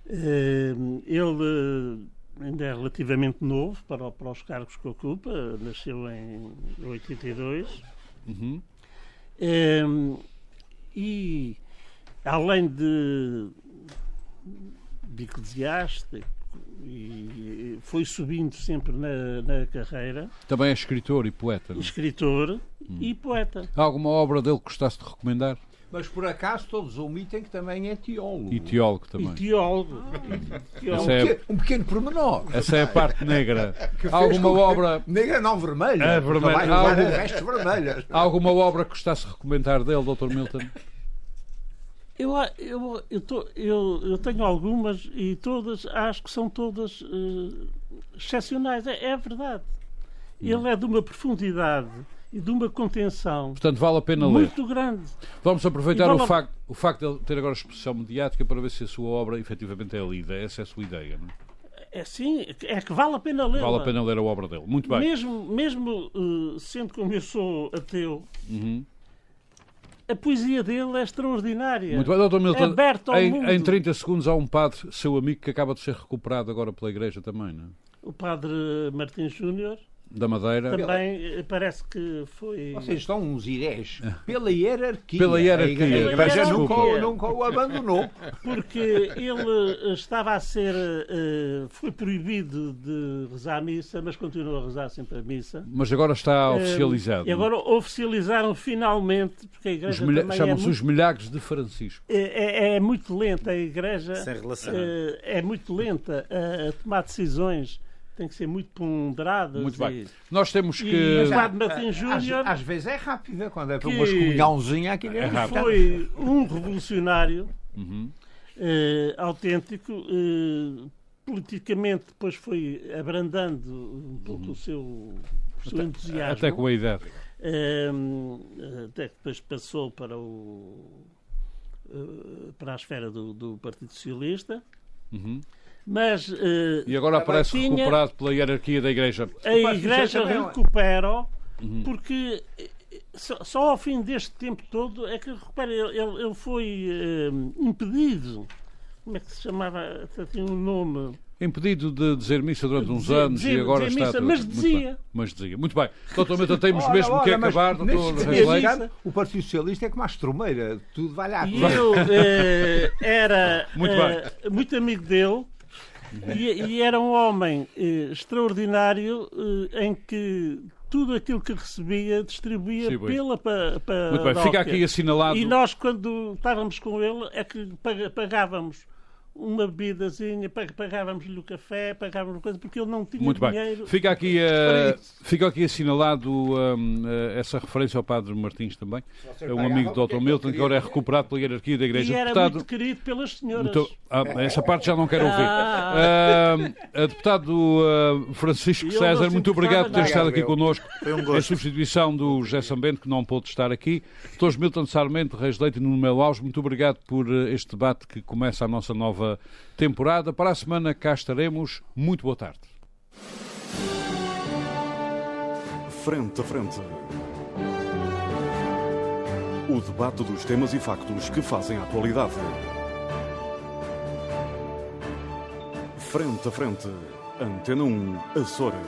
Eh, 0.06 0.74
ele 1.06 2.08
eh, 2.40 2.44
ainda 2.44 2.64
é 2.64 2.72
relativamente 2.72 3.38
novo 3.42 3.82
para, 3.84 4.10
para 4.12 4.30
os 4.30 4.42
cargos 4.42 4.76
que 4.76 4.86
ocupa, 4.86 5.58
nasceu 5.60 6.08
em 6.08 6.52
82. 6.84 7.82
Uhum. 8.28 8.62
Eh, 9.40 9.82
e 10.94 11.56
além 12.24 12.68
de, 12.68 13.48
de 15.20 15.24
eclesiástico, 15.24 16.26
e 16.82 17.78
foi 17.82 18.04
subindo 18.04 18.54
sempre 18.54 18.92
na, 18.92 19.42
na 19.42 19.66
carreira, 19.66 20.28
Também 20.48 20.70
é 20.70 20.72
escritor 20.72 21.26
e 21.26 21.30
poeta. 21.30 21.72
não 21.74 21.80
é? 21.80 21.84
escritor 21.84 22.58
Hum. 22.88 22.98
e 23.00 23.14
poeta. 23.14 23.68
Há 23.76 23.82
alguma 23.82 24.08
obra 24.08 24.40
dele 24.42 24.58
que 24.58 24.64
gostasse 24.64 24.98
de 24.98 25.04
recomendar? 25.04 25.56
Mas 25.92 26.06
por 26.08 26.24
acaso 26.24 26.66
todos 26.68 26.98
omitem 26.98 27.42
que 27.42 27.50
também 27.50 27.90
é 27.90 27.96
teólogo. 27.96 28.52
E 28.54 28.60
teólogo 28.60 29.04
E 29.06 29.10
também. 29.10 29.34
teólogo. 29.34 30.02
E 30.76 30.80
teólogo. 30.80 31.02
Essa 31.02 31.12
é, 31.12 31.22
Um 31.22 31.26
pequeno- 31.26 31.40
Um 31.50 31.56
pequeno 31.56 31.84
pormenor. 31.84 32.44
essa 32.52 32.76
é 32.76 32.82
a 32.82 32.86
parte 32.86 33.24
negra. 33.24 33.74
Alguma 34.10 34.50
obra, 34.50 35.02
Negra 35.06 35.40
não 35.40 35.58
vermelha. 35.58 36.02
É, 36.04 36.20
vermelha. 36.20 36.72
Algo- 36.74 36.94
vestes 36.96 37.40
vermelhas. 37.44 38.04
há 38.08 38.18
alguma 38.20 38.52
obra 38.52 38.84
que 38.84 38.90
gostasse 38.90 39.26
de 39.26 39.32
recomendar 39.32 39.82
dele, 39.84 40.02
Dr. 40.02 40.28
Milton? 40.34 40.60
Eu, 42.20 42.32
eu, 42.58 43.02
eu, 43.10 43.20
tô- 43.20 43.48
eu, 43.56 44.00
eu 44.02 44.18
tenho 44.18 44.44
algumas 44.44 45.08
e 45.14 45.36
todas, 45.36 45.86
acho 45.86 46.22
que 46.22 46.30
são 46.30 46.50
todas 46.50 47.02
eh, 47.02 47.66
excepcionais. 48.16 48.86
É, 48.86 49.06
é 49.06 49.16
verdade. 49.16 49.62
Ele 50.40 50.68
é 50.68 50.76
de 50.76 50.84
uma 50.84 51.02
profundidade 51.02 51.88
e 52.32 52.40
de 52.40 52.50
uma 52.50 52.68
contenção 52.70 53.50
Portanto, 53.50 53.78
vale 53.78 53.98
a 53.98 54.02
pena 54.02 54.26
ler. 54.26 54.32
muito 54.32 54.66
grande. 54.66 55.02
Vamos 55.42 55.64
aproveitar 55.66 56.06
vale 56.06 56.20
o 56.20 56.22
a- 56.22 56.26
facto, 56.26 56.50
o 56.68 56.74
facto 56.74 57.00
de 57.00 57.06
ele 57.06 57.18
ter 57.24 57.38
agora 57.38 57.52
exposição 57.52 57.92
mediática 57.94 58.44
para 58.44 58.60
ver 58.60 58.70
se 58.70 58.84
a 58.84 58.86
sua 58.86 59.08
obra 59.08 59.38
efetivamente 59.38 59.96
é 59.96 60.00
lida. 60.06 60.34
Essa 60.34 60.60
é 60.60 60.64
a 60.64 60.66
sua 60.66 60.82
ideia, 60.82 61.18
não 61.18 61.26
é? 61.28 61.30
É 61.92 62.04
sim, 62.04 62.46
é 62.62 62.80
que 62.80 62.92
vale 62.92 63.16
a 63.16 63.18
pena 63.18 63.46
ler. 63.46 63.60
Vale 63.60 63.76
a 63.78 63.80
pena 63.80 64.02
ler 64.02 64.16
a 64.16 64.22
obra 64.22 64.46
dele. 64.46 64.62
Muito 64.66 64.88
bem. 64.88 65.00
Mesmo, 65.00 65.44
mesmo 65.44 66.10
eh, 66.14 66.58
sendo 66.60 66.94
como 66.94 67.12
eu 67.12 67.20
sou 67.20 67.68
ateu, 67.74 68.22
Uhum. 68.48 68.84
A 70.10 70.16
poesia 70.16 70.62
dele 70.62 70.96
é 70.98 71.02
extraordinária. 71.02 71.94
Muito 71.96 72.08
bem, 72.10 72.28
Dr. 72.28 72.40
Milton. 72.40 72.64
ao 73.12 73.18
Em, 73.20 73.30
mundo. 73.30 73.50
em 73.50 73.60
30 73.60 73.94
segundos 73.94 74.28
há 74.28 74.34
um 74.34 74.46
padre, 74.46 74.78
seu 74.90 75.16
amigo, 75.16 75.40
que 75.40 75.50
acaba 75.50 75.74
de 75.74 75.80
ser 75.80 75.94
recuperado 75.94 76.50
agora 76.50 76.72
pela 76.72 76.90
Igreja 76.90 77.20
também, 77.20 77.52
não 77.52 77.64
é? 77.64 77.68
O 78.02 78.12
padre 78.12 78.50
Martins 78.92 79.32
Júnior 79.32 79.76
Da 80.12 80.26
Madeira. 80.26 80.76
também 80.76 81.24
eh, 81.38 81.44
parece 81.46 81.84
que 81.84 82.24
foi. 82.26 82.72
Vocês 82.74 82.98
estão 82.98 83.20
uns 83.22 83.46
irés 83.46 84.00
pela 84.26 84.50
hierarquia. 84.50 85.18
Pela 85.20 85.40
hierarquia. 85.40 85.84
A 85.84 86.12
igreja 86.12 86.34
Pela 86.46 86.50
nunca, 86.58 87.00
nunca 87.00 87.26
o 87.28 87.44
abandonou. 87.44 88.10
Porque 88.42 88.78
ele 88.78 89.76
eh, 89.88 89.92
estava 89.92 90.32
a 90.34 90.40
ser. 90.40 90.74
eh, 90.74 91.66
foi 91.68 91.92
proibido 91.92 92.72
de 92.72 93.28
rezar 93.30 93.58
a 93.58 93.60
missa, 93.60 94.02
mas 94.02 94.16
continua 94.16 94.60
a 94.60 94.64
rezar 94.64 94.88
sempre 94.88 95.18
a 95.18 95.22
missa. 95.22 95.64
Mas 95.72 95.92
agora 95.92 96.12
está 96.12 96.50
oficializado. 96.52 97.28
E 97.28 97.32
agora 97.32 97.56
oficializaram 97.56 98.52
finalmente, 98.54 99.46
porque 99.46 99.68
a 99.68 99.72
Os 99.72 99.76
igreja 99.78 100.06
milha- 100.06 100.22
também 100.22 100.34
é 100.34 100.38
Chamam-se 100.38 100.62
muito, 100.64 100.74
os 100.74 100.82
milhares 100.82 101.30
de 101.30 101.38
Francisco. 101.38 102.04
é, 102.08 102.18
é- 102.72 102.76
é 102.76 102.80
muito 102.80 103.16
lenta 103.16 103.52
a 103.52 103.56
igreja. 103.56 104.16
Sem 104.16 104.34
relação. 104.40 104.72
eh, 104.76 105.20
é 105.22 105.42
muito 105.42 105.72
lenta 105.74 106.26
a, 106.28 106.68
a 106.68 106.72
tomar 106.72 107.02
decisões. 107.02 107.80
Tem 108.20 108.28
que 108.28 108.34
ser 108.34 108.46
muito 108.46 108.68
ponderadas. 108.74 109.62
Muito 109.62 109.78
bem. 109.78 110.02
e- 110.02 110.06
Nós 110.30 110.52
temos 110.52 110.78
E 110.80 110.84
que. 110.84 111.24
o 111.26 111.30
Padre 111.30 111.56
Martins 111.58 111.88
Às, 112.04 112.22
Júnior 112.22 112.46
às 112.46 112.60
vezes 112.60 112.86
é 112.86 112.96
rápida, 112.96 113.48
quando 113.48 113.70
é 113.72 113.78
para 113.78 113.88
uma 113.88 114.04
escomunhãozinha, 114.04 114.92
aquilo 114.92 115.16
é, 115.16 115.20
É 115.20 115.24
rápido. 115.24 115.60
foi 115.60 116.10
um 116.18 116.42
revolucionário 116.46 117.48
Uhum. 117.74 118.10
eh, 118.58 119.14
autêntico. 119.16 119.90
eh, 120.06 120.86
politicamente, 121.24 122.04
depois 122.08 122.34
foi 122.34 122.82
abrandando 122.98 123.72
um 123.72 124.20
pouco 124.22 124.50
o 124.50 124.54
seu, 124.54 124.80
o 124.82 125.14
seu 125.70 125.80
entusiasmo. 125.80 126.26
Uhum. 126.26 126.32
Até 126.32 126.52
com 126.52 126.66
a 126.66 126.72
idade. 126.72 127.04
Eh, 127.40 127.90
até 128.86 129.08
que 129.08 129.14
depois 129.14 129.40
passou 129.40 129.90
para 129.90 130.18
o 130.18 130.90
eh, 131.90 132.50
para 132.58 132.72
a 132.74 132.76
esfera 132.76 133.10
do, 133.10 133.32
do 133.32 133.56
Partido 133.62 133.90
Socialista. 133.90 134.62
Uhum. 135.10 135.40
Mas 135.86 136.32
eh, 136.32 136.84
E 136.86 136.96
agora 136.96 137.18
aparece 137.18 137.52
tinha- 137.52 137.70
recuperado 137.70 138.12
pela 138.14 138.34
hierarquia 138.34 138.80
da 138.82 138.90
Igreja. 138.90 139.28
a 139.44 139.74
Igreja 139.74 140.24
recupera 140.24 141.24
Uhum. 141.62 141.82
porque 141.84 142.42
eh, 142.58 142.70
só, 143.14 143.42
só 143.42 143.70
ao 143.70 143.76
fim 143.76 144.00
deste 144.02 144.30
tempo 144.32 144.62
todo 144.70 145.06
é 145.06 145.18
que 145.18 145.30
recupera. 145.30 145.70
Ele, 145.72 145.98
ele- 146.22 146.34
foi 146.34 146.86
eh, 146.90 147.28
impedido. 147.60 148.46
Como 149.04 149.16
é 149.16 149.20
que 149.20 149.26
se 149.32 149.42
chamava? 149.42 150.08
Tinha 150.30 150.44
um 150.44 150.56
nome. 150.56 151.18
Impedido 151.40 151.90
de 151.90 152.16
dizer 152.16 152.42
missa 152.42 152.68
durante 152.68 152.90
uns 152.90 153.00
Dizer- 153.04 153.14
anos 153.14 153.40
dizer- 153.40 153.56
e 153.56 153.60
agora 153.60 153.88
dizer 153.88 154.00
está. 154.02 154.06
missa, 154.06 154.20
mas 154.20 154.46
dizia. 154.46 154.78
bem. 154.90 154.96
Mas 155.14 155.32
dizia. 155.32 155.56
Muito 155.58 155.74
bem. 155.74 155.88
Doutor 156.14 156.36
Milton, 156.38 156.56
temos 156.58 156.84
Ora, 156.84 156.92
mesmo 156.92 157.22
que 157.22 157.30
ora, 157.30 157.38
mas 157.38 157.56
acabar, 157.56 157.84
nesse 157.84 157.96
doutor 157.98 158.26
Reis. 158.28 158.90
O 159.02 159.10
Partido 159.10 159.42
Socialista 159.42 159.86
é 159.86 159.88
como 159.88 160.02
a 160.02 160.06
estrumeira, 160.06 160.78
tudo 160.94 161.14
vai 161.14 161.30
lá. 161.30 161.46
E 161.48 161.62
eu 161.62 161.94
eh, 161.94 162.92
era 163.00 163.66
Muito 163.74 163.94
muito 164.52 164.76
amigo 164.76 165.02
dele 165.02 165.46
e, 166.36 166.62
e 166.62 166.82
era 166.82 166.98
um 166.98 167.12
homem 167.12 167.66
eh, 167.76 168.08
extraordinário 168.12 169.28
eh, 169.72 169.86
em 169.86 169.94
que 169.94 170.58
tudo 170.88 171.14
aquilo 171.14 171.40
que 171.40 171.52
recebia 171.52 172.22
distribuía 172.24 172.88
Sim, 172.88 172.98
bem. 172.98 173.06
pela 173.06 173.38
pa, 173.38 173.80
pa, 173.84 174.10
Muito 174.10 174.24
bem. 174.24 174.42
Fica 174.42 174.60
aqui 174.60 174.82
assinalado. 174.82 175.38
E 175.38 175.44
nós, 175.44 175.72
quando 175.72 176.34
estávamos 176.34 176.78
com 176.78 177.02
ele, 177.02 177.28
é 177.32 177.44
que 177.44 177.72
pagávamos 178.14 178.84
uma 179.34 179.66
bebidazinha, 179.66 180.48
pag- 180.50 180.72
pagávamos-lhe 180.74 181.38
o 181.38 181.42
café, 181.42 181.94
pagávamos 181.94 182.42
coisa, 182.42 182.58
porque 182.58 182.78
ele 182.78 182.90
não 182.90 183.04
tinha 183.04 183.22
Muito 183.22 183.40
bem. 183.40 183.50
dinheiro. 183.52 183.86
Fica 183.86 184.10
aqui, 184.10 184.38
eh, 184.38 184.96
fica 185.22 185.46
aqui 185.46 185.64
assinalado 185.64 186.54
eh, 187.06 187.38
essa 187.38 187.58
referência 187.58 187.96
ao 187.96 188.04
Padre 188.04 188.34
Martins 188.34 188.76
também. 188.76 189.02
É 189.40 189.52
um 189.54 189.60
amigo 189.64 189.92
do 189.94 190.06
Dr. 190.06 190.20
Milton, 190.20 190.50
que 190.50 190.56
agora 190.58 190.76
é 190.76 190.78
recuperado 190.78 191.28
pela 191.28 191.40
hierarquia 191.40 191.78
da 191.78 191.84
Igreja. 191.86 192.12
E 192.12 192.16
era 192.16 192.24
Deputado, 192.30 192.52
muito 192.54 192.66
querido 192.66 193.00
pelas 193.02 193.38
senhoras. 193.38 193.64
muito- 193.74 193.88
ah, 194.10 194.24
essa 194.38 194.62
parte 194.62 194.86
já 194.86 194.94
não 194.96 195.06
quero 195.06 195.24
ouvir. 195.24 195.40
Ah. 195.42 196.54
A 196.94 197.06
deputado 197.06 197.82
Francisco 198.34 198.90
César, 198.90 199.30
muito 199.30 199.50
obrigado 199.50 199.86
por 199.86 199.92
ter 199.94 200.04
estado 200.04 200.28
aqui 200.28 200.42
connosco. 200.42 200.86
Foi 201.02 201.12
um 201.14 201.20
Em 201.20 201.24
gosto. 201.24 201.48
substituição 201.48 202.14
do 202.14 202.42
José 202.42 202.60
Sambento, 202.62 203.00
que 203.00 203.08
não 203.08 203.24
pôde 203.24 203.48
estar 203.48 203.70
aqui. 203.72 204.02
Doutor 204.38 204.58
Milton 204.58 204.86
Sarmento, 204.86 205.36
Reis 205.36 205.58
Leite 205.58 205.78
e 205.78 205.80
Nuno 205.82 205.96
Melo 205.96 206.20
Alves, 206.20 206.40
muito 206.40 206.60
obrigado 206.60 206.98
por 207.06 207.28
este 207.48 207.70
debate 207.70 208.06
que 208.06 208.20
começa 208.22 208.64
a 208.64 208.68
nossa 208.68 208.92
nova 208.94 209.29
temporada. 209.76 210.32
Para 210.32 210.50
a 210.50 210.54
semana 210.54 210.94
cá 210.94 211.14
estaremos. 211.14 211.82
Muito 211.94 212.22
boa 212.22 212.36
tarde. 212.36 212.60
Frente 216.04 216.40
a 216.40 216.44
frente. 216.44 216.80
O 219.68 219.80
debate 219.80 220.24
dos 220.24 220.44
temas 220.44 220.72
e 220.74 220.80
factos 220.80 221.30
que 221.30 221.42
fazem 221.42 221.76
a 221.76 221.82
atualidade. 221.82 222.34
Frente 225.98 226.48
a 226.48 226.50
frente. 226.50 226.88
Antena 227.40 227.84
1, 227.84 228.18
Açores. 228.40 228.80